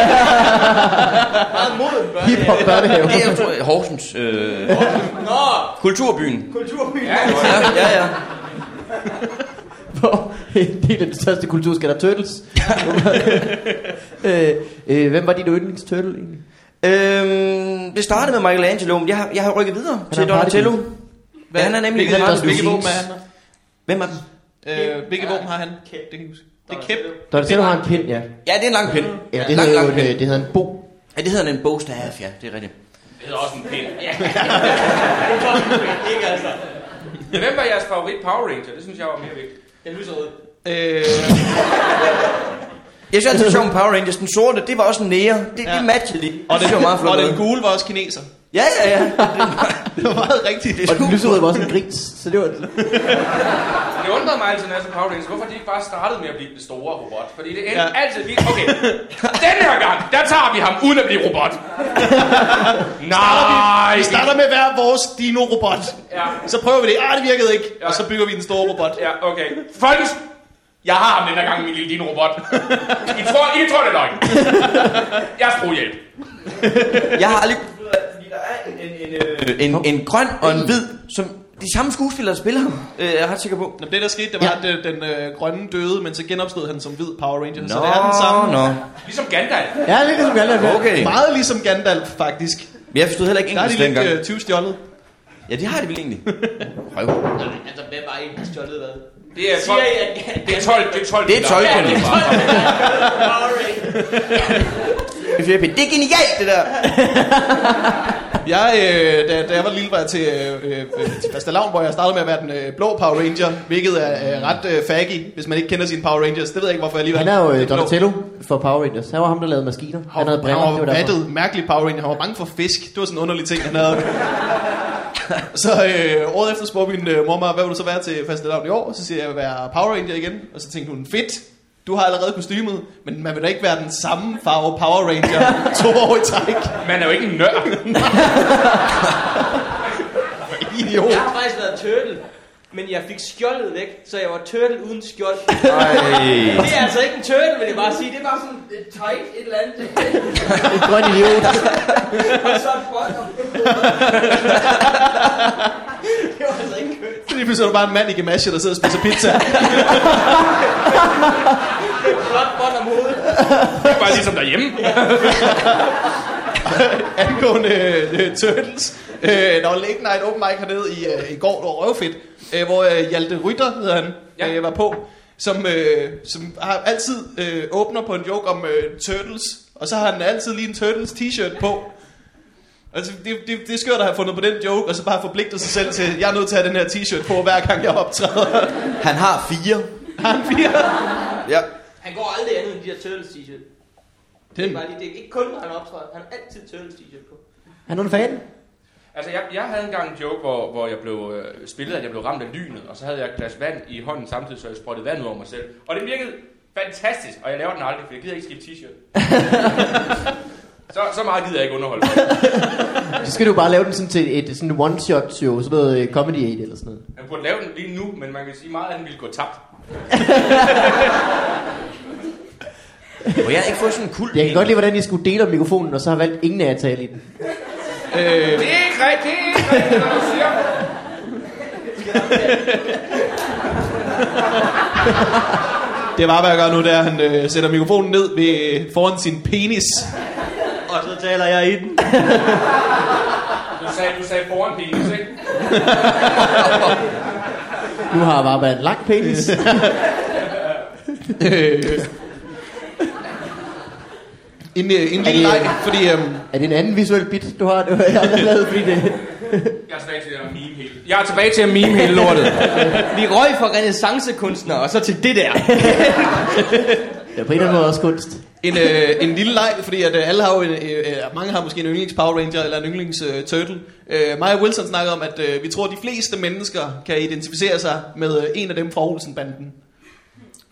Meget 1.52 1.72
moden 1.78 2.08
børn. 2.14 2.24
Hip-hop 2.24 2.58
børnehave. 2.64 3.06
Det 3.08 3.24
er 3.26 3.30
jo 3.30 3.36
tror 3.36 3.50
jeg, 3.52 3.64
Horsens 3.64 4.14
øh, 4.14 4.68
Nå, 4.68 5.34
kulturbyen. 5.80 6.44
kulturby. 6.52 7.04
Ja, 7.06 7.12
Ja, 7.12 7.90
ja, 7.90 7.98
ja. 8.02 8.08
Hvor 9.92 10.32
en 10.54 10.82
del 10.88 11.00
af 11.00 11.06
det 11.06 11.22
største 11.22 11.46
kulturskat 11.46 11.90
er 11.90 11.98
Turtles. 11.98 12.30
øh, 14.24 14.48
øh, 14.86 15.10
hvem 15.10 15.26
var 15.26 15.32
dit 15.32 15.44
yndlingsturtle 15.48 16.10
egentlig? 16.14 16.38
Øhm, 16.84 17.92
det 17.94 18.04
startede 18.04 18.40
med 18.40 18.50
Michelangelo, 18.50 18.98
men 18.98 19.08
jeg 19.08 19.16
har, 19.16 19.28
jeg 19.34 19.42
har 19.42 19.50
rykket 19.50 19.74
videre 19.74 20.00
er 20.10 20.14
til 20.14 20.28
Donatello. 20.28 20.70
partybil. 20.70 20.86
Ja, 21.54 21.60
han 21.60 21.74
er 21.74 21.80
nemlig 21.80 22.06
Hvilke, 22.08 22.12
han 22.24 22.34
har 22.34 22.40
hvilke 22.44 22.62
det. 22.62 22.70
våben 22.70 22.82
er 22.86 22.88
han? 23.06 23.14
Hvem 23.86 24.00
er 24.00 24.06
dem? 24.06 24.14
Øh, 24.66 25.02
hvilke 25.08 25.28
våben 25.28 25.46
har 25.46 25.56
han? 25.58 25.68
Det 25.68 25.90
kan 26.10 26.20
jeg 26.20 26.28
huske. 26.28 26.44
Det 26.70 26.76
er 26.76 26.80
kæp. 26.82 26.98
Donatello 27.32 27.62
har 27.62 27.76
en 27.76 27.82
pind, 27.84 28.04
ja. 28.08 28.20
Ja, 28.46 28.52
det 28.54 28.62
er 28.62 28.66
en 28.66 28.72
lang 28.72 28.92
pind. 28.92 29.06
Ja, 29.32 29.38
det 29.48 29.56
lang, 29.56 29.68
hedder 29.68 29.82
jo 29.82 29.88
lang 29.88 30.00
en, 30.00 30.18
det 30.18 30.26
hedder 30.26 30.46
en 30.46 30.52
bo. 30.52 30.90
Ja, 31.16 31.22
det 31.22 31.30
hedder 31.30 31.50
en 31.52 31.60
bogstav, 31.62 31.94
ja, 32.20 32.26
det 32.40 32.48
er 32.50 32.54
rigtigt. 32.54 32.72
Det 33.18 33.26
hedder 33.26 33.38
også 33.38 33.56
en 33.56 33.62
pind. 33.70 33.86
Ikke 36.14 36.26
altså. 36.26 36.46
Hvem 37.30 37.56
var 37.56 37.62
jeres 37.62 37.84
favorit 37.88 38.14
Power 38.22 38.48
Ranger? 38.48 38.72
Det 38.76 38.82
synes 38.82 38.98
jeg 38.98 39.06
var 39.06 39.16
mere 39.18 39.34
vigtigt. 39.34 39.60
Jeg 39.84 39.92
lyser 39.92 40.12
ud. 40.12 40.28
Øh, 40.66 40.72
Jeg 43.12 43.22
synes 43.22 43.26
altid, 43.26 43.44
det 43.44 43.52
sjovt 43.52 43.72
Power 43.72 43.92
Rangers. 43.92 44.16
Den 44.16 44.28
sorte, 44.34 44.62
det 44.66 44.78
var 44.78 44.84
også 44.84 45.02
en 45.02 45.08
nære. 45.08 45.44
Det, 45.56 45.64
Ja. 45.64 45.76
det 45.76 45.84
matchede 45.84 46.20
lige. 46.20 46.40
og, 46.48 46.60
det 46.60 46.68
den, 46.68 46.74
var 46.76 46.82
meget 46.82 47.00
flot. 47.00 47.16
og 47.16 47.22
den 47.22 47.36
gule 47.36 47.62
var 47.62 47.68
også 47.68 47.86
kineser. 47.86 48.20
Ja, 48.54 48.64
ja, 48.84 48.90
ja. 48.90 48.98
Det 49.96 50.04
var 50.04 50.14
meget 50.14 50.40
rigtigt. 50.50 50.90
Og 50.90 50.96
den 50.98 51.10
lyserøde 51.12 51.42
var 51.42 51.48
også 51.48 51.60
en 51.60 51.70
gris, 51.70 51.94
så 52.22 52.30
det 52.30 52.38
var... 52.40 52.46
Det 54.04 54.10
undrede 54.18 54.38
mig 54.42 54.48
altid, 54.52 54.66
så 54.86 54.88
Power 54.96 55.08
Rangers, 55.10 55.26
hvorfor 55.26 55.44
de 55.48 55.54
ikke 55.58 55.66
bare 55.66 55.82
startede 55.90 56.20
med 56.20 56.28
at 56.28 56.36
blive 56.36 56.50
den 56.54 56.60
store 56.68 56.92
robot. 57.02 57.28
Fordi 57.36 57.50
det 57.56 57.62
endte 57.68 57.80
Ja. 57.80 58.00
altid 58.02 58.20
lige, 58.30 58.38
okay, 58.50 58.66
den 59.46 59.56
her 59.66 59.74
gang, 59.86 59.96
der 60.14 60.22
tager 60.32 60.48
vi 60.54 60.60
ham 60.66 60.74
uden 60.86 60.98
at 60.98 61.06
blive 61.06 61.20
robot. 61.28 61.52
Nej, 63.16 63.96
Vi 63.96 64.02
starter 64.02 64.34
med 64.36 64.46
hver 64.52 64.66
vores 64.82 65.02
dino-robot. 65.18 65.84
Ja. 66.12 66.26
Så 66.46 66.56
prøver 66.64 66.80
vi 66.80 66.86
det. 66.86 66.96
Ah, 67.06 67.16
det 67.16 67.24
virkede 67.30 67.50
ikke. 67.52 67.66
Ja. 67.80 67.86
Og 67.86 67.94
så 67.94 68.08
bygger 68.08 68.26
vi 68.26 68.32
den 68.34 68.42
store 68.42 68.62
robot. 68.70 68.92
Ja, 69.06 69.10
okay. 69.30 69.46
Folkens, 69.80 70.10
jeg 70.84 70.94
har 70.94 71.10
ham 71.18 71.28
den 71.28 71.36
her 71.38 71.44
gang, 71.50 71.64
min 71.64 71.74
lille 71.74 71.88
dino-robot. 71.94 72.32
I 73.20 73.22
tror, 73.30 73.44
I 73.58 73.60
tror, 73.70 73.80
det 73.84 73.90
er 73.92 73.96
løgn. 74.00 74.14
Jeg 75.40 75.46
er 75.48 75.54
skruehjælp. 75.58 75.94
Jeg 77.20 77.28
har 77.28 77.38
aldrig... 77.40 77.58
Der 78.32 78.38
er 78.38 78.70
en, 78.70 78.78
en, 79.60 79.62
en, 79.74 79.74
en, 79.74 79.84
en 79.94 80.04
grøn 80.04 80.26
og 80.42 80.52
en 80.52 80.64
hvid, 80.64 80.82
som 81.16 81.24
de 81.60 81.66
samme 81.76 81.92
skuespillere 81.92 82.36
spiller 82.36 82.60
ham. 82.60 82.78
Øh, 82.98 83.06
jeg 83.06 83.14
er 83.18 83.26
ret 83.32 83.40
sikker 83.40 83.58
på. 83.58 83.76
Nå, 83.80 83.86
Det 83.90 84.02
der 84.02 84.08
skete, 84.08 84.32
det 84.32 84.40
var, 84.40 84.58
at 84.62 84.64
øh, 84.64 84.84
den 84.84 84.94
øh, 85.04 85.34
grønne 85.38 85.68
døde, 85.72 86.00
men 86.02 86.14
så 86.14 86.24
genopstod 86.24 86.66
han 86.66 86.80
som 86.80 86.92
hvid 86.92 87.06
Power 87.20 87.40
Ranger. 87.44 87.68
så 87.68 87.74
Nå, 87.74 87.80
det 87.80 87.88
er 87.88 88.02
den 88.02 88.12
samme. 88.22 88.52
nå. 88.52 88.74
Ligesom 89.06 89.24
Gandalf. 89.30 89.68
Ja, 89.88 89.98
er 90.00 90.04
ligesom 90.04 90.34
Gandalf. 90.34 90.74
Okay. 90.76 91.02
Meget 91.02 91.32
ligesom 91.34 91.60
Gandalf, 91.60 92.08
faktisk. 92.08 92.58
Men 92.92 93.00
jeg 93.00 93.08
forstod 93.08 93.26
heller 93.26 93.40
ikke 93.42 93.54
Der 93.54 93.60
er 93.60 93.68
de 93.68 93.74
engelsk 93.74 93.88
lidt 93.88 93.96
dengang. 93.96 94.18
øh, 94.18 94.24
20 94.24 94.40
stjålet. 94.40 94.76
Ja, 95.50 95.56
det 95.56 95.66
har 95.66 95.80
de 95.80 95.88
vel 95.88 95.98
egentlig. 95.98 96.20
Røv. 96.96 97.06
Nej, 97.06 97.16
altså, 97.68 97.82
hvem 97.90 98.02
var 98.10 98.18
egentlig 98.22 98.46
stjålet 98.52 98.78
hvad? 98.78 98.88
Det 99.36 99.54
er 99.54 99.58
Siger 99.60 99.76
12. 99.76 99.82
I, 100.16 100.18
at... 100.40 100.46
Det 100.46 100.56
er 100.56 100.60
12. 100.62 100.92
Det 100.92 101.02
er 101.02 101.06
12. 101.06 101.26
Det 101.26 101.38
er 101.38 101.42
12 101.48 101.64
Ja, 101.64 101.74
kun. 101.74 101.84
det 101.90 101.96
er 101.96 102.00
12. 102.00 102.10
Det 105.76 105.84
er 105.86 105.90
genialt, 105.90 106.34
det 106.38 106.46
der. 106.46 106.62
Jeg, 108.46 108.74
øh, 108.76 109.28
da, 109.28 109.46
da 109.48 109.54
jeg 109.54 109.64
var 109.64 109.70
lille, 109.70 109.90
var 109.90 109.98
jeg 109.98 110.06
til, 110.06 110.20
øh, 110.20 110.78
øh, 110.78 111.20
til 111.20 111.30
fastelavn, 111.32 111.70
hvor 111.70 111.80
jeg 111.82 111.92
startede 111.92 112.14
med 112.14 112.20
at 112.20 112.26
være 112.26 112.40
den 112.40 112.50
øh, 112.50 112.72
blå 112.76 112.96
Power 112.96 113.18
Ranger, 113.18 113.48
hvilket 113.68 114.08
er 114.08 114.36
øh, 114.36 114.42
ret 114.42 114.64
øh, 114.64 114.82
faggy, 114.86 115.34
hvis 115.34 115.48
man 115.48 115.58
ikke 115.58 115.68
kender 115.68 115.86
sine 115.86 116.02
Power 116.02 116.22
Rangers. 116.22 116.50
Det 116.50 116.56
ved 116.56 116.62
jeg 116.62 116.70
ikke, 116.70 116.80
hvorfor 116.82 116.98
jeg 116.98 117.06
lige 117.06 117.18
Han 117.18 117.28
er 117.28 117.38
jo 117.38 117.50
øh. 117.50 117.68
Donatello 117.68 118.10
for 118.48 118.58
Power 118.58 118.82
Rangers. 118.82 119.10
Han 119.10 119.20
var 119.20 119.26
ham, 119.26 119.40
der 119.40 119.46
lavede 119.46 119.64
maskiner. 119.64 120.00
Han 120.12 120.26
havde 120.26 120.40
briller, 120.42 120.60
han 120.60 120.72
det 120.72 120.80
var 120.80 120.86
var 120.86 120.94
vattet, 120.94 121.30
mærkelig 121.30 121.66
Power 121.66 121.80
Ranger. 121.80 122.00
Han 122.00 122.10
var 122.10 122.16
bange 122.16 122.34
for 122.34 122.48
fisk. 122.56 122.80
Det 122.80 122.96
var 122.96 123.04
sådan 123.04 123.18
en 123.18 123.22
underlig 123.22 123.46
ting, 123.46 123.62
han 123.62 123.76
havde. 123.76 123.96
så 125.64 125.70
øh, 125.84 126.36
året 126.36 126.52
efter 126.52 126.66
spurgte 126.66 126.96
min 126.96 127.08
øh, 127.08 127.26
mor 127.26 127.38
mig, 127.38 127.52
hvad 127.52 127.64
vil 127.64 127.70
du 127.70 127.76
så 127.76 127.84
være 127.84 128.02
til 128.02 128.14
fastelavn 128.28 128.66
i 128.66 128.68
år? 128.68 128.92
Så 128.92 129.04
siger 129.06 129.18
jeg, 129.18 129.28
jeg 129.28 129.34
vil 129.34 129.42
være 129.42 129.70
Power 129.74 129.92
Ranger 129.94 130.14
igen. 130.14 130.32
Og 130.54 130.60
så 130.60 130.70
tænkte 130.70 130.90
hun, 130.94 131.06
fedt. 131.10 131.32
Du 131.86 131.94
har 131.96 132.04
allerede 132.04 132.32
kostymet, 132.32 132.80
men 133.04 133.22
man 133.22 133.34
vil 133.34 133.42
da 133.42 133.48
ikke 133.48 133.62
være 133.62 133.78
den 133.80 133.92
samme 134.02 134.38
farve 134.44 134.78
Power 134.78 135.02
Ranger 135.08 135.74
to 135.82 135.88
år 135.88 136.16
i 136.16 136.20
træk. 136.24 136.56
Man 136.88 137.00
er 137.02 137.04
jo 137.06 137.10
ikke 137.10 137.26
en 137.26 137.32
nørd. 137.38 137.66
Idiot. 140.78 141.10
Jeg 141.10 141.20
har 141.20 141.32
faktisk 141.34 141.56
været 141.58 141.80
turtle, 141.80 142.18
men 142.72 142.90
jeg 142.90 143.02
fik 143.08 143.18
skjoldet 143.18 143.74
væk, 143.74 144.00
så 144.10 144.18
jeg 144.18 144.30
var 144.30 144.40
turtle 144.44 144.84
uden 144.84 145.02
skjold. 145.02 145.38
Ej. 145.48 145.92
Det 146.64 146.76
er 146.76 146.82
altså 146.82 147.00
ikke 147.00 147.14
en 147.16 147.22
turtle, 147.22 147.54
vil 147.58 147.66
jeg 147.66 147.76
bare 147.76 147.94
sige. 147.96 148.10
Det 148.10 148.18
er 148.18 148.24
bare 148.30 148.40
sådan 148.40 148.58
et 148.80 148.86
tight 148.92 149.24
et 149.38 149.44
eller 149.44 149.58
andet. 149.62 149.80
En 150.74 150.80
grøn 150.88 151.04
idiot. 151.12 151.44
Og 152.44 152.60
så 152.64 152.68
et 152.80 152.86
bottom. 152.92 153.26
det 156.38 156.46
var 156.48 156.54
altså 156.62 156.76
ikke 156.82 156.94
kønt. 157.02 157.30
Så 157.30 157.31
lige 157.42 157.46
pludselig 157.48 157.64
er 157.64 157.68
du 157.68 157.72
bare 157.72 157.88
en 157.88 157.94
mand 157.94 158.10
i 158.10 158.12
gamasje, 158.12 158.52
der 158.52 158.58
sidder 158.58 158.76
og 158.76 158.82
spiser 158.82 159.00
pizza. 159.02 159.28
Flot 162.30 162.46
bånd 162.58 162.76
om 162.80 162.84
hovedet. 162.84 163.16
Det 163.82 163.90
er 163.90 163.98
bare 163.98 164.12
ligesom 164.14 164.34
derhjemme. 164.34 164.72
angående 167.24 168.08
uh, 168.12 168.18
Turtles. 168.36 168.96
Uh, 169.22 169.28
der 169.28 169.68
var 169.68 169.76
Late 169.76 170.02
Night 170.02 170.22
Open 170.24 170.42
Mic 170.48 170.58
hernede 170.58 170.84
i, 170.92 171.06
uh, 171.06 171.32
i 171.32 171.36
går, 171.36 171.54
det 171.60 171.64
var 171.64 171.86
røvfedt, 171.86 172.16
uh, 172.54 172.66
hvor 172.66 172.84
uh, 172.84 173.10
Hjalte 173.10 173.40
Rytter, 173.44 173.72
hedder 173.74 173.94
han, 173.94 174.14
Ja. 174.38 174.46
ja. 174.46 174.58
uh, 174.58 174.62
var 174.62 174.70
på, 174.70 174.94
som, 175.38 175.56
uh, 175.56 176.10
som 176.24 176.54
har 176.60 176.82
altid 176.86 177.18
uh, 177.38 177.80
åbner 177.80 178.02
på 178.06 178.14
en 178.14 178.22
joke 178.28 178.48
om 178.48 178.58
uh, 178.62 178.98
Turtles, 179.00 179.42
og 179.74 179.88
så 179.88 179.96
har 179.96 180.12
han 180.12 180.22
altid 180.22 180.54
lige 180.54 180.68
en 180.68 180.74
Turtles 180.74 181.12
t-shirt 181.12 181.58
på. 181.60 181.91
Altså, 182.94 183.12
det, 183.24 183.38
det, 183.46 183.58
det 183.66 183.74
er 183.74 183.78
skørt 183.78 184.00
at 184.00 184.04
have 184.04 184.16
fundet 184.16 184.34
på 184.34 184.40
den 184.40 184.62
joke, 184.64 184.88
og 184.88 184.94
så 184.94 185.04
bare 185.04 185.22
forpligtet 185.22 185.60
sig 185.60 185.70
selv 185.70 185.92
til, 185.92 186.18
jeg 186.18 186.30
er 186.30 186.34
nødt 186.34 186.48
til 186.48 186.56
at 186.56 186.62
have 186.62 186.68
den 186.74 186.80
her 186.80 186.88
t-shirt 186.88 187.26
på, 187.26 187.42
hver 187.42 187.60
gang 187.66 187.82
jeg 187.84 187.90
optræder. 187.90 188.66
Han 189.02 189.14
har 189.14 189.46
fire. 189.50 189.76
Har 190.18 190.32
han 190.36 190.56
fire? 190.56 190.70
Ja. 191.48 191.60
Han 192.00 192.14
går 192.14 192.34
aldrig 192.38 192.58
andet 192.58 192.74
end 192.74 192.82
de 192.84 192.86
her 192.90 192.94
Turtles 193.02 193.26
t-shirt. 193.26 193.62
Det 194.56 194.62
er 194.62 194.66
Den, 194.66 194.74
bare 194.74 194.86
lige, 194.88 194.98
det 195.00 195.06
er 195.08 195.14
ikke 195.14 195.30
kun, 195.30 195.46
når 195.52 195.60
han 195.60 195.70
optræder. 195.70 196.06
Han 196.14 196.22
har 196.22 196.36
altid 196.38 196.60
Turtles 196.68 196.94
t-shirt 196.94 197.28
på. 197.30 197.34
Han 197.86 197.98
er 197.98 198.02
en 198.02 198.10
fan. 198.10 198.40
Altså, 199.14 199.30
jeg, 199.30 199.42
jeg 199.52 199.62
havde 199.62 199.84
engang 199.84 200.10
en 200.10 200.16
joke, 200.20 200.40
hvor, 200.40 200.72
hvor 200.72 200.86
jeg 200.86 200.98
blev 200.98 201.32
øh, 201.34 201.68
spillet, 201.68 201.94
at 201.94 202.02
jeg 202.02 202.10
blev 202.10 202.22
ramt 202.22 202.42
af 202.42 202.48
lynet, 202.52 202.82
og 202.88 202.96
så 202.96 203.04
havde 203.04 203.18
jeg 203.18 203.28
et 203.28 203.36
glas 203.36 203.60
vand 203.60 203.82
i 203.88 204.00
hånden 204.00 204.26
samtidig, 204.26 204.60
så 204.60 204.68
jeg 204.68 204.76
sprøjtede 204.76 205.04
vand 205.06 205.20
ud 205.22 205.26
over 205.26 205.36
mig 205.38 205.46
selv. 205.46 205.64
Og 205.88 205.96
det 205.96 206.04
virkede 206.06 206.30
fantastisk, 206.78 207.38
og 207.44 207.50
jeg 207.50 207.58
laver 207.58 207.72
den 207.74 207.82
aldrig, 207.82 208.04
for 208.06 208.14
jeg 208.14 208.22
gider 208.22 208.34
ikke 208.34 208.46
skifte 208.46 208.70
t-shirt. 208.70 208.94
så, 210.90 211.00
så 211.14 211.20
meget 211.24 211.44
gider 211.44 211.56
jeg 211.56 211.64
ikke 211.64 211.74
underholde. 211.76 212.06
Så 213.26 213.32
skal 213.32 213.46
du 213.46 213.52
bare 213.54 213.70
lave 213.70 213.84
den 213.84 213.92
sådan 213.92 214.08
til 214.08 214.38
et 214.38 214.56
sådan 214.56 214.70
one-shot 214.70 215.34
show, 215.36 215.62
sådan 215.62 215.78
noget 215.78 215.98
øh, 215.98 216.08
Comedy 216.12 216.36
8 216.50 216.62
eller 216.62 216.76
sådan 216.76 216.86
noget. 216.86 217.00
Jeg 217.16 217.24
burde 217.28 217.42
lave 217.42 217.56
den 217.60 217.68
lige 217.76 217.96
nu, 217.96 218.04
men 218.20 218.32
man 218.32 218.44
kan 218.44 218.54
sige 218.60 218.72
meget, 218.72 218.86
at 218.90 218.96
den 218.98 219.04
ville 219.04 219.18
gå 219.18 219.26
tabt. 219.32 219.58
Må 223.44 223.50
jeg 223.50 223.62
ikke 223.68 223.78
få 223.78 223.90
sådan 223.90 224.04
en 224.08 224.14
kult? 224.14 224.36
Jeg 224.36 224.44
kan 224.46 224.54
godt 224.54 224.66
lide, 224.68 224.74
hvordan 224.80 224.96
I 224.96 225.02
skulle 225.02 225.24
dele 225.24 225.44
om 225.44 225.50
mikrofonen, 225.50 225.94
og 225.94 226.00
så 226.00 226.10
har 226.10 226.16
valgt 226.16 226.44
ingen 226.44 226.60
af 226.60 226.64
jer 226.64 226.74
at 226.74 226.80
tale 226.80 227.02
i 227.02 227.06
den. 227.06 227.22
øh, 228.14 228.20
Det 228.20 228.44
er 228.44 228.50
ikke 228.52 228.68
rigtigt, 229.10 229.36
det 229.56 229.64
er 229.70 229.76
ikke 229.76 229.84
rigtigt, 229.84 230.00
hvad 230.02 230.10
du 230.20 230.26
siger. 230.32 230.48
det 236.18 236.28
var, 236.28 236.40
hvad 236.40 236.50
jeg 236.50 236.58
gør 236.58 236.72
nu, 236.76 236.82
det 236.82 236.92
er, 236.92 236.98
at 236.98 237.04
han 237.04 237.20
øh, 237.20 237.50
sætter 237.50 237.70
mikrofonen 237.70 238.10
ned 238.10 238.34
ved, 238.36 238.80
foran 238.94 239.18
sin 239.18 239.42
penis. 239.42 239.84
Og 240.92 240.98
så 241.02 241.26
taler 241.26 241.44
jeg 241.46 241.68
i 241.68 241.76
den. 241.76 241.88
Du 243.80 243.86
sagde, 243.96 244.10
du 244.20 244.24
sagde 244.28 244.42
foran 244.48 244.72
penis, 244.78 245.06
ikke? 245.12 245.26
Nu 248.14 248.20
har 248.20 248.34
jeg 248.34 248.44
bare 248.44 248.62
været 248.62 248.76
en 248.76 248.82
lang 248.82 248.98
penis. 249.06 249.50
Øh, 251.40 251.82
en, 254.74 254.90
øh, 254.90 255.12
en 255.12 255.20
Er 255.20 255.24
lille 255.24 255.24
det- 255.24 255.36
leg, 255.36 255.70
fordi 255.82 256.10
øhm, 256.10 256.34
er 256.52 256.58
det 256.58 256.64
en 256.64 256.72
anden 256.72 256.96
visuel 256.96 257.24
bit, 257.24 257.46
du 257.60 257.66
har? 257.66 257.82
Det 257.82 257.96
har 257.96 258.04
jeg 258.04 258.22
aldrig 258.22 258.44
lavet, 258.44 258.66
fordi 258.68 258.80
det... 258.84 259.12
Jeg 259.52 259.96
er 259.96 259.98
tilbage 260.00 260.20
til 260.22 260.30
at 260.34 260.52
meme 260.52 260.74
hele. 260.76 260.90
Jeg 261.08 261.20
er 261.20 261.24
tilbage 261.24 261.50
til 261.54 261.62
at 261.62 261.68
meme 261.68 261.86
hele 261.98 262.14
lortet. 262.14 262.44
Vi 263.16 263.26
røg 263.26 263.48
fra 263.58 263.66
renaissancekunstnere, 263.68 264.78
og 264.80 264.90
så 264.90 265.00
til 265.00 265.22
det 265.22 265.36
der. 265.36 265.52
Det 265.52 267.40
er 267.40 267.44
på 267.44 267.52
en 267.52 267.58
eller 267.58 267.62
anden 267.62 267.72
måde 267.72 267.86
også 267.86 268.00
kunst. 268.00 268.28
En, 268.62 268.78
øh, 268.78 269.10
en 269.20 269.34
lille 269.34 269.52
leg, 269.52 269.74
fordi 269.82 270.02
at 270.02 270.16
øh, 270.16 270.28
alle 270.28 270.42
har 270.42 270.54
jo 270.54 270.60
en, 270.60 270.70
øh, 270.70 270.98
øh, 270.98 271.34
mange 271.34 271.52
har 271.52 271.62
måske 271.62 271.80
en 271.80 271.86
yndlings 271.86 272.14
Power 272.14 272.38
Ranger 272.38 272.62
eller 272.62 272.78
en 272.78 272.84
yndlings 272.84 273.22
øh, 273.22 273.44
Turtle. 273.44 273.80
Øh, 274.10 274.38
og 274.40 274.62
Wilson 274.62 274.86
snakkede 274.86 275.14
om, 275.14 275.22
at 275.22 275.38
øh, 275.38 275.62
vi 275.62 275.68
tror, 275.68 275.84
at 275.84 275.90
de 275.90 275.96
fleste 276.02 276.36
mennesker 276.36 277.02
kan 277.06 277.22
identificere 277.22 277.78
sig 277.78 278.02
med 278.16 278.38
øh, 278.38 278.44
en 278.54 278.70
af 278.70 278.76
dem 278.76 278.92
fra 278.92 279.06
Olsen-banden. 279.06 279.72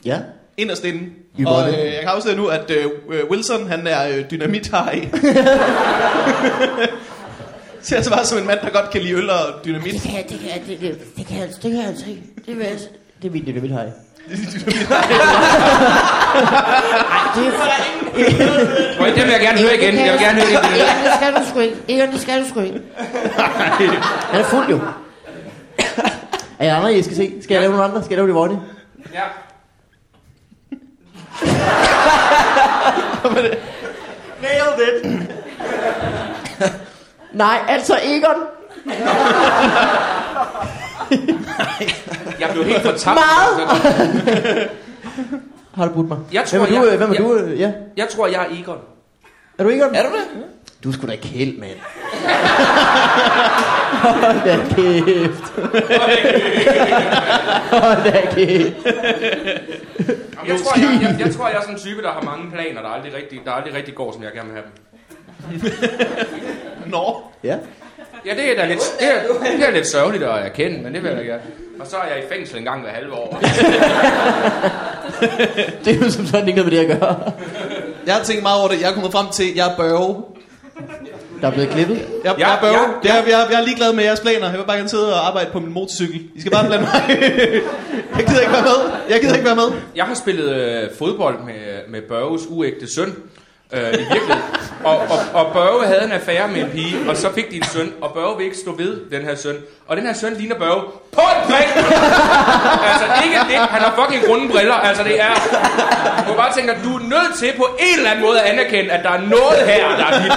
Ja. 0.05 0.19
Inderst 0.57 0.85
inde. 0.85 1.01
Og 1.47 1.69
øh, 1.69 1.79
jeg 1.79 1.99
kan 2.01 2.09
afsløre 2.09 2.37
nu, 2.37 2.47
at 2.47 2.71
øh, 2.71 2.85
øh, 3.11 3.31
Wilson, 3.31 3.67
han 3.67 3.87
er 3.87 4.09
øh, 4.09 4.31
dynamit 4.31 4.69
Harry. 4.69 5.03
Ser 7.83 7.97
altså 7.97 8.11
bare 8.11 8.25
som 8.25 8.39
en 8.39 8.47
mand, 8.47 8.59
der 8.61 8.71
godt 8.71 8.91
kan 8.91 9.01
lide 9.01 9.15
øl 9.15 9.31
og 9.31 9.65
dynamit. 9.65 9.93
Det 9.93 10.03
kan 10.03 10.15
jeg, 10.15 10.25
det 10.29 10.39
kan 10.41 10.49
jeg, 10.49 10.63
det, 10.67 10.81
det, 10.81 11.17
det 11.17 11.27
kan 11.27 11.39
jeg, 11.39 11.49
det 11.49 11.63
kan 11.63 11.77
jeg 11.77 11.87
altså 11.87 12.05
ikke. 12.09 12.23
Det 12.47 12.57
vil 12.57 12.65
jeg, 12.65 12.79
det 13.23 13.29
er 13.29 13.33
min 13.33 13.47
dynamit 13.47 13.71
hej. 13.71 13.85
Og 13.85 13.87
det 13.87 14.10
vil 19.25 19.31
jeg 19.31 19.41
gerne 19.41 19.59
høre 19.59 19.75
igen. 19.75 19.95
Jeg 19.95 20.13
vil 20.13 20.21
gerne 20.21 20.41
høre 20.41 20.47
det 20.47 20.71
igen. 20.75 20.87
Egon, 20.87 21.05
det 21.05 21.13
skal 21.17 21.35
du 21.35 21.41
sgu 21.51 21.59
ikke. 21.61 21.77
Egon, 21.89 22.13
det 22.13 22.21
skal 22.21 22.43
du 22.43 22.49
sgu 22.49 22.61
ikke. 22.61 22.81
Han 24.31 24.41
er 24.41 24.45
fuld 24.45 24.69
jo. 24.69 24.81
Er 26.59 26.65
jeg 26.65 26.77
andre, 26.77 26.95
I 26.95 27.03
skal 27.03 27.17
se? 27.17 27.43
Skal 27.43 27.55
jeg 27.55 27.61
lave 27.61 27.73
nogle 27.73 27.85
andre? 27.85 28.05
Skal 28.05 28.11
jeg 28.11 28.17
lave 28.17 28.27
det 28.27 28.35
vorne? 28.35 28.61
Ja. 29.15 29.21
Nailed 34.43 34.81
it. 34.89 35.29
Nej, 37.33 37.59
altså 37.69 37.99
Egon. 38.03 38.37
Jeg 42.41 42.49
blev 42.53 42.65
helt 42.65 42.83
fortabt. 42.83 43.19
Meget. 43.21 44.71
Har 45.75 45.87
du 45.87 45.93
budt 45.93 46.09
mig? 46.09 46.19
Jeg 46.33 46.45
tror, 46.45 46.59
hvem 46.59 46.75
er 46.75 46.81
du? 46.81 46.85
jeg- 46.87 46.93
øh, 46.93 46.99
hvem 46.99 47.11
er 47.11 47.15
jeg- 47.15 47.23
du? 47.23 47.35
øh, 47.35 47.61
Ja. 47.61 47.73
Jeg 47.97 48.09
tror, 48.09 48.27
jeg 48.27 48.37
er 48.51 48.61
Egon. 48.63 48.79
Er 49.59 49.65
du 49.65 49.71
Egon? 49.71 49.95
Er 49.95 50.03
du 50.03 50.09
det? 50.09 50.25
Du 50.85 50.89
er 50.89 50.93
sgu 50.93 51.07
da 51.07 51.17
kæld, 51.17 51.59
mand. 51.59 51.79
Hold 54.03 54.45
da 54.45 54.57
kæft. 54.75 55.53
Hold 57.71 58.05
da 58.05 58.21
kæft. 58.35 58.87
Jeg 60.47 60.61
tror, 60.61 60.79
jeg, 60.81 60.99
jeg, 61.03 61.17
jeg 61.27 61.35
tror, 61.35 61.49
jeg 61.49 61.57
er 61.57 61.61
sådan 61.61 61.75
en 61.75 61.81
type, 61.81 62.03
der 62.03 62.11
har 62.13 62.23
mange 62.23 62.51
planer, 62.51 62.83
der 62.83 62.89
aldrig 62.89 63.15
rigtig, 63.15 63.41
der 63.45 63.51
aldrig 63.53 63.75
rigtig 63.75 63.95
går, 63.95 64.13
som 64.13 64.23
jeg 64.23 64.31
gerne 64.35 64.49
vil 64.49 64.59
have 64.59 64.67
dem. 64.67 64.73
Nå. 66.91 67.23
Ja. 67.45 67.57
Ja, 68.27 68.35
det 68.35 68.51
er 68.53 68.57
da 68.63 68.67
lidt, 68.69 68.81
det 69.01 69.09
er, 69.09 69.57
det 69.57 69.69
er 69.69 69.71
lidt 69.71 69.87
sørgeligt 69.87 70.23
at 70.25 70.31
erkende, 70.47 70.83
men 70.83 70.95
det 70.95 71.03
vil 71.03 71.11
jeg 71.11 71.25
gerne. 71.25 71.43
Og 71.81 71.87
så 71.87 71.97
er 71.97 72.15
jeg 72.15 72.25
i 72.25 72.35
fængsel 72.35 72.59
en 72.59 72.65
gang 72.65 72.83
hver 72.83 72.91
halve 72.91 73.13
år. 73.13 73.41
Det 75.85 75.95
er 75.95 75.99
jo 76.05 76.11
som 76.11 76.27
sådan 76.27 76.49
ikke 76.49 76.61
noget 76.61 76.73
med 76.73 76.81
det 76.81 76.91
at 76.93 76.99
gøre. 77.01 77.33
Jeg 78.07 78.15
har 78.15 78.23
tænkt 78.25 78.43
meget 78.43 78.61
over 78.61 78.69
det. 78.69 78.81
Jeg 78.81 78.91
er 78.91 78.95
kommet 78.95 79.13
frem 79.13 79.27
til, 79.33 79.51
at 79.51 79.57
jeg 79.57 79.73
er 79.73 79.77
børge. 79.77 80.23
Der 81.41 81.47
er 81.47 81.51
blevet 81.53 81.71
klippet. 81.71 81.97
Jeg, 82.25 82.35
Ja, 82.39 82.47
jeg 82.49 82.57
er 82.57 82.61
børge. 82.61 82.75
ja, 83.05 83.09
Ja, 83.11 83.15
Jeg, 83.15 83.25
jeg, 83.29 83.47
jeg 83.51 83.61
er 83.61 83.65
ligeglad 83.65 83.93
med 83.93 84.05
jeres 84.05 84.21
planer. 84.21 84.51
Jeg 84.51 84.59
vil 84.59 84.65
bare 84.67 84.77
gerne 84.77 84.89
sidde 84.89 85.15
og 85.15 85.27
arbejde 85.29 85.51
på 85.53 85.61
min 85.61 85.73
motorcykel. 85.73 86.21
I 86.35 86.41
skal 86.41 86.53
bare 86.53 86.67
blande 86.67 86.85
mig. 86.85 87.03
jeg 88.19 88.27
gider 88.27 88.41
ikke 88.41 88.53
være 88.53 88.63
med. 88.63 88.93
Jeg 89.09 89.21
gider 89.21 89.35
ikke 89.35 89.47
være 89.47 89.57
med. 89.57 89.73
Jeg 89.97 90.05
har 90.05 90.15
spillet 90.15 90.51
øh, 90.57 90.89
fodbold 90.99 91.39
med, 91.45 91.55
med 91.89 92.03
Børges 92.09 92.43
uægte 92.49 92.95
søn. 92.95 93.15
Øh, 93.73 93.81
I 93.81 93.97
virkeligheden. 93.97 94.43
Og, 94.85 94.99
og, 94.99 95.19
og 95.35 95.53
Børge 95.53 95.87
havde 95.87 96.05
en 96.05 96.13
affære 96.13 96.49
med 96.49 96.61
en 96.61 96.71
pige, 96.71 96.97
og 97.09 97.17
så 97.17 97.33
fik 97.33 97.51
de 97.51 97.57
en 97.57 97.65
søn, 97.65 97.93
og 98.01 98.13
Børge 98.13 98.37
vil 98.37 98.45
ikke 98.45 98.57
stå 98.57 98.73
ved 98.77 99.11
den 99.11 99.23
her 99.23 99.35
søn. 99.35 99.57
Og 99.87 99.97
den 99.97 100.07
her 100.07 100.13
søn 100.15 100.35
ligner 100.35 100.55
Børge 100.59 100.83
på 101.13 101.21
en 101.21 101.51
prik! 101.51 101.69
altså 102.91 103.07
ikke 103.25 103.39
det, 103.49 103.57
han 103.57 103.83
har 103.83 103.95
fucking 104.01 104.31
runde 104.31 104.53
briller. 104.53 104.75
Altså 104.75 105.05
det 105.05 105.21
er... 105.21 105.33
Du 106.29 106.35
bare 106.35 106.53
tænker, 106.55 106.75
du 106.85 106.95
er 106.97 107.03
nødt 107.03 107.39
til 107.39 107.53
på 107.57 107.67
en 107.79 107.99
eller 107.99 108.11
anden 108.11 108.25
måde 108.25 108.41
at 108.41 108.53
anerkende, 108.53 108.91
at 108.91 109.05
der 109.05 109.11
er 109.11 109.21
noget 109.21 109.59
her, 109.67 109.89
der 109.97 110.07
er 110.07 110.23
dit. 110.23 110.33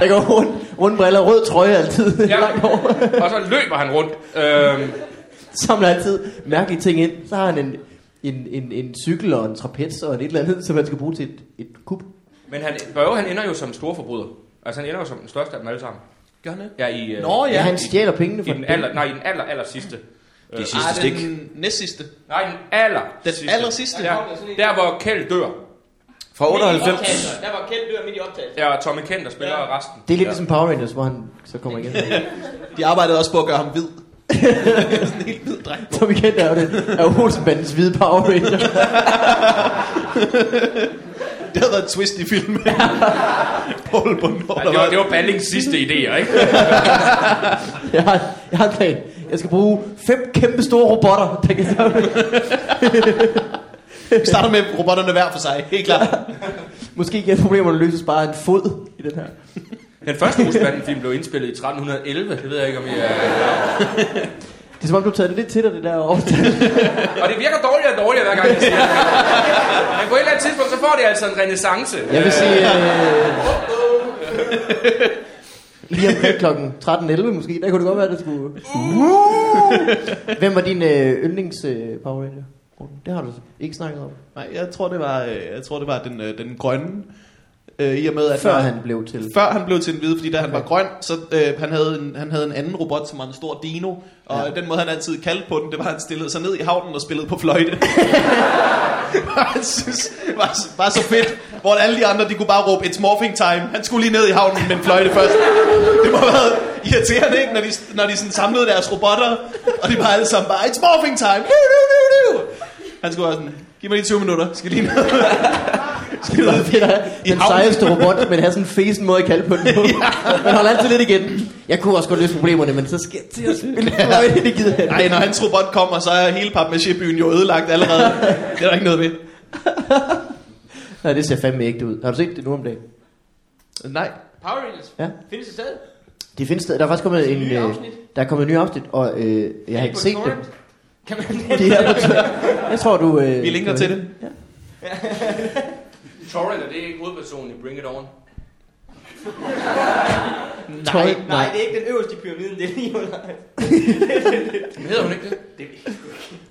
Der 0.00 0.08
går 0.08 0.20
rundt, 0.20 0.50
rundt 0.80 0.98
briller, 0.98 1.20
rød 1.20 1.46
trøje 1.46 1.76
altid. 1.76 2.26
Ja. 2.26 2.36
Langt 2.46 2.64
over. 2.64 2.78
Og 3.22 3.30
så 3.30 3.38
løber 3.50 3.76
han 3.76 3.90
rundt. 3.90 4.12
Øhm, 4.36 4.92
Samler 5.54 5.88
altid 5.88 6.20
mærkelige 6.46 6.80
ting 6.80 7.00
ind. 7.00 7.12
Så 7.28 7.36
har 7.36 7.46
han 7.46 7.58
en, 7.58 7.76
en, 8.22 8.46
en, 8.50 8.72
en 8.72 8.94
cykel 9.04 9.34
og 9.34 9.44
en 9.46 9.54
trapez 9.56 10.02
og 10.02 10.14
en 10.14 10.20
et 10.20 10.26
eller 10.26 10.40
andet, 10.40 10.64
som 10.64 10.76
han 10.76 10.86
skal 10.86 10.98
bruge 10.98 11.14
til 11.14 11.24
et, 11.24 11.40
et 11.58 11.84
kub. 11.84 12.02
Men 12.48 12.62
han, 12.62 12.76
Børge, 12.94 13.16
han 13.16 13.30
ender 13.30 13.44
jo 13.44 13.54
som 13.54 13.72
storforbryder. 13.72 14.26
Altså, 14.66 14.80
han 14.80 14.88
ender 14.90 15.00
jo 15.00 15.06
som 15.06 15.18
den 15.18 15.28
største 15.28 15.52
af 15.54 15.58
dem 15.60 15.68
alle 15.68 15.80
sammen. 15.80 16.00
Gør 16.44 16.50
han 16.50 16.60
det? 16.60 16.70
Ja, 16.78 16.86
i, 16.86 17.12
øh, 17.12 17.22
Nå, 17.22 17.46
Ja, 17.46 17.52
ja. 17.52 17.60
han 17.60 17.78
stjæler 17.78 18.12
pengene 18.12 18.42
i 18.42 18.46
fra 18.46 18.54
den 18.54 18.64
aller, 18.68 18.92
nej, 18.94 19.04
i 19.04 19.08
den 19.08 19.20
aller, 19.24 19.44
aller 19.44 19.64
sidste. 19.64 19.98
De 20.56 20.64
sidste 20.64 20.76
Ah, 20.88 20.94
stik. 20.94 21.12
den 21.14 21.50
næst 21.54 21.78
sidste. 21.78 22.04
Nej, 22.28 22.42
den 22.44 22.54
aller 22.72 23.00
Den 23.24 23.32
sidste. 23.32 23.52
aller 23.52 23.70
sidste. 23.70 24.02
Ja, 24.02 24.16
der 24.56 24.74
hvor 24.74 24.96
Kjeld 25.00 25.28
dør. 25.28 25.48
Fra 26.34 26.52
98. 26.52 27.38
Der 27.42 27.50
var 27.50 27.66
Kjeld 27.68 27.80
dør 27.96 28.04
midt 28.04 28.16
i 28.16 28.20
optagelsen. 28.20 28.58
Ja, 28.58 28.76
og 28.76 28.82
Tommy 28.84 29.00
Kent, 29.00 29.24
der 29.24 29.30
spiller 29.30 29.58
ja. 29.58 29.76
resten. 29.78 30.02
Det 30.08 30.14
er 30.14 30.18
lidt 30.18 30.28
ligesom 30.28 30.46
Power 30.46 30.66
Rangers, 30.66 30.92
hvor 30.92 31.02
han 31.02 31.24
så 31.44 31.58
kommer 31.58 31.78
igen. 31.78 31.92
De 32.76 32.86
arbejdede 32.86 33.18
også 33.18 33.32
på 33.32 33.38
at 33.40 33.46
gøre 33.46 33.56
ham 33.56 33.66
hvid. 33.66 33.86
Sådan 34.32 35.20
en 35.20 35.26
helt 35.26 35.42
hvid 35.42 35.56
dreng. 35.64 35.88
Tommy 35.92 36.12
Kent 36.12 36.34
er 36.38 36.48
jo 36.48 36.54
den 36.60 36.84
er 36.98 37.02
jo 37.02 37.22
Olsenbandens 37.22 37.72
hvide 37.72 37.98
Power 37.98 38.20
Ranger. 38.20 38.58
Det 41.54 41.62
havde 41.62 41.72
været 41.72 41.84
et 41.84 41.90
twist 41.90 42.18
i 42.18 42.24
filmen. 42.24 42.62
Paul 43.90 44.20
Bundgaard. 44.20 44.62
Ja, 44.64 44.70
det, 44.70 44.78
var, 44.78 44.88
det 44.88 44.98
var 44.98 45.06
Ballings 45.10 45.50
sidste 45.50 45.70
idéer, 45.70 46.16
ikke? 46.16 46.32
Jeg 47.92 48.02
har, 48.02 48.20
jeg 48.50 48.58
har 48.58 48.68
en 48.68 48.76
plan. 48.76 48.96
Jeg 49.30 49.38
skal 49.38 49.50
bruge 49.50 49.80
fem 50.06 50.30
kæmpe 50.34 50.62
store 50.62 50.84
robotter, 50.84 51.44
der 51.48 51.54
kan 51.54 51.66
Vi 54.10 54.26
starter 54.26 54.50
med 54.50 54.62
robotterne 54.78 55.12
hver 55.12 55.30
for 55.32 55.38
sig. 55.38 55.64
Helt 55.70 55.86
klart. 55.86 56.18
Måske 56.94 57.22
kan 57.22 57.38
problemerne 57.38 57.78
løses 57.78 58.02
bare 58.02 58.22
af 58.22 58.28
en 58.28 58.34
fod 58.34 58.86
i 58.98 59.02
den 59.02 59.12
her. 59.14 59.24
Den 60.08 60.16
første 60.16 60.40
Olsenbanden-film 60.46 61.00
blev 61.00 61.14
indspillet 61.14 61.48
i 61.48 61.50
1311. 61.50 62.36
Det 62.36 62.50
ved 62.50 62.58
jeg 62.58 62.66
ikke, 62.66 62.78
om 62.78 62.84
I 62.86 62.90
er... 62.98 63.08
Det 64.76 64.84
er 64.84 64.86
som 64.86 64.96
om, 64.96 65.02
du 65.02 65.08
har 65.08 65.14
taget 65.16 65.30
det 65.30 65.36
lidt 65.38 65.48
til 65.48 65.62
dig, 65.62 65.72
det 65.72 65.84
der 65.84 65.98
årstal. 65.98 66.38
Og 67.22 67.28
det 67.28 67.38
virker 67.44 67.58
dårligere 67.68 67.92
og 67.96 68.04
dårligere, 68.04 68.26
hver 68.26 68.36
gang 68.42 68.48
jeg 68.48 68.62
siger 68.62 68.76
det. 68.76 68.88
Men 69.98 70.08
på 70.08 70.14
et 70.14 70.18
eller 70.18 70.32
andet 70.32 70.44
tidspunkt, 70.46 70.70
så 70.70 70.78
får 70.78 70.94
det 70.98 71.04
altså 71.08 71.24
en 71.26 71.36
renaissance. 71.42 71.96
Jeg 72.12 72.24
vil 72.24 72.32
sige... 72.32 72.54
Øh, 72.54 72.88
lige 75.88 76.08
omkring 76.08 76.38
klokken 76.38 76.74
13.11 76.84 77.22
måske, 77.22 77.60
der 77.62 77.70
kunne 77.70 77.80
det 77.80 77.86
godt 77.86 77.98
være, 77.98 78.06
at 78.06 78.12
det 78.12 78.20
skulle... 78.20 78.38
Hvem 80.38 80.54
var 80.54 80.60
din 80.60 80.82
øh, 80.82 81.24
yndlings 81.24 81.64
øh, 81.64 81.98
Power 82.04 82.22
Ranger? 82.22 82.44
Det 83.06 83.14
har 83.14 83.22
du 83.22 83.28
ikke 83.60 83.76
snakket 83.76 84.00
om. 84.02 84.10
Nej, 84.34 84.48
jeg 84.54 84.70
tror, 84.70 84.88
det 84.88 84.98
var, 84.98 85.24
øh, 85.24 85.36
jeg 85.54 85.62
tror, 85.62 85.78
det 85.78 85.86
var 85.86 86.02
den, 86.02 86.20
øh, 86.20 86.38
den 86.38 86.56
grønne. 86.58 87.04
Øh, 87.80 87.94
I 87.98 88.06
og 88.06 88.14
med, 88.14 88.26
at 88.30 88.40
Før 88.40 88.52
når- 88.52 88.58
han 88.60 88.74
blev 88.84 89.04
til... 89.06 89.30
Før 89.34 89.50
han 89.52 89.64
blev 89.66 89.80
til 89.80 89.92
en 89.94 89.98
hvide, 90.00 90.16
fordi 90.18 90.30
da 90.30 90.38
han 90.38 90.46
Okay. 90.50 90.58
var 90.60 90.66
grøn, 90.66 90.86
så 91.00 91.12
øh, 91.32 91.60
han, 91.60 91.72
havde 91.72 91.98
en, 92.00 92.16
han 92.18 92.30
havde 92.30 92.44
en 92.44 92.52
anden 92.52 92.76
robot, 92.76 93.08
som 93.08 93.18
var 93.18 93.24
en 93.24 93.34
stor 93.34 93.58
dino. 93.62 93.94
Og 94.26 94.42
Ja. 94.54 94.60
den 94.60 94.68
måde, 94.68 94.78
han 94.78 94.88
altid 94.88 95.22
kaldte 95.22 95.44
på 95.48 95.58
den, 95.58 95.70
det 95.70 95.78
var, 95.78 95.84
at 95.84 95.90
han 95.90 96.00
stillede 96.00 96.30
sig 96.30 96.40
ned 96.40 96.54
i 96.54 96.62
havnen 96.62 96.94
og 96.94 97.00
spillede 97.00 97.26
på 97.28 97.38
fløjte. 97.38 97.78
Han 99.36 99.64
synes, 99.64 100.12
var, 100.36 100.56
var 100.76 100.90
så 100.90 101.02
fedt. 101.02 101.38
Hvor 101.60 101.74
alle 101.74 101.96
de 101.96 102.06
andre, 102.06 102.28
de 102.28 102.34
kunne 102.34 102.46
bare 102.46 102.62
råbe, 102.62 102.84
it's 102.86 103.00
morphing 103.00 103.36
time. 103.36 103.62
Han 103.74 103.84
skulle 103.84 104.06
lige 104.08 104.12
ned 104.18 104.28
i 104.28 104.30
havnen 104.30 104.62
med 104.68 104.76
en 104.76 104.82
fløjte 104.82 105.10
først. 105.10 105.32
Det 106.04 106.10
må 106.12 106.16
have 106.18 106.32
været 106.32 106.52
irriterende, 106.84 107.40
ikke? 107.40 107.52
Når 107.54 107.60
de, 107.60 107.66
når 107.94 108.06
de 108.06 108.16
sådan 108.16 108.32
samlede 108.32 108.66
deres 108.66 108.92
robotter, 108.92 109.36
og 109.82 109.88
de 109.90 109.98
var 109.98 110.06
alle 110.06 110.26
sammen 110.26 110.48
bare, 110.48 110.58
it's 110.58 110.80
morphing 110.80 111.18
time. 111.18 111.44
Han 113.02 113.12
skulle 113.12 113.26
være 113.26 113.34
sådan, 113.36 113.54
giv 113.80 113.90
mig 113.90 113.96
lige 113.96 114.06
20 114.06 114.20
minutter, 114.20 114.46
skal 114.52 114.70
lige 114.70 114.82
ned. 114.82 114.94
Det 116.26 116.82
have 116.82 116.98
I 117.24 117.30
den 117.30 117.40
sejeste 117.48 117.90
robot, 117.90 118.30
men 118.30 118.38
have 118.38 118.52
sådan 118.52 118.62
en 118.62 118.66
fesen 118.68 119.06
måde 119.06 119.18
at 119.18 119.24
kalde 119.24 119.48
på 119.48 119.56
den 119.56 119.74
på. 119.74 119.82
Man 120.44 120.54
holder 120.54 120.70
altid 120.70 120.88
lidt 120.98 121.10
igen. 121.10 121.52
Jeg 121.68 121.80
kunne 121.80 121.96
også 121.96 122.08
godt 122.08 122.20
løse 122.20 122.34
problemerne, 122.34 122.72
men 122.72 122.86
så 122.86 122.98
skal 122.98 123.20
jeg 123.22 123.30
til 123.30 123.50
at 123.50 123.58
spille 123.58 123.90
fløjte, 123.90 124.42
det 124.44 124.54
gider 124.54 124.70
jeg 124.70 124.80
ikke. 124.82 124.94
Nej, 124.94 125.08
når 125.08 125.16
hans 125.16 125.42
robot 125.42 125.72
kommer, 125.72 125.98
så 125.98 126.10
er 126.10 126.30
hele 126.30 126.50
papmaché-byen 126.50 127.16
jo 127.16 127.30
ødelagt 127.32 127.70
allerede. 127.70 128.04
Det 128.58 128.64
er 128.64 128.66
der 128.66 128.72
ikke 128.72 128.84
noget 128.84 129.00
ved. 129.00 129.10
Nej, 131.04 131.12
det 131.12 131.26
ser 131.26 131.36
fandme 131.36 131.64
ægte 131.64 131.86
ud. 131.86 132.02
Har 132.04 132.10
du 132.10 132.16
set 132.16 132.36
det 132.36 132.44
nu 132.44 132.54
om 132.54 132.62
dagen? 132.62 132.78
Nej. 133.84 134.10
Power 134.42 134.54
Rangers. 134.54 134.92
Ja. 134.98 135.06
Findes 135.30 135.46
det 135.46 135.54
stadig? 135.54 135.72
Det 136.38 136.48
findes 136.48 136.66
der. 136.66 136.76
Der 136.78 136.84
er 136.84 136.88
faktisk 136.88 137.02
kommet 137.02 137.32
en... 137.32 137.42
Øh, 137.42 137.74
der 138.16 138.22
er 138.22 138.28
kommet 138.28 138.46
en 138.46 138.52
ny 138.52 138.56
afsnit, 138.56 138.82
og 138.92 139.20
øh, 139.20 139.50
jeg 139.68 139.78
har 139.78 139.86
ikke 139.86 139.98
set 139.98 140.14
dem. 140.14 140.22
torrent? 140.22 140.50
Kan 141.06 141.16
man 141.16 141.58
Det 141.58 141.72
er 141.72 141.92
på. 141.92 142.12
Jeg 142.70 142.80
tror, 142.80 142.96
du... 142.96 143.20
Øh, 143.20 143.42
Vi 143.42 143.50
linker 143.50 143.76
til 143.76 143.88
det. 143.90 144.04
Ja. 144.22 144.28
Torrent, 146.32 146.62
er 146.62 146.66
det 146.68 146.74
ikke 146.76 146.98
hovedpersonen 147.00 147.50
i 147.50 147.54
Bring 147.62 147.78
It 147.78 147.84
On? 147.86 148.06
Torrent? 150.86 151.28
Nej, 151.28 151.48
det 151.52 151.60
er 151.62 151.66
ikke 151.68 151.80
den 151.80 151.86
øverste 151.88 152.12
i 152.12 152.16
pyramiden, 152.16 152.56
det 152.58 152.64
er 152.64 152.68
lige 152.74 152.96
under. 152.96 153.18
Men 154.78 154.86
hedder 154.88 155.02
hun 155.02 155.12
ikke 155.12 155.24
det? 155.30 155.38
Det 155.58 155.66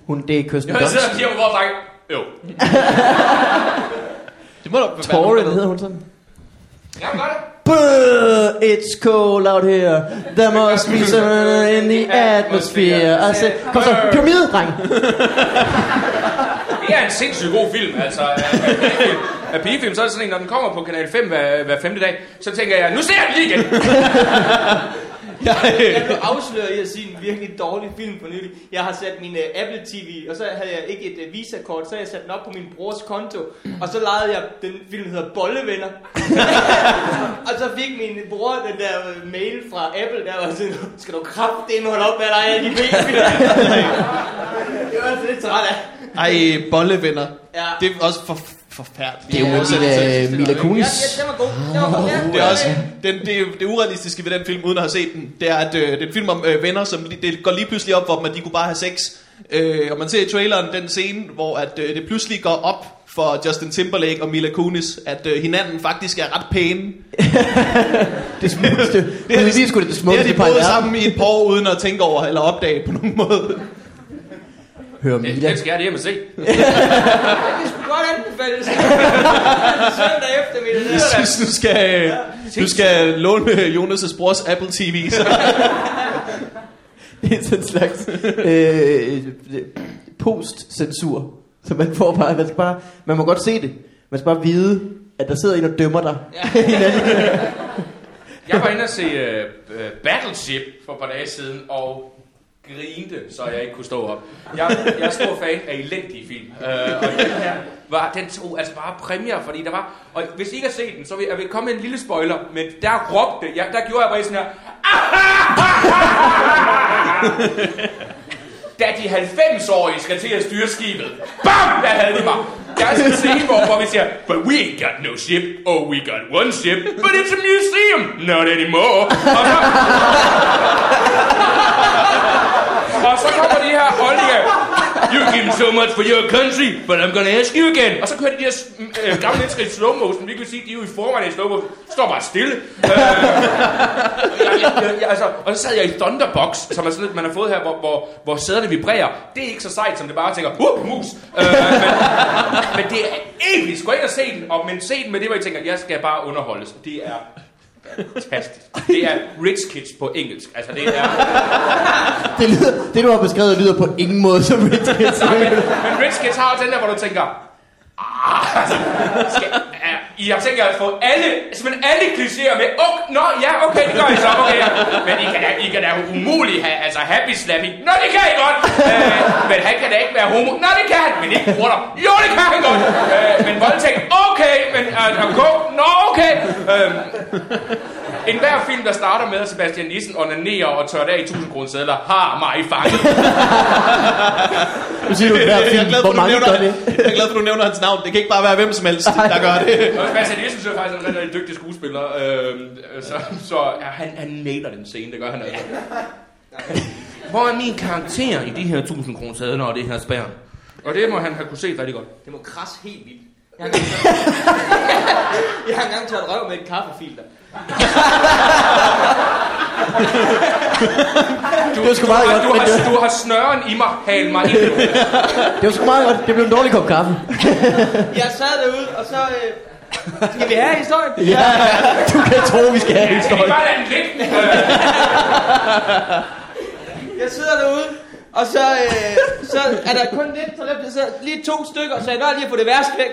Hun, 0.06 0.22
det 0.28 0.38
er 0.38 0.42
Kirsten 0.50 0.72
Jeg 0.72 0.80
Dunst. 0.80 0.92
sidder 0.92 1.08
og 1.08 1.14
siger 1.16 1.28
på 1.28 1.34
vores 1.36 1.52
dreng. 1.52 1.72
Jo. 2.12 2.18
Det 4.64 4.72
må 4.72 4.78
da 4.78 4.84
være 4.84 5.02
Torrent 5.02 5.48
hedder 5.52 5.66
hun 5.66 5.78
sådan. 5.78 5.96
Jeg 7.00 7.08
gør 7.12 7.18
det. 7.18 7.36
Buh, 7.64 7.74
it's 8.70 9.00
cold 9.00 9.46
out 9.46 9.64
here. 9.64 10.02
There 10.36 10.52
must 10.70 10.88
be 10.90 11.04
sun 11.06 11.68
in 11.68 11.88
the 11.88 12.12
atmosphere. 12.12 13.30
I 13.30 13.34
said, 13.34 13.52
kom 13.72 13.82
så, 13.82 13.96
pyramide, 14.12 14.48
dreng. 14.52 14.72
Det 16.86 16.94
er 16.96 17.04
en 17.04 17.10
sindssygt 17.10 17.52
god 17.52 17.72
film, 17.72 18.00
altså. 18.00 18.22
Af- 19.52 19.62
pigefilm. 19.62 19.94
Så 19.94 20.00
er 20.00 20.04
det 20.04 20.12
sådan 20.12 20.26
en, 20.26 20.30
når 20.30 20.38
den 20.38 20.46
kommer 20.46 20.72
på 20.74 20.82
Kanal 20.82 21.08
5 21.12 21.28
hver, 21.28 21.64
hver 21.64 21.80
femte 21.80 22.00
dag, 22.00 22.18
så 22.40 22.56
tænker 22.56 22.76
jeg, 22.76 22.94
nu 22.94 23.02
ser 23.02 23.14
jeg 23.14 23.26
den 23.34 23.42
lige 23.42 23.54
igen. 23.54 23.64
Jeg 25.44 26.02
blev 26.06 26.16
afsløret 26.22 26.70
i 26.76 26.80
at 26.80 26.88
sige 26.88 27.10
en 27.10 27.16
virkelig 27.22 27.58
dårlig 27.58 27.90
film 27.96 28.20
for 28.20 28.28
nylig. 28.28 28.50
Jeg 28.72 28.84
har 28.84 28.92
sat 28.92 29.14
min 29.20 29.32
uh, 29.32 29.60
Apple 29.62 29.80
TV, 29.86 30.30
og 30.30 30.36
så 30.36 30.44
havde 30.56 30.70
jeg 30.76 30.84
ikke 30.88 31.04
et 31.04 31.26
uh, 31.26 31.32
Visa-kort, 31.32 31.88
så 31.90 31.96
jeg 31.96 32.08
sat 32.08 32.22
den 32.22 32.30
op 32.30 32.44
på 32.44 32.50
min 32.54 32.64
brors 32.76 33.02
konto. 33.06 33.38
Og 33.80 33.88
så 33.88 34.00
lejede 34.00 34.32
jeg 34.34 34.42
den 34.62 34.72
film, 34.90 35.04
der 35.04 35.10
hedder 35.10 35.34
Bollevenner. 35.34 35.86
og 37.48 37.52
så 37.58 37.68
fik 37.76 37.90
min 37.98 38.18
bror 38.30 38.54
den 38.70 38.78
der 38.78 38.94
uh, 39.24 39.32
mail 39.32 39.62
fra 39.72 39.86
Apple, 40.02 40.24
der 40.26 40.46
var 40.46 40.54
sådan, 40.54 40.74
skal 40.98 41.14
du 41.14 41.20
kraftedeme 41.24 41.88
holde 41.90 42.12
op 42.12 42.18
med 42.18 42.26
at 42.26 42.32
lege 42.38 42.70
de 42.70 42.74
B-film? 42.74 43.14
det 44.90 44.98
var 45.02 45.08
altså 45.10 45.26
lidt 45.30 45.40
træt 45.42 45.66
af. 45.70 45.76
Ej, 46.16 46.62
bollevenner. 46.70 47.26
Ja. 47.54 47.64
Det 47.80 47.88
er 47.90 48.06
også 48.06 48.26
for, 48.26 48.38
forfærdeligt. 48.84 49.32
Det 49.32 49.46
er 49.46 49.50
jo 49.50 49.80
Ja, 49.82 50.30
Mila, 50.30 50.36
Mila 50.38 50.54
Kunis. 50.60 50.86
ja, 51.18 51.22
den 51.22 51.28
var 51.28 51.36
god. 51.38 51.48
Den 51.74 51.82
var 51.82 52.00
god. 52.00 52.08
Ja, 52.08 52.32
Det 52.32 52.40
er 52.40 52.50
også 52.50 52.64
den, 53.02 53.14
det, 53.14 53.46
det 53.60 53.66
urealistiske 53.66 54.24
ved 54.24 54.32
den 54.38 54.46
film, 54.46 54.64
uden 54.64 54.78
at 54.78 54.82
have 54.82 54.90
set 54.90 55.08
den, 55.14 55.28
det 55.40 55.50
er, 55.50 55.54
at 55.54 55.74
øh, 55.74 55.88
det 55.92 56.02
er 56.02 56.06
en 56.06 56.12
film 56.12 56.28
om 56.28 56.44
øh, 56.46 56.62
venner, 56.62 56.84
som 56.84 57.04
det 57.22 57.42
går 57.42 57.50
lige 57.52 57.66
pludselig 57.66 57.94
op 57.96 58.06
for 58.06 58.16
dem, 58.16 58.24
at 58.24 58.34
de 58.34 58.40
kunne 58.40 58.52
bare 58.52 58.64
have 58.64 58.74
sex. 58.74 59.10
Øh, 59.52 59.80
og 59.90 59.98
man 59.98 60.08
ser 60.08 60.22
i 60.26 60.28
traileren 60.32 60.80
den 60.82 60.88
scene, 60.88 61.22
hvor 61.34 61.56
at, 61.56 61.78
øh, 61.78 61.94
det 61.94 62.02
pludselig 62.06 62.42
går 62.42 62.50
op 62.62 62.86
for 63.06 63.42
Justin 63.46 63.70
Timberlake 63.70 64.22
og 64.22 64.28
Mila 64.28 64.50
Kunis, 64.50 65.00
at 65.06 65.26
øh, 65.26 65.42
hinanden 65.42 65.80
faktisk 65.80 66.18
er 66.18 66.36
ret 66.38 66.46
pæne. 66.50 66.82
Det 68.40 68.50
smukkeste. 68.50 68.98
Det 69.28 69.36
har 69.36 69.42
er 69.44 69.48
de- 69.48 69.54
lige 69.54 69.68
sgu 69.68 69.80
det 69.80 69.86
Det 69.88 69.94
har 69.96 70.00
smukkeste 70.00 70.28
de 70.32 70.36
par 70.36 70.46
i 70.46 70.50
boet 70.50 70.54
verden. 70.60 70.70
sammen 70.72 70.94
i 70.96 71.06
et 71.06 71.14
par 71.16 71.24
år, 71.24 71.44
uden 71.44 71.66
at 71.66 71.78
tænke 71.78 72.02
over 72.02 72.24
eller 72.24 72.40
opdage 75.02 75.12
på 75.12 75.18
nogen 75.18 75.22
måde. 75.22 75.32
Hør 75.32 75.32
Den 75.32 75.34
Mila. 75.34 75.56
skal 75.56 75.70
jeg 75.70 75.80
hjem 75.80 75.94
og 75.94 76.00
se. 76.00 76.10
Det 76.36 77.68
skulle 77.70 77.86
godt 77.86 78.06
anbefales. 78.16 78.66
Søndag 80.00 80.30
eftermiddag. 80.42 80.92
Jeg 80.92 81.00
synes, 81.00 81.46
du 81.46 81.52
skal, 81.52 82.12
du 82.62 82.68
skal 82.68 83.18
låne 83.18 83.52
Jonas' 83.52 84.16
brors 84.16 84.40
Apple 84.48 84.68
TV. 84.70 85.10
Så. 85.10 85.24
Det 87.22 87.38
er 87.38 87.42
sådan 87.44 87.58
en 87.58 87.66
slags 87.68 88.08
øh, 88.44 89.22
post-censur. 90.18 91.34
Så 91.64 91.74
man 91.74 91.94
får 91.94 92.14
bare, 92.14 92.36
man, 92.36 92.46
skal 92.46 92.56
bare, 92.56 92.80
man 93.04 93.16
må 93.16 93.24
godt 93.24 93.42
se 93.44 93.60
det. 93.60 93.72
Man 94.10 94.18
skal 94.20 94.24
bare 94.34 94.42
vide, 94.42 94.80
at 95.18 95.28
der 95.28 95.34
sidder 95.34 95.56
en 95.56 95.64
og 95.64 95.78
dømmer 95.78 96.00
dig. 96.00 96.16
Jeg 98.48 98.60
var 98.60 98.68
inde 98.68 98.82
og 98.82 98.88
se 98.88 99.02
uh, 99.02 99.74
Battleship 100.04 100.62
for 100.86 100.92
et 100.92 100.98
par 100.98 101.06
dage 101.06 101.28
siden, 101.28 101.60
og 101.68 102.12
grinte, 102.74 103.34
så 103.36 103.44
jeg 103.44 103.62
ikke 103.62 103.74
kunne 103.74 103.84
stå 103.84 104.06
op. 104.06 104.22
Jeg, 104.56 104.76
jeg 104.98 105.06
er 105.06 105.10
stor 105.10 105.36
fan 105.42 105.60
af 105.68 105.74
elendige 105.74 106.28
film. 106.28 106.52
Uh, 106.60 106.66
og 107.02 107.08
den 107.18 107.30
her 107.30 107.54
var, 107.88 108.10
den 108.14 108.28
tog 108.30 108.58
altså 108.58 108.74
bare 108.74 108.94
præmier, 109.00 109.42
fordi 109.44 109.62
der 109.64 109.70
var... 109.70 109.90
Og 110.14 110.22
hvis 110.36 110.52
I 110.52 110.54
ikke 110.54 110.66
har 110.66 110.74
set 110.74 110.96
den, 110.96 111.06
så 111.06 111.16
vil 111.16 111.26
jeg 111.28 111.38
vil 111.38 111.48
komme 111.48 111.66
med 111.66 111.74
en 111.74 111.80
lille 111.80 112.00
spoiler, 112.00 112.38
men 112.54 112.66
der 112.82 113.12
råbte 113.12 113.48
jeg, 113.56 113.66
der 113.72 113.80
gjorde 113.88 114.04
jeg 114.04 114.10
bare 114.10 114.24
sådan 114.24 114.38
her... 114.38 114.46
da 118.78 118.84
de 118.98 119.08
90-årige 119.08 120.00
skal 120.00 120.20
til 120.20 120.28
at 120.28 120.44
styre 120.44 120.68
skibet. 120.68 121.12
Bam! 121.44 121.82
Der 121.82 121.88
havde 121.88 122.18
de 122.18 122.24
mig. 122.24 122.34
Der 122.78 122.86
er 122.86 122.96
sådan 122.96 123.10
en 123.10 123.16
scene, 123.16 123.46
hvor, 123.46 123.66
hvor 123.66 123.80
vi 123.80 123.86
siger, 123.86 124.06
But 124.26 124.36
we 124.36 124.54
ain't 124.54 124.82
got 124.84 125.02
no 125.10 125.16
ship. 125.16 125.42
Oh, 125.66 125.88
we 125.90 126.00
got 126.00 126.22
one 126.40 126.52
ship. 126.52 126.78
But 126.84 127.10
it's 127.10 127.32
a 127.32 127.40
museum. 127.50 128.26
Not 128.26 128.48
anymore. 128.48 129.06
Og 129.06 129.44
så, 129.50 129.58
og 133.10 133.18
så 133.18 133.28
kommer 133.38 133.58
de 133.64 133.70
her 133.78 133.88
holdninger. 134.02 134.42
You 135.14 135.20
give 135.34 135.44
me 135.48 135.52
so 135.62 135.68
much 135.80 135.90
for 135.98 136.04
your 136.12 136.22
country, 136.36 136.68
but 136.88 136.96
I'm 137.02 137.12
gonna 137.16 137.32
ask 137.40 137.50
you 137.58 137.64
again. 137.74 138.02
Og 138.02 138.08
så 138.08 138.14
kører 138.20 138.30
de 138.30 138.38
de 138.38 138.44
her 138.44 138.52
øh, 139.04 139.20
gamle 139.20 139.38
mennesker 139.38 139.62
i 139.62 139.68
slow 139.68 139.92
motion, 139.94 140.26
Vi 140.26 140.34
kan 140.34 140.46
sige, 140.46 140.62
de 140.66 140.70
er 140.70 140.74
jo 140.74 140.82
i 140.82 140.86
forvejen 140.94 141.28
i 141.28 141.32
slow 141.32 141.48
motion, 141.48 141.70
står 141.90 142.08
bare 142.08 142.22
stille. 142.22 142.54
Øh, 142.54 142.90
jeg, 144.44 144.52
jeg, 144.62 144.72
jeg, 144.82 144.94
jeg, 145.00 145.08
altså, 145.08 145.26
og 145.46 145.56
så 145.56 145.62
sad 145.62 145.74
jeg 145.76 145.84
i 145.84 145.92
Thunderbox, 146.00 146.56
som 146.56 146.86
er 146.86 146.90
sådan 146.90 147.04
lidt, 147.04 147.14
man 147.14 147.24
har 147.24 147.32
fået 147.32 147.50
her, 147.50 147.60
hvor, 147.62 147.76
hvor, 147.76 148.08
hvor 148.24 148.36
sæderne 148.36 148.68
vibrerer. 148.68 149.08
Det 149.34 149.44
er 149.44 149.48
ikke 149.48 149.62
så 149.62 149.74
sejt, 149.74 149.98
som 149.98 150.06
det 150.06 150.16
bare 150.16 150.34
tænker, 150.34 150.50
uh, 150.50 150.88
mus. 150.88 151.06
Øh, 151.38 151.44
men, 152.54 152.64
men 152.76 152.84
det 152.90 153.00
er 153.10 153.16
episk. 153.54 153.84
Gå 153.84 153.92
ind 153.92 154.02
og 154.02 154.10
se 154.10 154.22
den, 154.34 154.50
og, 154.50 154.66
men 154.66 154.80
se 154.80 155.02
den 155.04 155.12
med 155.12 155.20
det, 155.20 155.28
hvor 155.28 155.36
I 155.36 155.42
tænker, 155.42 155.60
jeg 155.64 155.78
skal 155.78 155.98
bare 155.98 156.26
underholdes. 156.26 156.74
Det 156.84 156.94
er 157.06 157.47
fantastisk. 157.96 158.66
Det 158.86 159.04
er 159.04 159.18
Rich 159.44 159.62
Kids 159.72 159.88
på 159.98 160.12
engelsk. 160.14 160.48
Altså, 160.54 160.72
det 160.72 160.88
er... 160.98 161.02
Det, 162.38 162.50
lyder, 162.50 162.92
det 162.94 163.04
du 163.04 163.10
har 163.10 163.22
beskrevet 163.22 163.58
lyder 163.58 163.74
på 163.78 163.94
ingen 163.98 164.18
måde 164.22 164.44
som 164.44 164.70
Rich 164.70 164.96
Kids. 164.96 165.20
Nej, 165.20 165.38
men, 165.38 165.50
men 165.50 165.92
Rich 166.04 166.20
Kids 166.20 166.36
har 166.36 166.56
jo 166.58 166.64
den 166.64 166.72
der, 166.72 166.78
hvor 166.78 166.88
du 166.94 166.98
tænker, 166.98 167.22
ah, 167.98 168.62
altså, 168.62 168.76
skal, 169.36 169.48
i 170.24 170.30
har 170.30 170.40
tænkt 170.40 170.58
jer 170.58 170.68
at 170.74 170.78
få 170.84 170.88
alle, 171.10 171.28
simpelthen 171.56 171.84
alle 171.90 172.06
klichéer 172.16 172.54
med, 172.60 172.68
oh, 172.84 172.96
nå, 173.16 173.24
ja, 173.44 173.52
okay, 173.66 173.84
det 173.88 173.94
gør 173.98 174.08
I 174.16 174.18
så, 174.26 174.30
okay, 174.42 174.60
men 175.06 175.14
I 175.24 175.26
kan 175.34 175.40
da, 175.44 175.50
I 175.66 175.68
kan 175.74 175.82
da 175.82 175.90
umuligt 176.14 176.60
have, 176.66 176.78
altså, 176.86 177.00
happy 177.12 177.34
slappy, 177.42 177.70
nå, 177.86 177.92
det 178.02 178.10
kan 178.14 178.22
I 178.32 178.34
godt, 178.44 178.58
øh, 178.92 179.02
men 179.50 179.58
han 179.66 179.74
kan 179.80 179.88
da 179.92 179.96
ikke 180.04 180.14
være 180.18 180.28
homo, 180.34 180.52
nå, 180.64 180.68
det 180.78 180.86
kan 180.92 181.00
han, 181.06 181.12
men 181.22 181.28
ikke 181.36 181.46
bruger 181.54 181.70
jo, 182.06 182.12
det 182.22 182.30
kan 182.36 182.46
han 182.54 182.60
godt, 182.68 182.82
øh, 183.14 183.34
men 183.46 183.54
voldtægt, 183.64 183.98
okay, 184.28 184.56
men 184.74 184.84
øh, 185.00 185.44
uh, 185.44 185.56
nå, 185.80 185.88
okay, 186.08 186.32
øh, 186.72 186.90
en 188.28 188.38
hver 188.38 188.64
film, 188.66 188.82
der 188.84 188.92
starter 188.92 189.30
med, 189.30 189.38
at 189.38 189.48
Sebastian 189.48 189.86
Nissen 189.86 190.14
onanerer 190.16 190.66
og 190.66 190.90
tør 190.90 191.04
af 191.04 191.18
i 191.18 191.22
1000 191.22 191.52
kroner 191.52 191.68
sædler, 191.68 191.96
har 192.10 192.38
mig 192.44 192.56
fanget. 192.72 193.00
Nu 195.08 195.14
siger 195.14 195.28
du 195.28 195.34
hver 195.36 195.46
Jeg 195.46 195.66
er 195.66 195.70
film, 195.70 195.88
glad 195.88 196.00
for, 196.02 196.06
hvor 196.06 196.12
du 196.12 196.16
mange 196.16 196.32
nævner, 196.32 196.46
gør 196.52 196.58
det. 196.64 196.74
jeg 196.98 197.06
er 197.12 197.14
glad 197.14 197.28
for, 197.28 197.38
du 197.38 197.44
nævner 197.44 197.64
hans 197.64 197.80
navn. 197.80 197.98
Det 198.04 198.12
kan 198.12 198.18
ikke 198.20 198.30
bare 198.36 198.42
være 198.42 198.56
hvem 198.56 198.72
som 198.72 198.86
helst, 198.86 199.06
der 199.06 199.40
gør 199.46 199.54
det. 199.66 199.98
Og 199.98 200.08
Sebastian 200.08 200.38
Nissen 200.42 200.60
jeg 200.64 200.72
faktisk 200.80 200.94
er 200.94 200.98
en 201.00 201.06
rigtig, 201.06 201.22
rigtig 201.22 201.40
dygtig 201.40 201.54
skuespiller. 201.54 202.02
Øh, 202.22 203.02
så 203.02 203.14
så 203.50 203.58
ja, 203.80 203.86
han, 203.86 204.08
han 204.16 204.28
nailer 204.28 204.70
den 204.70 204.86
scene, 204.86 205.12
det 205.12 205.20
gør 205.20 205.30
han 205.30 205.42
altså. 205.42 205.64
Hvor 207.32 207.48
er 207.48 207.54
min 207.54 207.74
karakter 207.74 208.40
i 208.42 208.50
de 208.50 208.62
her 208.62 208.78
1000 208.78 209.16
kroner 209.16 209.34
sædler 209.34 209.64
og 209.64 209.74
det 209.74 209.84
her 209.84 209.98
spær? 209.98 210.22
Og 210.84 210.94
det 210.94 211.10
må 211.10 211.18
han 211.18 211.34
have 211.34 211.46
kunne 211.48 211.58
se 211.58 211.66
rigtig 211.78 211.94
godt. 211.94 212.24
Det 212.24 212.32
må 212.32 212.38
krasse 212.44 212.74
helt 212.84 213.06
vildt. 213.06 213.20
Jeg 213.58 213.66
har 213.66 213.72
engang, 213.72 213.86
jeg 215.68 215.76
har 215.76 215.84
engang 215.84 216.08
taget 216.08 216.24
røv 216.28 216.48
med 216.48 216.58
et 216.58 216.66
kaffefilter. 216.68 217.22
Du, 221.74 221.80
Det 221.80 221.88
var 221.88 221.94
sgu 221.94 222.06
du, 222.06 222.12
meget 222.12 222.28
har, 222.28 222.34
godt, 222.34 222.42
du, 222.44 222.52
men 222.52 222.60
har, 222.60 222.66
det- 222.66 222.86
du 222.94 223.00
har 223.00 223.08
snøren 223.08 223.60
i 223.70 223.74
mig, 223.74 223.86
hal 224.06 224.32
mig 224.32 224.44
ind. 224.50 224.56
Det 225.60 225.62
var 225.62 225.70
sgu 225.70 225.84
meget 225.84 226.06
godt. 226.06 226.26
Det 226.26 226.34
blev 226.34 226.44
en 226.46 226.50
dårlig 226.50 226.72
kop 226.72 226.86
kaffe. 226.86 227.16
Jeg 228.22 228.30
sad 228.38 228.54
derude, 228.64 228.88
og 228.98 229.04
så... 229.06 229.16
Øh, 229.16 229.52
skal 230.36 230.48
vi 230.48 230.54
have 230.54 230.74
historien? 230.76 231.12
Ja, 231.28 231.44
du 232.12 232.18
kan 232.22 232.42
tro, 232.46 232.58
vi 232.72 232.78
skal 232.78 232.94
have 232.96 233.08
vi 233.08 233.14
historien. 233.14 233.48
bare 233.50 233.62
lade 233.64 233.78
den? 234.02 234.20
Øh, 234.20 234.28
Jeg 237.22 237.30
sidder 237.30 237.54
derude, 237.62 237.84
og 238.32 238.46
så, 238.46 238.58
øh, 238.84 239.16
så 239.50 239.58
er 239.84 239.92
der 239.94 240.16
kun 240.16 240.26
lidt, 240.34 240.50
så 240.58 240.62
der 240.64 240.90
sidder 240.90 241.06
lige 241.22 241.42
to 241.44 241.64
stykker, 241.72 241.96
så 242.04 242.10
jeg 242.10 242.18
når 242.18 242.32
lige 242.34 242.44
at 242.44 242.50
få 242.50 242.56
det 242.56 242.66
værste 242.66 242.92
væk. 242.98 243.12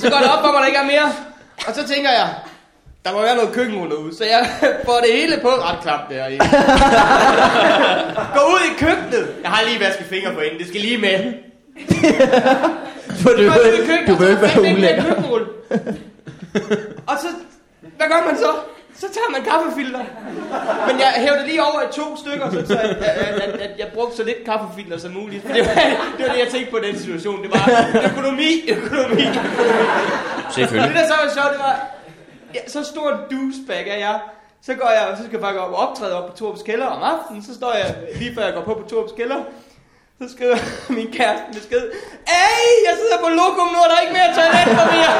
Så 0.00 0.10
går 0.10 0.18
det 0.18 0.28
op 0.32 0.44
for 0.44 0.52
mig, 0.52 0.60
der 0.60 0.66
ikke 0.66 0.78
er 0.78 0.84
mere. 0.94 1.12
Og 1.68 1.74
så 1.74 1.88
tænker 1.94 2.10
jeg, 2.10 2.28
der 3.04 3.12
må 3.12 3.22
være 3.22 3.36
noget 3.36 3.52
køkkenrulle 3.52 3.94
derude, 3.96 4.16
så 4.16 4.24
jeg 4.24 4.46
får 4.86 5.00
det 5.04 5.12
hele 5.12 5.38
på 5.42 5.48
ret 5.48 5.78
klamt 5.82 6.02
derinde. 6.10 6.38
Går 8.34 8.44
ud 8.54 8.60
i 8.70 8.74
køkkenet. 8.78 9.34
Jeg 9.42 9.50
har 9.50 9.64
lige 9.68 9.80
vasket 9.80 10.06
fingre 10.06 10.32
på 10.34 10.40
inden, 10.40 10.58
det 10.58 10.68
skal 10.68 10.80
lige 10.80 10.98
med. 10.98 11.32
For 13.22 13.30
du, 13.30 13.42
i 13.42 13.46
køkkenet, 13.86 14.08
du 14.08 14.14
vil 14.14 14.28
ikke 14.30 14.42
være 14.42 14.60
ulækker. 14.60 15.04
Og 17.10 17.16
så, 17.22 17.28
hvad 17.96 18.06
gør 18.08 18.26
man 18.26 18.36
så? 18.38 18.50
Så 18.98 19.06
tager 19.16 19.30
man 19.32 19.42
kaffefilter. 19.50 20.00
Men 20.86 21.00
jeg 21.00 21.12
hævde 21.16 21.46
lige 21.46 21.62
over 21.62 21.82
i 21.82 21.92
to 21.92 22.16
stykker, 22.16 22.50
så, 22.50 22.66
så 22.66 22.78
at, 22.78 22.90
at, 22.90 23.40
at, 23.42 23.60
at, 23.60 23.70
jeg 23.78 23.86
brugte 23.94 24.16
så 24.16 24.24
lidt 24.24 24.44
kaffefilter 24.44 24.98
som 24.98 25.12
muligt. 25.12 25.42
Det 25.42 25.50
var, 25.66 25.74
det 26.16 26.26
var 26.26 26.32
det, 26.32 26.38
jeg 26.44 26.48
tænkte 26.50 26.70
på 26.70 26.78
den 26.78 26.98
situation. 26.98 27.42
Det 27.42 27.50
var 27.52 27.86
økonomi, 28.10 28.64
økonomi. 28.68 29.22
Selvfølgelig. 30.54 30.94
Det 30.94 31.00
der 31.00 31.06
så 31.06 31.14
var 31.22 31.30
sjovt, 31.34 31.50
det 31.52 31.58
var, 31.58 31.86
ja, 32.54 32.60
så 32.68 32.84
stor 32.84 33.10
douchebag 33.30 33.88
er 33.88 33.96
jeg. 33.96 34.18
Så 34.66 34.74
går 34.74 34.90
jeg, 34.90 35.16
så 35.16 35.22
skal 35.22 35.32
jeg 35.32 35.40
bare 35.40 35.52
gå 35.52 35.58
op 35.58 35.72
og 35.72 35.88
optræde 35.88 36.14
op 36.18 36.30
på 36.30 36.36
Torps 36.36 36.62
kælder 36.62 36.86
om 36.86 37.02
aftenen. 37.02 37.42
Så 37.42 37.54
står 37.54 37.72
jeg, 37.72 37.94
lige 38.18 38.34
før 38.34 38.44
jeg 38.44 38.54
går 38.54 38.62
på 38.62 38.74
på 38.74 38.88
Torps 38.88 39.12
kælder, 39.12 39.36
så 40.22 40.28
skriver 40.36 40.56
min 40.98 41.12
kæreste 41.12 41.44
en 41.48 41.54
besked. 41.54 41.82
Ej, 42.26 42.64
jeg 42.86 42.94
sidder 43.00 43.18
på 43.24 43.28
lokum 43.28 43.66
nu, 43.74 43.78
og 43.84 43.88
der 43.90 43.96
er 43.96 44.00
ikke 44.00 44.16
mere 44.18 44.34
toilet 44.38 44.68
for 44.78 44.86
mere. 44.94 45.12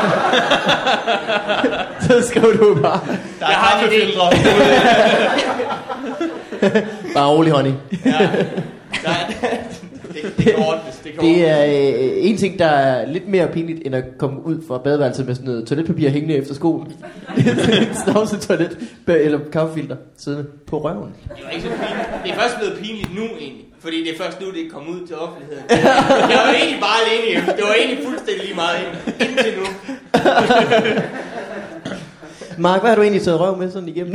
Så 2.07 2.29
skrev 2.29 2.59
du 2.59 2.83
bare, 2.83 3.01
Der 3.41 3.47
er 3.47 3.51
Jeg 3.51 3.59
har 3.59 3.83
en 3.83 3.91
idé. 3.91 4.19
bare 7.17 7.29
rolig, 7.29 7.53
honey. 7.53 7.73
Ja. 8.05 8.31
Det 10.39 10.55
ordnes, 10.59 10.97
det 11.05 11.13
Det 11.21 11.49
er 11.49 11.65
øh, 11.65 12.11
en 12.17 12.37
ting, 12.37 12.59
der 12.59 12.67
er 12.67 13.07
lidt 13.07 13.29
mere 13.29 13.49
pinligt, 13.49 13.83
end 13.87 13.95
at 13.95 14.05
komme 14.19 14.47
ud 14.47 14.63
fra 14.69 14.79
badeværelset 14.79 15.27
med 15.27 15.35
sådan 15.35 15.51
noget 15.51 15.67
toiletpapir 15.67 16.09
hængende 16.09 16.35
efter 16.37 16.55
skoen. 16.55 16.87
en 17.37 17.95
snavset 18.05 18.41
toilet 18.41 18.79
eller 19.07 19.39
kaffefilter 19.53 19.97
siddende 20.17 20.47
på 20.67 20.79
røven. 20.85 21.15
Det 21.37 21.45
var 21.45 21.51
ikke 21.51 21.63
så 21.63 21.69
pinligt. 21.71 22.09
Det 22.25 22.31
er 22.33 22.35
først 22.41 22.57
blevet 22.59 22.79
pinligt 22.83 23.15
nu 23.15 23.23
egentlig. 23.23 23.65
Fordi 23.81 24.05
det 24.05 24.15
er 24.15 24.19
først 24.25 24.41
nu, 24.41 24.47
det 24.51 24.67
er 24.67 24.71
kommet 24.71 24.91
ud 25.01 25.07
til 25.07 25.17
offentligheden. 25.17 25.65
Jeg 26.33 26.41
var 26.47 26.53
egentlig 26.53 26.81
bare 26.81 26.99
alene 27.07 27.27
hjemme. 27.31 27.47
Det 27.57 27.65
var 27.69 27.75
egentlig 27.81 28.05
fuldstændig 28.07 28.45
lige 28.45 28.55
meget 28.57 28.77
ind- 28.79 29.29
indtil 29.29 29.53
nu. 29.59 29.65
Mark, 32.67 32.81
hvad 32.81 32.91
har 32.91 32.97
du 32.97 33.03
egentlig 33.03 33.23
taget 33.23 33.41
røv 33.41 33.57
med 33.59 33.71
sådan 33.71 33.89
igennem? 33.89 34.15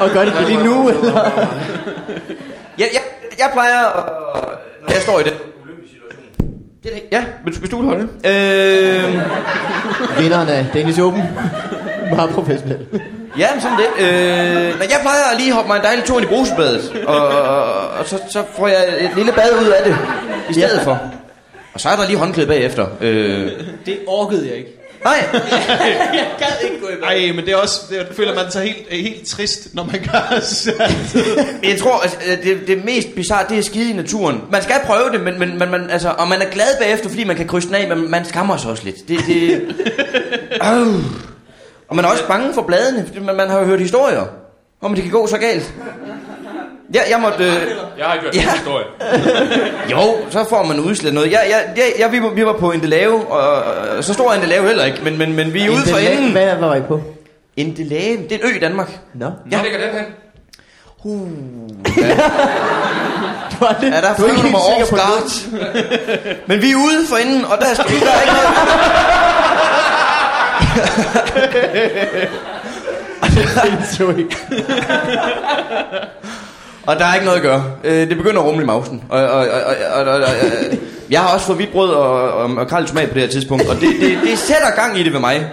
Og 0.00 0.10
gør 0.10 0.24
det 0.24 0.32
det 0.38 0.46
lige 0.48 0.64
nu, 0.64 0.88
eller? 0.88 1.14
Jeg, 2.78 2.88
jeg, 2.92 3.00
jeg 3.38 3.50
plejer 3.52 3.86
at... 3.86 4.04
Når 4.82 4.92
jeg 4.92 5.02
står 5.02 5.20
i 5.20 5.22
situation. 5.22 5.38
Det 6.82 6.90
er 6.90 6.94
det. 6.94 7.02
Ja, 7.12 7.24
hvis, 7.44 7.56
hvis 7.56 7.70
du 7.70 7.76
vil 7.76 7.86
holde. 7.86 8.02
Øh, 8.02 9.14
Vinderen 10.22 10.48
af 10.48 10.66
Danish 10.74 11.00
Open. 11.02 11.22
Meget 12.16 12.30
professionel. 12.30 12.78
ja, 13.38 13.46
men 13.52 13.60
sådan 13.62 13.78
det. 13.78 13.86
Øh, 14.04 14.78
når 14.78 14.84
jeg 14.84 14.98
plejer 15.02 15.22
at 15.32 15.40
lige 15.40 15.52
hoppe 15.52 15.68
mig 15.68 15.76
en 15.76 15.82
dejlig 15.82 16.04
tur 16.04 16.20
ind 16.20 16.26
i 16.30 16.34
brusebadet. 16.34 17.04
Og, 17.06 17.28
og, 17.28 17.88
og 17.90 18.06
så, 18.06 18.18
så 18.30 18.42
får 18.56 18.68
jeg 18.68 18.84
et 19.00 19.10
lille 19.16 19.32
bad 19.32 19.50
ud 19.62 19.68
af 19.68 19.84
det. 19.84 19.96
I 20.50 20.52
stedet 20.52 20.80
for. 20.84 21.00
Og 21.74 21.80
så 21.80 21.88
er 21.88 21.96
der 21.96 22.06
lige 22.06 22.18
håndklæde 22.18 22.46
bagefter. 22.48 22.86
Øh, 23.00 23.50
Det 23.86 23.98
orkede 24.06 24.48
jeg 24.48 24.56
ikke. 24.56 24.77
Nej, 25.04 25.28
Jeg 26.14 26.26
gad 26.38 26.68
ikke 26.68 26.80
gå 26.80 26.88
i 26.88 26.96
bad. 27.00 27.08
Ej, 27.08 27.32
men 27.32 27.44
det 27.44 27.52
er 27.52 27.56
også, 27.56 27.80
det, 27.90 27.96
jeg 27.96 28.06
føler 28.12 28.34
man 28.34 28.50
sig 28.50 28.62
helt, 28.62 28.92
helt 28.92 29.26
trist, 29.26 29.74
når 29.74 29.84
man 29.84 30.00
gør 30.12 30.34
jeg 31.62 31.78
tror, 31.78 32.00
altså, 32.00 32.18
det, 32.42 32.60
det 32.66 32.84
mest 32.84 33.14
bizarre, 33.14 33.44
det 33.48 33.58
er 33.58 33.62
skide 33.62 33.90
i 33.90 33.92
naturen. 33.92 34.42
Man 34.52 34.62
skal 34.62 34.76
prøve 34.84 35.10
det, 35.12 35.20
men, 35.20 35.38
men, 35.38 35.58
men 35.58 35.70
man, 35.70 35.90
altså, 35.90 36.14
og 36.18 36.28
man 36.28 36.42
er 36.42 36.50
glad 36.50 36.78
bagefter, 36.80 37.08
fordi 37.08 37.24
man 37.24 37.36
kan 37.36 37.46
krydse 37.46 37.68
den 37.68 37.74
af, 37.74 37.88
men 37.96 38.10
man 38.10 38.24
skammer 38.24 38.56
sig 38.56 38.70
også 38.70 38.84
lidt. 38.84 39.08
Det, 39.08 39.18
det, 39.26 39.50
øh. 40.72 41.04
Og 41.88 41.96
man 41.96 42.04
er 42.04 42.08
også 42.08 42.26
bange 42.26 42.54
for 42.54 42.62
bladene, 42.62 43.06
fordi 43.06 43.18
man, 43.18 43.36
man 43.36 43.50
har 43.50 43.58
jo 43.58 43.64
hørt 43.64 43.80
historier 43.80 44.26
om, 44.80 44.92
at 44.92 44.96
det 44.96 45.02
kan 45.02 45.12
gå 45.12 45.26
så 45.26 45.38
galt. 45.38 45.74
Ja, 46.94 47.00
jeg 47.10 47.20
måtte... 47.20 47.44
Øh, 47.44 47.50
Jeg 47.98 48.06
har 48.06 48.14
ikke 48.14 48.24
hørt 48.24 48.34
Ja. 48.34 48.40
ja. 48.40 48.50
historie. 48.52 48.84
jo, 49.92 50.16
så 50.30 50.44
får 50.48 50.62
man 50.62 50.80
udslet 50.80 51.14
noget. 51.14 51.32
Jeg, 51.32 51.40
jeg, 51.50 51.62
jeg, 51.76 51.84
jeg, 51.98 52.12
vi, 52.12 52.22
var, 52.22 52.28
vi 52.28 52.46
var 52.46 52.52
på 52.52 52.70
Endelave, 52.72 53.26
og, 53.26 53.62
og 53.96 54.04
så 54.04 54.14
stor 54.14 54.30
er 54.30 54.34
Endelave 54.34 54.66
heller 54.66 54.84
ikke, 54.84 54.98
men, 55.04 55.18
men, 55.18 55.32
men 55.32 55.54
vi 55.54 55.66
er 55.66 55.70
ude 55.70 55.82
for 55.86 55.98
enden. 55.98 56.32
Hvad 56.32 56.56
var 56.56 56.74
I 56.74 56.80
på? 56.80 57.00
Endelave, 57.56 58.16
det 58.22 58.32
er 58.32 58.36
en 58.46 58.52
ø 58.52 58.56
i 58.56 58.58
Danmark. 58.60 58.90
Nå. 59.14 59.26
Hvor 59.46 59.62
ligger 59.62 59.78
den 59.78 59.88
hen? 59.98 60.04
Uh, 61.04 61.28
Du 63.50 63.56
var 63.64 63.76
lidt, 63.80 63.94
Ja, 63.94 64.00
der 64.00 64.14
du 64.16 64.22
er 64.24 64.28
ikke 64.30 64.42
helt 64.42 64.56
sikker 64.78 64.86
på 64.90 64.96
guard. 64.96 66.46
Men 66.46 66.62
vi 66.62 66.70
er 66.70 66.76
ude 66.76 67.06
for 67.08 67.16
enden, 67.16 67.44
og 67.44 67.58
der, 67.60 67.74
skal, 67.74 67.84
der 68.00 68.12
er 68.12 68.20
ikke 68.20 68.32
noget... 68.32 68.48
noget. 73.98 74.26
Og 76.86 76.98
der 76.98 77.04
er 77.04 77.14
ikke 77.14 77.24
noget 77.24 77.38
at 77.38 77.42
gøre. 77.42 77.64
Øh, 77.84 78.08
det 78.08 78.16
begynder 78.16 78.40
at 78.40 78.46
rumle 78.46 78.62
i 78.62 78.66
mausen. 78.66 79.02
Og, 79.08 79.20
og, 79.20 79.28
og, 79.28 79.46
og, 79.94 80.04
og, 80.04 80.14
og, 80.14 80.20
og, 80.20 80.28
jeg 81.10 81.20
har 81.20 81.28
også 81.34 81.46
fået 81.46 81.56
hvidt 81.56 81.72
brød 81.72 81.90
og, 81.90 82.32
og, 82.32 82.56
og 82.56 82.68
Karl 82.68 82.86
tomat 82.86 83.08
på 83.08 83.14
det 83.14 83.22
her 83.22 83.30
tidspunkt, 83.30 83.68
og 83.68 83.74
det, 83.74 83.88
det, 84.00 84.18
det 84.24 84.38
sætter 84.38 84.70
gang 84.76 84.98
i 84.98 85.02
det 85.02 85.12
ved 85.12 85.20
mig. 85.20 85.46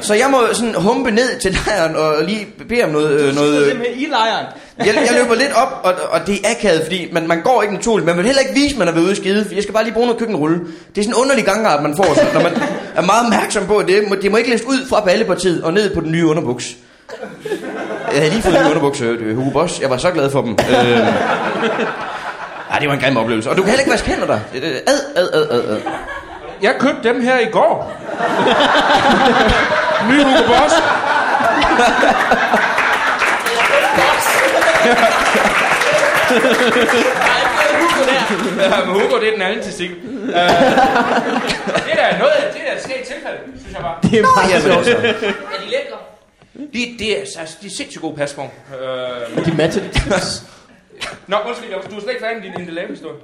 Så 0.00 0.14
jeg 0.14 0.28
må 0.30 0.38
sådan 0.52 0.74
humpe 0.74 1.10
ned 1.10 1.40
til 1.40 1.58
lejren 1.66 1.96
og 1.96 2.24
lige 2.24 2.46
bede 2.68 2.84
om 2.84 2.90
noget... 2.90 3.20
øh, 3.20 3.34
noget 3.34 3.66
simpelthen 3.66 4.00
i 4.00 4.06
lejren. 4.10 4.46
jeg, 4.78 4.86
jeg 4.86 5.22
løber 5.22 5.34
lidt 5.34 5.52
op, 5.54 5.80
og, 5.84 5.92
og 6.10 6.26
det 6.26 6.34
er 6.34 6.50
akavet, 6.50 6.82
fordi 6.82 7.08
man, 7.12 7.28
man 7.28 7.42
går 7.42 7.62
ikke 7.62 7.74
naturligt. 7.74 8.06
Man 8.06 8.16
vil 8.16 8.24
heller 8.24 8.40
ikke 8.40 8.54
vise, 8.54 8.74
at 8.74 8.78
man 8.78 8.88
er 8.88 8.92
ved 8.92 9.02
ude 9.02 9.16
skide, 9.16 9.44
for 9.44 9.54
jeg 9.54 9.62
skal 9.62 9.72
bare 9.72 9.84
lige 9.84 9.94
bruge 9.94 10.06
noget 10.06 10.18
køkkenrulle. 10.18 10.58
Det 10.94 11.00
er 11.00 11.02
sådan 11.02 11.14
en 11.14 11.14
underlig 11.22 11.44
gangart, 11.44 11.82
man 11.82 11.96
får, 11.96 12.14
så, 12.14 12.26
når 12.34 12.42
man 12.42 12.52
er 12.94 13.02
meget 13.02 13.24
opmærksom 13.24 13.66
på, 13.66 13.78
at 13.78 13.86
det 13.86 14.22
det 14.22 14.30
må 14.30 14.36
ikke 14.36 14.50
læse 14.50 14.66
ud 14.66 14.86
fra 14.88 15.00
ballepartiet 15.00 15.62
og 15.62 15.72
ned 15.72 15.94
på 15.94 16.00
den 16.00 16.12
nye 16.12 16.26
underbuks. 16.26 16.76
Jeg 18.12 18.18
havde 18.18 18.30
lige 18.30 18.42
fået 18.42 18.60
en 18.60 18.66
underbukser, 18.66 19.16
øh, 19.18 19.36
Hugo 19.36 19.50
Boss. 19.50 19.80
Jeg 19.80 19.90
var 19.90 19.96
så 19.96 20.10
glad 20.10 20.30
for 20.30 20.42
dem. 20.42 20.50
Øh, 20.70 20.76
ja, 22.72 22.78
det 22.80 22.88
var 22.88 22.94
en 22.94 23.00
grim 23.00 23.16
oplevelse. 23.16 23.50
Og 23.50 23.56
du 23.56 23.62
kan 23.62 23.68
heller 23.70 23.80
ikke 23.80 23.92
vaske 23.92 24.08
hænder 24.08 24.26
der. 24.26 24.38
Øh, 24.54 24.62
Ad, 24.86 24.98
ad, 25.16 25.28
ad, 25.32 25.50
ad, 25.50 25.64
ad. 25.70 25.80
Jeg 26.62 26.74
købte 26.78 27.08
dem 27.08 27.20
her 27.22 27.38
i 27.38 27.46
går. 27.52 27.92
Ny 30.10 30.22
Hugo 30.22 30.46
Boss. 30.46 30.74
Ja, 38.58 38.84
men 38.86 38.94
Hugo, 38.94 39.20
det 39.20 39.28
er 39.28 39.32
den 39.32 39.42
anden 39.42 39.62
til 39.62 39.72
sig. 39.72 39.90
Uh, 39.90 40.26
det 41.86 41.92
er 41.92 42.10
da 42.10 42.18
noget, 42.18 42.34
det 42.52 42.60
er 42.62 42.70
da 42.70 42.76
et 42.76 42.82
skægt 42.82 43.06
tilfælde, 43.06 43.38
synes 43.60 43.74
jeg 43.74 43.82
bare. 43.82 43.94
Det 44.02 44.18
er 44.18 44.22
meget 44.48 44.62
sjovt. 44.62 44.88
Er 44.88 45.12
de 45.64 45.66
lækre? 45.66 45.96
De, 46.54 46.94
det 46.98 47.12
er, 47.16 47.20
altså, 47.20 47.38
de 47.62 47.66
er 47.66 47.70
sindssygt 47.70 48.02
gode 48.02 48.16
pasform. 48.16 48.48
Uh, 49.38 49.44
De 49.44 49.52
matcher 49.56 49.82
det. 49.82 50.02
nå, 51.26 51.36
undskyld, 51.46 51.70
jeg- 51.70 51.90
du 51.90 51.96
er 51.96 52.00
slet 52.00 52.10
ikke 52.10 52.24
færdig 52.24 52.42
med 52.42 52.50
din 52.52 52.60
Indelave-historie. 52.60 53.14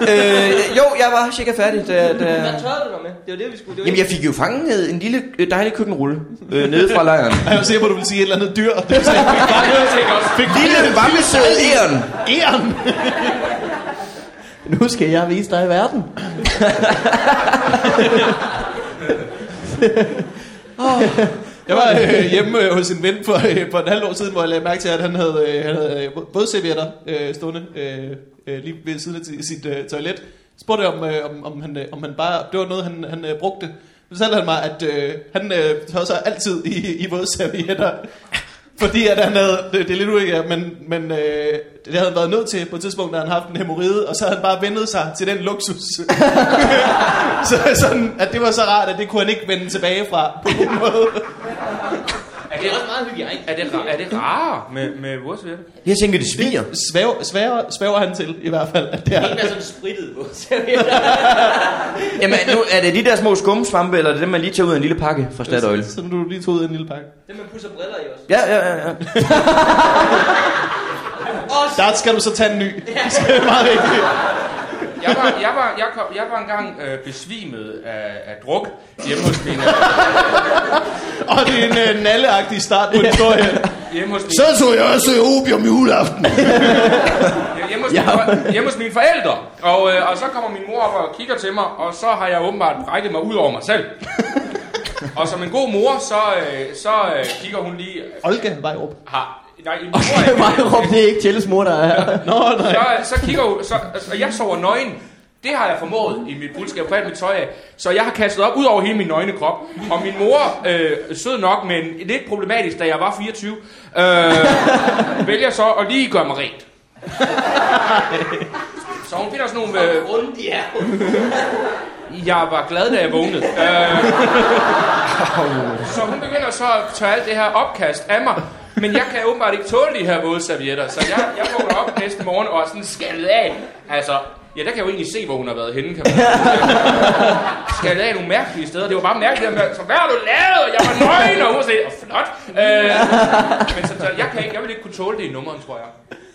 Øh, 0.00 0.76
jo, 0.76 0.82
jeg 0.98 1.08
var 1.12 1.30
cirka 1.36 1.52
færdig, 1.56 1.86
da... 1.88 1.94
da... 2.08 2.14
Hvad 2.14 2.24
tørrede 2.24 2.84
du 2.84 2.90
dig 2.94 3.02
med? 3.02 3.10
Det 3.26 3.32
var 3.32 3.36
det, 3.36 3.52
vi 3.52 3.58
skulle... 3.58 3.76
Det 3.76 3.82
var 3.82 3.86
Jamen, 3.86 3.98
jeg 3.98 4.06
fik 4.06 4.24
jo 4.24 4.32
fanget 4.32 4.90
en 4.92 4.98
lille 4.98 5.22
øh, 5.38 5.50
dejlig 5.50 5.72
køkkenrulle 5.74 6.20
øh, 6.52 6.70
nede 6.70 6.94
fra 6.94 7.02
lejren. 7.02 7.32
Jeg 7.50 7.56
var 7.58 7.62
sikker 7.62 7.80
på, 7.80 7.86
at 7.86 7.90
du 7.90 7.94
ville 7.94 8.08
sige 8.08 8.18
et 8.18 8.22
eller 8.22 8.36
andet 8.36 8.56
dyr. 8.56 8.74
Det 8.88 8.96
var 8.96 9.02
sådan, 9.02 9.24
Fik 10.36 10.48
Lille 10.62 10.94
bamsede 10.94 11.42
æren. 11.72 12.02
æren. 12.28 12.74
Nu 14.80 14.88
skal 14.88 15.08
jeg 15.08 15.28
vise 15.28 15.50
dig 15.50 15.68
verden. 15.68 16.04
Jeg 21.68 21.76
var 21.76 21.90
øh, 22.00 22.24
hjemme 22.30 22.60
øh, 22.60 22.72
hos 22.72 22.90
en 22.90 23.02
ven 23.02 23.24
for, 23.24 23.34
øh, 23.34 23.70
for 23.70 23.78
en 23.78 23.88
halv 23.88 24.04
år 24.04 24.12
siden, 24.12 24.32
hvor 24.32 24.40
jeg 24.40 24.48
lagde 24.48 24.64
mærke 24.64 24.80
til, 24.80 24.88
at 24.88 25.00
han 25.00 25.14
havde, 25.14 25.44
øh, 25.48 25.64
han 25.64 25.74
havde 25.74 26.04
øh, 26.04 26.34
vådservietter 26.34 26.86
øh, 27.06 27.34
stående 27.34 27.66
øh, 27.76 28.10
øh, 28.46 28.64
lige 28.64 28.76
ved 28.84 28.98
siden 28.98 29.16
af 29.38 29.44
sit 29.44 29.66
øh, 29.66 29.88
toilet. 29.88 30.22
Spurgte 30.60 30.84
jeg, 30.84 30.92
om, 30.92 31.04
øh, 31.04 31.24
om, 31.24 31.52
om, 31.52 31.62
han, 31.62 31.76
øh, 31.76 31.84
om 31.92 32.02
han 32.02 32.14
bare, 32.16 32.44
det 32.52 32.60
var 32.60 32.66
noget, 32.66 32.84
han, 32.84 33.04
han 33.10 33.24
øh, 33.24 33.38
brugte. 33.38 33.66
Så 33.66 34.18
fortalte 34.18 34.36
han 34.36 34.44
mig, 34.44 34.62
at 34.62 34.82
øh, 34.82 35.14
han 35.32 35.52
øh, 35.52 35.86
tørrede 35.86 36.06
sig 36.06 36.22
altid 36.24 36.64
i, 36.64 36.96
i 36.96 37.10
vådservietter. 37.10 37.92
Fordi 38.80 39.06
at 39.06 39.24
han 39.24 39.32
havde, 39.32 39.58
det, 39.72 39.88
det 39.88 39.90
er 39.90 39.96
lidt 39.96 40.08
uægget, 40.08 40.48
men, 40.48 40.76
men 40.88 41.10
øh, 41.10 41.58
det 41.84 41.94
havde 41.94 42.06
han 42.06 42.14
været 42.14 42.30
nødt 42.30 42.48
til 42.48 42.66
på 42.66 42.76
et 42.76 42.82
tidspunkt, 42.82 43.14
da 43.14 43.18
han 43.18 43.28
haft 43.28 43.48
en 43.48 43.56
hemorride, 43.56 44.08
og 44.08 44.16
så 44.16 44.24
havde 44.24 44.36
han 44.36 44.42
bare 44.42 44.62
vendet 44.62 44.88
sig 44.88 45.12
til 45.18 45.26
den 45.26 45.36
luksus. 45.36 45.76
så 47.48 47.56
sådan, 47.74 48.14
at 48.18 48.32
det 48.32 48.40
var 48.40 48.50
så 48.50 48.62
rart, 48.62 48.88
at 48.88 48.98
det 48.98 49.08
kunne 49.08 49.20
han 49.20 49.28
ikke 49.28 49.48
vende 49.48 49.68
tilbage 49.68 50.06
fra 50.10 50.38
på 50.42 50.48
en 50.48 50.78
måde. 50.78 51.06
Det 52.62 52.70
er 52.70 52.74
også 52.74 52.86
meget 52.86 53.06
hygiejnisk. 53.14 53.42
Er 53.48 53.56
det, 53.56 53.62
ra- 53.62 53.92
er 53.92 53.96
det 53.96 54.06
rarere 54.12 54.62
med, 54.72 54.94
med 54.94 55.18
vores 55.24 55.44
virke? 55.44 55.58
Jeg 55.86 55.96
tænker, 56.02 56.18
det 56.18 56.28
sviger. 56.36 56.62
Svæver, 56.92 57.14
svæver, 57.22 57.62
svæver 57.78 57.98
han 57.98 58.14
til, 58.16 58.34
i 58.42 58.48
hvert 58.48 58.68
fald. 58.74 58.88
At 58.92 59.06
det 59.06 59.16
er, 59.16 59.28
En 59.32 59.38
er 59.38 59.46
sådan 59.46 59.62
sprittet 59.62 60.10
på. 60.16 60.26
Jamen, 62.22 62.38
nu, 62.54 62.58
er 62.70 62.80
det 62.80 62.94
de 62.94 63.04
der 63.04 63.16
små 63.16 63.34
skumsvampe, 63.34 63.98
eller 63.98 64.08
er 64.10 64.14
det 64.14 64.20
dem, 64.20 64.28
man 64.28 64.40
lige 64.40 64.52
tager 64.52 64.66
ud 64.66 64.72
af 64.72 64.76
en 64.76 64.82
lille 64.82 64.96
pakke 64.98 65.28
fra 65.36 65.44
Statoil? 65.44 65.84
Så 65.84 66.00
du 66.00 66.28
lige 66.28 66.42
tog 66.42 66.54
ud 66.54 66.60
af 66.60 66.64
en 66.64 66.70
lille 66.70 66.86
pakke. 66.86 67.04
Det 67.26 67.36
man 67.36 67.46
pusser 67.52 67.68
briller 67.68 67.94
i 67.96 68.06
også. 68.12 68.24
Ja, 68.28 68.54
ja, 68.54 68.68
ja, 68.68 68.76
ja. 68.88 68.94
Der 71.76 71.92
skal 71.96 72.14
du 72.14 72.20
så 72.20 72.34
tage 72.34 72.52
en 72.52 72.58
ny. 72.58 72.64
Det 72.86 72.96
er 72.96 73.44
meget 73.44 73.64
vigtigt. 73.66 74.02
Jeg 75.02 75.16
var, 75.16 75.24
jeg 75.40 75.50
var, 75.56 75.74
jeg 75.78 75.86
kom, 75.94 76.04
jeg 76.14 76.24
var 76.32 76.38
engang 76.38 76.80
øh, 76.80 76.98
besvimet 76.98 77.82
af, 77.86 78.10
af 78.26 78.34
druk 78.46 78.68
hjemme 79.06 79.24
hos 79.24 79.44
min, 79.44 79.60
Og 81.32 81.38
det 81.46 81.64
er 81.64 81.66
en 81.90 81.96
uh, 81.96 82.02
nalleagtig 82.02 82.62
start 82.62 82.88
på 82.94 83.00
en 83.00 83.06
historie. 83.06 83.44
hjemme 83.92 84.12
hos 84.14 84.22
min, 84.22 84.30
Så 84.30 84.44
tog 84.64 84.74
jeg 84.76 84.84
også 84.94 85.10
opium 85.40 85.62
juleaften. 85.64 86.26
hjemme 87.68 87.84
hos, 87.84 87.92
mine, 87.92 88.52
hjemme 88.52 88.68
hos 88.70 88.78
mine 88.78 88.92
forældre. 88.92 89.38
Og, 89.62 89.90
øh, 89.92 90.10
og 90.10 90.18
så 90.18 90.24
kommer 90.24 90.50
min 90.50 90.62
mor 90.68 90.80
op 90.80 90.94
og 90.94 91.16
kigger 91.18 91.36
til 91.38 91.52
mig, 91.54 91.64
og 91.64 91.94
så 91.94 92.06
har 92.06 92.26
jeg 92.28 92.42
åbenbart 92.42 92.76
brækket 92.88 93.12
mig 93.12 93.22
ud 93.22 93.34
over 93.34 93.50
mig 93.50 93.62
selv. 93.62 93.84
og 95.16 95.28
som 95.28 95.42
en 95.42 95.50
god 95.50 95.72
mor, 95.72 95.98
så, 96.00 96.14
øh, 96.38 96.76
så 96.82 96.90
øh, 97.18 97.24
kigger 97.42 97.58
hun 97.58 97.76
lige... 97.76 98.02
Olga 98.24 98.54
Vejrup. 98.60 98.94
Har, 99.06 99.47
nej, 99.64 99.78
min 99.82 99.90
mor 99.90 99.98
er 99.98 100.28
ikke- 100.30 100.40
Vejrup, 100.40 100.84
det 100.90 101.02
er 101.02 101.06
ikke 101.08 101.20
Tjelles 101.20 101.46
mor, 101.46 101.64
der 101.64 101.74
er. 101.82 102.18
Nå, 102.26 102.62
nej. 102.62 103.02
så, 103.04 103.14
så 103.14 103.20
kigger 103.26 103.42
hun, 103.42 103.64
så, 103.64 103.74
altså, 103.94 104.10
og 104.12 104.20
jeg 104.20 104.32
sover 104.32 104.56
nøgen. 104.56 104.94
Det 105.42 105.50
har 105.54 105.66
jeg 105.66 105.76
formået 105.78 106.24
i 106.28 106.34
mit 106.34 106.50
budskab 106.58 106.86
på 106.86 106.94
alt 106.94 107.06
mit 107.08 107.18
tøj 107.18 107.34
af. 107.34 107.48
Så 107.76 107.90
jeg 107.90 108.02
har 108.04 108.10
kastet 108.10 108.44
op 108.44 108.56
ud 108.56 108.64
over 108.64 108.80
hele 108.82 108.94
min 108.98 109.06
nøgne 109.06 109.32
krop. 109.32 109.54
Og 109.90 110.02
min 110.04 110.14
mor, 110.18 110.66
øh, 110.66 110.90
sød 111.16 111.38
nok, 111.38 111.64
men 111.64 111.84
lidt 112.06 112.28
problematisk, 112.28 112.78
da 112.78 112.86
jeg 112.86 113.00
var 113.00 113.14
24, 113.18 113.56
øh, 113.98 115.26
vælger 115.28 115.50
så 115.50 115.64
at 115.64 115.86
lige 115.92 116.10
gøre 116.10 116.24
mig 116.24 116.36
rent. 116.38 116.66
Så 119.08 119.16
hun 119.16 119.30
finder 119.30 119.46
sådan 119.46 119.60
nogle... 119.60 119.82
Øh, 119.92 120.08
Rundt 120.10 120.38
er. 120.50 120.62
jeg 122.26 122.46
var 122.50 122.66
glad, 122.68 122.90
da 122.92 123.00
jeg 123.02 123.12
vågnede. 123.12 123.44
Øh, 123.44 124.12
så 125.94 126.00
hun 126.00 126.20
begynder 126.20 126.50
så 126.50 126.64
at 126.64 126.94
tage 126.94 127.12
alt 127.12 127.24
det 127.26 127.34
her 127.34 127.44
opkast 127.44 128.06
af 128.08 128.20
mig. 128.24 128.34
Men 128.80 128.92
jeg 128.92 129.02
kan 129.12 129.20
åbenbart 129.26 129.52
ikke 129.52 129.64
tåle 129.64 129.98
de 130.00 130.04
her 130.06 130.22
våde 130.24 130.42
servietter, 130.42 130.88
så 130.88 131.00
jeg, 131.08 131.24
jeg 131.38 131.46
vågner 131.58 131.74
op 131.74 131.98
næste 132.00 132.24
morgen 132.24 132.48
og 132.48 132.60
er 132.60 132.66
sådan 132.66 132.84
skaldet 132.84 133.26
af. 133.26 133.54
Altså, 133.90 134.12
ja, 134.56 134.60
der 134.64 134.70
kan 134.70 134.76
jeg 134.76 134.82
jo 134.84 134.88
egentlig 134.88 135.12
se, 135.12 135.26
hvor 135.26 135.36
hun 135.36 135.48
har 135.48 135.54
været 135.54 135.74
henne. 135.74 135.94
Kan 135.94 136.02
man 136.06 136.14
skaldet 137.80 138.02
af 138.02 138.14
nogle 138.14 138.28
mærkelige 138.28 138.68
steder. 138.68 138.86
Det 138.86 138.96
var 138.96 139.02
bare 139.02 139.18
mærkeligt, 139.20 139.50
at 139.52 139.76
så 139.76 139.82
hvad 139.82 139.96
har 139.96 140.08
du 140.08 140.14
lavet? 140.30 140.60
Og 140.66 140.70
jeg 140.76 140.80
var 140.88 140.94
nøgen, 141.06 141.42
og 141.42 141.54
hun 141.54 141.62
sådan, 141.62 141.76
"Åh, 141.86 141.92
flot. 142.02 142.28
Øh, 142.48 142.54
men 143.76 143.86
så, 143.88 143.94
så, 143.98 144.06
jeg, 144.18 144.26
kan 144.32 144.42
ikke, 144.44 144.54
jeg 144.54 144.62
vil 144.62 144.70
ikke 144.70 144.82
kunne 144.82 144.94
tåle 144.94 145.18
det 145.18 145.24
i 145.24 145.28
nummeren, 145.32 145.58
tror 145.66 145.76
jeg. 145.76 145.86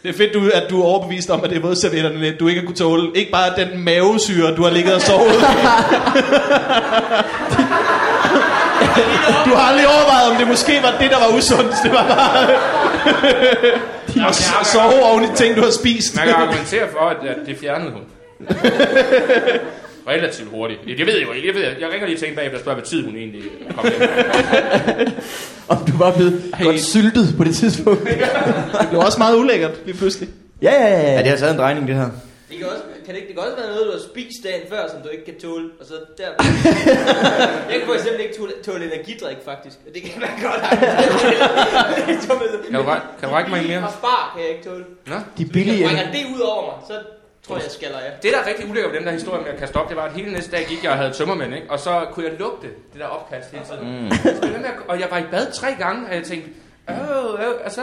Det 0.03 0.09
er 0.09 0.13
fedt, 0.17 0.33
du, 0.33 0.41
at 0.53 0.63
du 0.69 0.81
er 0.81 0.85
overbevist 0.85 1.29
om, 1.29 1.43
at 1.43 1.49
det 1.49 1.57
er 1.57 1.61
vådservietterne, 1.61 2.35
du 2.39 2.47
ikke 2.47 2.61
har 2.61 2.65
kunne 2.65 2.75
tåle. 2.75 3.11
Ikke 3.15 3.31
bare 3.31 3.55
den 3.65 3.83
mavesyre, 3.85 4.55
du 4.55 4.63
har 4.63 4.69
ligget 4.69 4.95
og 4.95 5.01
sovet. 5.01 5.35
du 9.45 9.49
har 9.55 9.61
aldrig 9.69 9.87
overvejet, 9.87 10.31
om 10.31 10.37
det 10.37 10.47
måske 10.47 10.79
var 10.83 10.93
det, 10.99 11.11
der 11.11 11.17
var 11.19 11.27
usundt. 11.37 11.73
Det 11.83 11.91
var 11.91 12.07
bare 12.07 12.47
s- 14.33 14.67
sove 14.67 15.03
oven 15.03 15.23
i 15.23 15.27
ting, 15.35 15.55
du 15.55 15.61
har 15.61 15.71
spist. 15.71 16.15
Man 16.15 16.25
kan 16.25 16.35
argumentere 16.35 16.87
for, 16.91 16.99
at, 17.09 17.17
det 17.47 17.57
fjernede 17.61 17.91
hun. 17.91 18.01
Relativt 20.07 20.49
hurtigt. 20.49 20.79
Jeg 20.99 21.07
ved 21.07 21.21
jo 21.21 21.31
ikke. 21.31 21.47
Jeg, 21.47 21.55
ved, 21.55 21.61
jeg 21.63 21.89
ringer 21.93 22.07
lige 22.07 22.17
til 22.17 22.27
hende 22.27 22.37
bagefter 22.37 22.57
og 22.57 22.61
spørger, 22.61 22.75
hvad 22.79 22.87
tid 22.87 23.03
hun 23.05 23.15
egentlig 23.15 23.41
kom 23.77 23.85
hjem. 23.89 24.01
Om 25.67 25.77
du 25.77 25.97
var 25.97 26.11
blevet 26.11 26.41
godt 26.63 26.79
syltet 26.81 27.33
på 27.37 27.43
det 27.43 27.55
tidspunkt. 27.55 28.03
Det 28.09 28.23
blev 28.89 29.01
også 29.01 29.17
meget 29.17 29.35
ulækkert 29.35 29.71
lige 29.85 29.97
pludselig. 29.97 30.29
Ja, 30.61 30.71
ja, 30.73 30.87
ja. 30.89 31.01
Ja, 31.01 31.11
ja. 31.11 31.17
det 31.17 31.27
har 31.27 31.37
taget 31.37 31.51
en 31.51 31.57
drejning, 31.59 31.87
det 31.87 31.95
her. 31.95 32.09
Det 32.49 32.57
kan, 32.57 32.67
også, 32.67 32.83
kan 33.05 33.13
det, 33.13 33.19
ikke, 33.21 33.27
det 33.27 33.35
kan 33.35 33.43
også 33.47 33.57
være 33.61 33.69
noget, 33.73 33.85
du 33.87 33.91
har 33.91 34.03
spist 34.11 34.39
dagen 34.43 34.63
før, 34.69 34.81
som 34.93 35.01
du 35.01 35.09
ikke 35.15 35.25
kan 35.25 35.39
tåle. 35.39 35.69
Og 35.79 35.85
så 35.85 35.93
der... 36.17 36.29
jeg 37.69 37.75
kan 37.79 37.85
for 37.91 37.97
eksempel 37.99 38.21
ikke 38.25 38.35
tåle, 38.37 38.53
tåle 38.65 38.83
energidrik, 38.93 39.37
faktisk. 39.45 39.77
Og 39.87 39.93
Det 39.93 40.01
kan 40.03 40.21
være 40.21 40.37
godt. 40.47 40.63
Kan 42.71 42.79
du, 42.79 42.85
kan 43.19 43.29
du 43.29 43.35
række 43.35 43.49
mig 43.49 43.67
mere? 43.67 43.83
Og 43.87 43.93
spar 43.99 44.31
kan 44.35 44.43
jeg 44.43 44.51
ikke 44.51 44.63
tåle. 44.69 44.85
Nå? 45.05 45.15
De 45.15 45.21
Hvis 45.35 45.49
billige... 45.53 45.79
jeg 45.79 45.89
brækker 45.89 46.11
det 46.11 46.35
ud 46.35 46.39
over 46.39 46.61
mig, 46.65 46.75
så 46.87 46.93
tror 47.47 47.55
jeg, 47.55 47.63
jeg 47.63 47.71
skaller 47.71 47.97
af. 47.97 48.11
Det, 48.21 48.31
der 48.33 48.39
er 48.39 48.47
rigtig 48.47 48.69
ulækkert 48.69 48.91
ved 48.91 48.99
den 48.99 49.07
der 49.07 49.13
historie 49.13 49.41
med 49.41 49.51
at 49.51 49.59
kaste 49.59 49.75
op, 49.75 49.89
det 49.89 49.97
var, 49.97 50.03
at 50.03 50.11
hele 50.13 50.31
næste 50.31 50.51
dag 50.51 50.65
gik 50.65 50.83
jeg 50.83 50.91
og 50.91 50.97
havde 50.97 51.11
tømmermænd, 51.11 51.55
ikke? 51.55 51.71
og 51.71 51.79
så 51.79 52.05
kunne 52.11 52.25
jeg 52.25 52.35
lugte 52.39 52.67
det 52.93 52.99
der 52.99 53.05
opkast 53.05 53.51
hele 53.51 53.65
tiden. 53.65 54.03
Mm. 54.03 54.11
Og 54.87 54.99
jeg 54.99 55.07
var 55.11 55.17
i 55.17 55.23
bad 55.31 55.51
tre 55.51 55.67
gange, 55.79 56.07
og 56.09 56.15
jeg 56.15 56.23
tænkte, 56.23 56.49
øh, 56.89 56.97
øh, 56.97 57.65
og 57.65 57.71
så 57.71 57.81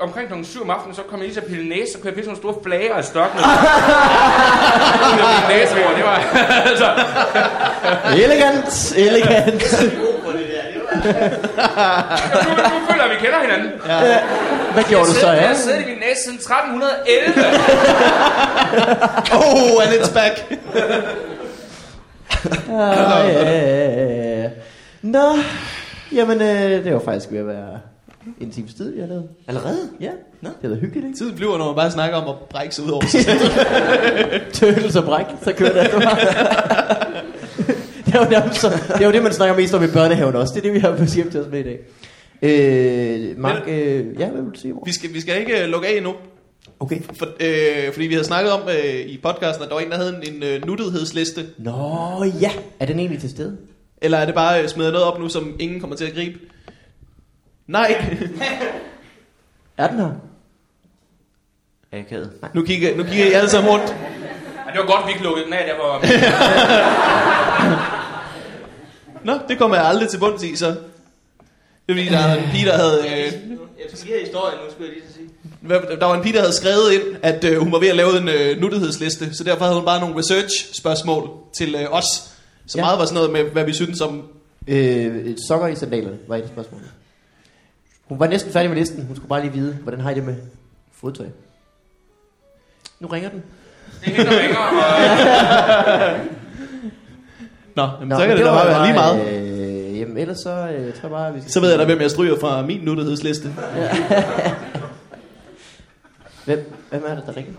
omkring 0.00 0.28
kl. 0.28 0.44
7 0.44 0.62
om 0.62 0.70
aftenen, 0.70 0.94
så 0.96 1.02
kom 1.02 1.18
jeg 1.18 1.26
lige 1.26 1.34
til 1.34 1.40
at 1.40 1.46
pille 1.46 1.68
næse, 1.68 1.92
så 1.92 1.98
kunne 1.98 2.06
jeg 2.08 2.14
pille 2.14 2.24
sådan 2.30 2.40
nogle 2.42 2.54
store 2.54 2.64
flager 2.64 2.94
af 2.94 3.04
stokken. 3.04 3.38
Ud 5.14 5.20
af 5.20 5.32
min 5.38 5.56
næse, 5.56 5.74
hvor 5.74 5.94
det 5.96 6.04
var, 6.04 6.18
altså, 6.70 6.88
Elegant, 8.24 8.94
elegant. 8.96 9.62
God 10.00 10.16
på 10.24 10.32
det 10.38 10.46
der. 10.52 10.62
Det 10.72 10.80
var... 10.82 11.70
nu, 12.44 12.50
nu 12.50 12.86
føler 12.90 13.02
jeg, 13.04 13.12
at 13.12 13.20
vi 13.20 13.26
kender 13.26 13.40
hinanden. 13.40 13.70
Hvad 14.72 14.84
gjorde 14.84 15.06
du 15.06 15.12
så, 15.14 15.26
Jeg 15.26 15.40
ja? 15.42 15.46
har 15.46 15.54
siddet 15.54 15.80
i 15.82 15.84
min 15.84 15.98
næse 15.98 16.22
siden 16.24 16.38
1311. 16.38 16.92
Oh, 19.38 19.82
and 19.84 19.92
it's 19.92 20.12
back. 20.14 20.34
Ah, 22.70 23.28
ja, 23.28 23.42
ja, 23.42 23.60
ja, 23.60 24.40
ja. 24.42 24.48
Nå, 25.02 25.38
jamen 26.12 26.42
øh, 26.42 26.84
det 26.84 26.94
var 26.94 27.00
faktisk 27.04 27.30
ved 27.30 27.38
at 27.38 27.46
være 27.46 27.80
en 28.40 28.50
times 28.50 28.74
tid, 28.74 28.96
jeg 28.96 29.08
lavede. 29.08 29.28
Allerede? 29.48 29.88
Ja, 30.00 30.10
Nå. 30.40 30.48
det 30.62 30.70
var 30.70 30.76
hyggeligt, 30.76 31.06
ikke? 31.06 31.18
Tiden 31.18 31.36
flyver, 31.36 31.58
når 31.58 31.66
man 31.66 31.74
bare 31.74 31.90
snakker 31.90 32.16
om 32.16 32.28
at 32.28 32.34
brække 32.50 32.74
sig 32.74 32.84
ud 32.84 32.90
over 32.90 33.06
sig 33.06 33.20
selv. 33.24 33.40
Tøtels 34.52 34.96
og 34.96 35.04
bræk, 35.04 35.26
så 35.42 35.52
kører 35.52 35.72
det. 35.72 35.92
det, 38.06 38.14
er 38.14 38.24
jo 38.24 38.30
nærmest 38.30 38.60
så, 38.60 38.68
det 38.68 39.00
er 39.02 39.06
jo 39.06 39.12
det, 39.12 39.22
man 39.22 39.32
snakker 39.32 39.56
mest 39.56 39.74
om 39.74 39.84
i 39.84 39.86
børnehaven 39.86 40.36
også. 40.36 40.54
Det 40.54 40.60
er 40.60 40.62
det, 40.62 40.72
vi 40.72 40.78
har 40.78 40.96
beskæftiget 40.96 41.46
os 41.46 41.52
med 41.52 41.60
i 41.60 41.62
dag. 41.62 41.78
Øh, 42.42 43.38
Mark, 43.38 43.62
øh, 43.68 44.06
ja, 44.18 44.28
hvad 44.28 44.42
vil 44.42 44.52
du 44.52 44.58
sige? 44.58 44.74
Vi 44.84 44.92
skal, 44.92 45.14
vi 45.14 45.20
skal 45.20 45.40
ikke 45.40 45.62
øh, 45.62 45.68
lukke 45.68 45.88
af 45.88 45.96
endnu. 45.96 46.14
Okay. 46.80 47.00
For, 47.12 47.26
øh, 47.40 47.92
fordi 47.92 48.06
vi 48.06 48.14
havde 48.14 48.26
snakket 48.26 48.52
om 48.52 48.60
øh, 48.68 49.06
i 49.06 49.18
podcasten, 49.22 49.62
at 49.62 49.68
der 49.68 49.74
var 49.74 49.80
en, 49.80 49.90
der 49.90 49.96
havde 49.96 50.20
en, 50.22 50.34
en 50.34 50.42
øh, 50.42 50.66
nuttighedsliste. 50.66 51.46
Nå, 51.58 52.24
ja. 52.40 52.50
Er 52.80 52.86
den 52.86 52.98
egentlig 52.98 53.20
til 53.20 53.30
stede? 53.30 53.56
Eller 54.02 54.18
er 54.18 54.26
det 54.26 54.34
bare 54.34 54.62
øh, 54.62 54.68
smider 54.68 54.90
noget 54.92 55.06
op 55.06 55.18
nu, 55.18 55.28
som 55.28 55.56
ingen 55.58 55.80
kommer 55.80 55.96
til 55.96 56.04
at 56.04 56.12
gribe? 56.14 56.38
Nej. 57.66 57.94
Er 59.76 59.88
den 59.88 59.98
her? 59.98 60.10
Akavet. 61.92 62.30
Nu 62.54 62.62
kigger, 62.62 62.96
nu 62.96 63.02
kigger 63.02 63.26
I 63.26 63.32
alle 63.32 63.50
sammen 63.50 63.70
rundt. 63.72 63.96
Ja, 64.66 64.72
det 64.72 64.78
var 64.80 64.86
godt, 64.96 65.06
vi 65.06 65.10
ikke 65.12 65.24
lukkede 65.24 65.44
den 65.44 65.52
af, 65.54 65.64
der 65.66 65.86
var... 65.86 66.00
Nå, 69.24 69.38
det 69.48 69.58
kommer 69.58 69.76
jeg 69.76 69.86
aldrig 69.86 70.08
til 70.08 70.18
bunds 70.18 70.42
i, 70.42 70.56
så. 70.56 70.66
Det 70.66 70.76
er 71.88 71.92
fordi, 71.92 72.04
der 72.08 72.18
er 72.18 72.34
en 72.36 72.44
pige, 72.52 72.66
der 72.66 72.76
havde... 72.76 72.98
Øh, 73.00 73.32
Jeg 73.78 73.86
skal 73.94 74.20
historien 74.24 74.58
nu, 74.64 74.70
skulle 74.72 74.90
jeg 74.92 75.02
lige 75.02 75.12
sige. 75.88 75.96
der 76.00 76.06
var 76.06 76.14
en 76.14 76.22
pige, 76.22 76.32
der 76.32 76.40
havde 76.40 76.52
skrevet 76.56 76.92
ind, 76.92 77.02
at 77.22 77.44
øh, 77.44 77.58
hun 77.58 77.72
var 77.72 77.78
ved 77.78 77.88
at 77.88 77.96
lave 77.96 78.18
en 78.18 78.28
øh, 78.28 78.60
nuttighedsliste, 78.60 79.34
så 79.34 79.44
derfor 79.44 79.64
havde 79.64 79.76
hun 79.76 79.84
bare 79.84 80.00
nogle 80.00 80.18
research-spørgsmål 80.18 81.30
til 81.56 81.74
øh, 81.74 81.86
os. 81.90 82.04
Så 82.66 82.78
Ja. 82.78 82.84
meget 82.84 82.98
var 82.98 83.04
sådan 83.04 83.14
noget 83.14 83.32
med, 83.32 83.44
hvad 83.44 83.64
vi 83.64 83.72
synes 83.72 84.00
om... 84.00 84.22
Øh, 84.66 85.36
sokker 85.48 85.66
i 85.66 85.74
sandalerne 85.76 86.16
var 86.28 86.36
et 86.36 86.42
af 86.42 86.48
spørgsmålene. 86.48 86.90
Hun 88.08 88.20
var 88.20 88.26
næsten 88.26 88.52
færdig 88.52 88.70
med 88.70 88.78
listen. 88.78 89.06
Hun 89.06 89.16
skulle 89.16 89.28
bare 89.28 89.40
lige 89.40 89.52
vide, 89.52 89.74
hvordan 89.74 90.00
har 90.00 90.10
I 90.10 90.14
det 90.14 90.24
med 90.24 90.36
fodtøj? 90.92 91.26
Nu 93.00 93.08
ringer 93.08 93.30
den. 93.30 93.42
Det 94.04 94.08
er 94.08 94.16
hende, 94.16 94.30
der 94.30 94.40
ringer, 94.40 94.58
og... 94.58 96.18
Nå, 97.76 97.82
jamen, 97.82 98.08
Nå, 98.08 98.14
så 98.16 98.20
kan 98.20 98.28
men 98.28 98.36
det, 98.36 98.46
da 98.46 98.50
bare 98.52 98.68
være 98.68 98.86
lige 98.86 98.94
meget. 98.94 99.26
Øh, 99.28 99.98
jamen 99.98 100.16
ellers 100.18 100.38
så 100.38 100.50
øh, 100.50 100.94
tror 100.94 101.02
jeg 101.02 101.10
bare, 101.10 101.28
at 101.28 101.34
vi 101.34 101.40
skal... 101.40 101.52
Så 101.52 101.60
ved 101.60 101.70
jeg 101.70 101.78
da, 101.78 101.84
hvem 101.84 102.00
jeg 102.00 102.10
stryger 102.10 102.40
fra 102.40 102.62
min 102.62 102.80
nuttighedsliste. 102.80 103.48
Hvem, 106.44 106.72
hvem 106.90 107.04
er 107.06 107.14
det, 107.14 107.24
der 107.26 107.36
ringer? 107.36 107.52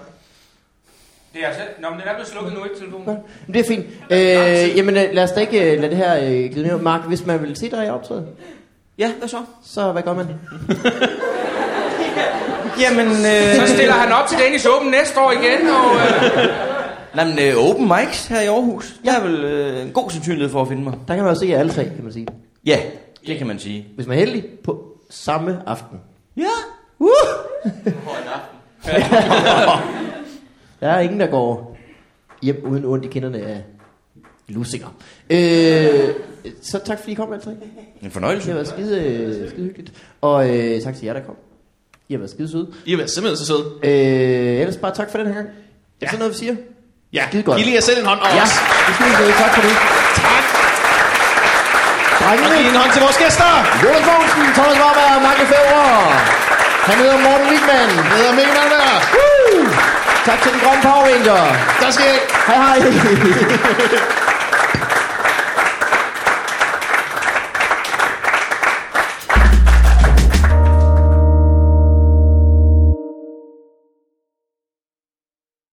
Det 1.33 1.45
er 1.45 1.53
selv. 1.53 1.67
Nå, 1.81 1.89
men 1.89 1.99
den 1.99 2.07
er 2.07 2.13
blevet 2.13 2.27
slukket 2.27 2.53
nu, 2.53 2.63
ikke 2.63 2.77
telefonen? 2.79 3.17
Men 3.47 3.53
det 3.53 3.59
er 3.59 3.67
fint. 3.67 3.85
Øh, 4.09 4.77
jamen 4.77 4.97
øh, 4.97 5.03
lad 5.13 5.23
os 5.23 5.31
da 5.31 5.39
ikke 5.39 5.73
øh, 5.73 5.79
lade 5.79 5.89
det 5.89 5.97
her 5.97 6.15
øh, 6.17 6.51
glide 6.51 6.67
mere. 6.67 6.77
Mark, 6.77 7.07
hvis 7.07 7.25
man 7.25 7.41
vil 7.41 7.55
se 7.55 7.71
dig 7.71 7.85
i 7.85 7.89
optræde, 7.89 8.27
Ja, 8.97 9.11
hvad 9.19 9.27
så? 9.27 9.37
så 9.63 9.91
hvad 9.91 10.03
gør 10.03 10.13
man? 10.13 10.25
Jamen, 12.81 13.07
øh, 13.07 13.55
Så 13.67 13.73
stiller 13.73 13.93
han 13.93 14.11
op 14.11 14.27
til 14.27 14.37
Danish 14.39 14.67
Open 14.75 14.91
næste 14.91 15.19
år 15.21 15.31
igen, 15.31 15.67
og... 15.67 15.95
Øh, 15.95 16.49
nej, 17.15 17.25
men, 17.25 17.39
øh, 17.39 17.69
open 17.69 17.87
mics 17.87 18.27
her 18.27 18.41
i 18.41 18.45
Aarhus. 18.45 18.93
Der 19.05 19.11
er 19.19 19.23
vel 19.23 19.43
øh, 19.43 19.81
en 19.81 19.91
god 19.91 20.09
sandsynlighed 20.09 20.49
for 20.51 20.61
at 20.61 20.67
finde 20.67 20.83
mig. 20.83 20.93
Der 21.07 21.15
kan 21.15 21.23
man 21.23 21.33
jo 21.33 21.39
se 21.39 21.47
jer 21.47 21.59
alle 21.59 21.73
tre, 21.73 21.83
kan 21.83 22.03
man 22.03 22.13
sige. 22.13 22.27
Ja, 22.65 22.79
det 23.27 23.37
kan 23.37 23.47
man 23.47 23.59
sige. 23.59 23.87
Hvis 23.95 24.07
man 24.07 24.15
er 24.17 24.19
heldig, 24.19 24.43
på 24.63 24.83
samme 25.09 25.61
aften. 25.65 25.99
Ja. 26.37 26.43
Der 30.79 30.89
er 30.89 30.99
ingen, 30.99 31.19
der 31.19 31.27
går 31.27 31.77
hjem 32.41 32.63
uden 32.65 32.85
ondt 32.85 33.05
i 33.05 33.07
kinderne 33.07 33.37
af 33.37 33.63
lusinger. 34.47 34.87
Øh, 35.29 36.09
så 36.63 36.79
tak 36.85 36.99
fordi 36.99 37.11
I 37.11 37.15
kom, 37.15 37.33
alle 37.33 37.43
tre. 37.43 37.51
En 37.51 37.59
Det 38.03 38.13
fornøjelse. 38.13 38.47
har 38.47 38.53
været 38.53 38.67
skide, 38.67 39.01
øh, 39.03 39.49
skide 39.49 39.65
hyggeligt. 39.65 39.91
Og 40.21 40.49
øh, 40.49 40.81
tak 40.81 40.95
til 40.95 41.05
jer, 41.05 41.13
der 41.13 41.21
kom. 41.29 41.35
I 42.09 42.13
har 42.13 42.19
været 42.23 42.31
skide 42.35 42.49
søde. 42.51 42.67
I 42.85 42.91
har 42.91 42.97
været 42.97 43.09
simpelthen 43.15 43.37
så 43.37 43.45
søde. 43.51 43.65
Øh, 43.83 44.61
ellers 44.61 44.77
bare 44.77 44.93
tak 44.99 45.09
for 45.11 45.17
den 45.17 45.27
her 45.27 45.33
gang. 45.39 45.47
Ja. 46.01 46.05
Er 46.07 46.11
der 46.11 46.17
noget, 46.23 46.33
vi 46.33 46.37
siger? 46.43 46.55
Ja, 47.17 47.23
Skide 47.29 47.43
godt. 47.43 47.57
giv 47.57 47.65
lige 47.65 47.75
jer 47.79 47.85
selv 47.89 47.99
en 48.03 48.05
hånd 48.11 48.19
og 48.25 48.29
Ja, 48.37 48.43
os. 48.43 48.53
det 48.87 48.93
skal 48.95 49.07
vi. 49.27 49.33
Tak 49.43 49.51
for 49.55 49.61
det. 49.67 49.73
Tak. 50.23 50.45
Og 52.19 52.23
Drengene, 52.23 52.55
giv 52.63 52.69
en 52.75 52.79
hånd 52.83 52.91
til 52.95 53.01
vores 53.05 53.17
gæster. 53.23 53.49
Jonas 53.83 54.03
Mogensen, 54.09 54.43
Thomas 54.57 54.77
Warberg 54.83 55.09
og 55.17 55.21
Marke 55.27 55.43
Fævre. 55.51 55.83
Han 56.89 56.95
hedder 57.01 57.17
Morten 57.27 57.45
Wigman. 57.51 57.89
Jeg 58.11 58.17
hedder 58.21 58.33
Mikkel 58.39 58.53
Malmberg. 58.59 58.99
Tak 60.27 60.37
til 60.43 60.49
den 60.53 60.59
grønne 60.63 60.81
Power 60.87 61.03
Ranger. 61.09 61.41
Der 61.81 61.89
skal 61.95 62.05
jeg. 62.11 62.19
Hej 62.47 62.57
hej. 62.65 62.77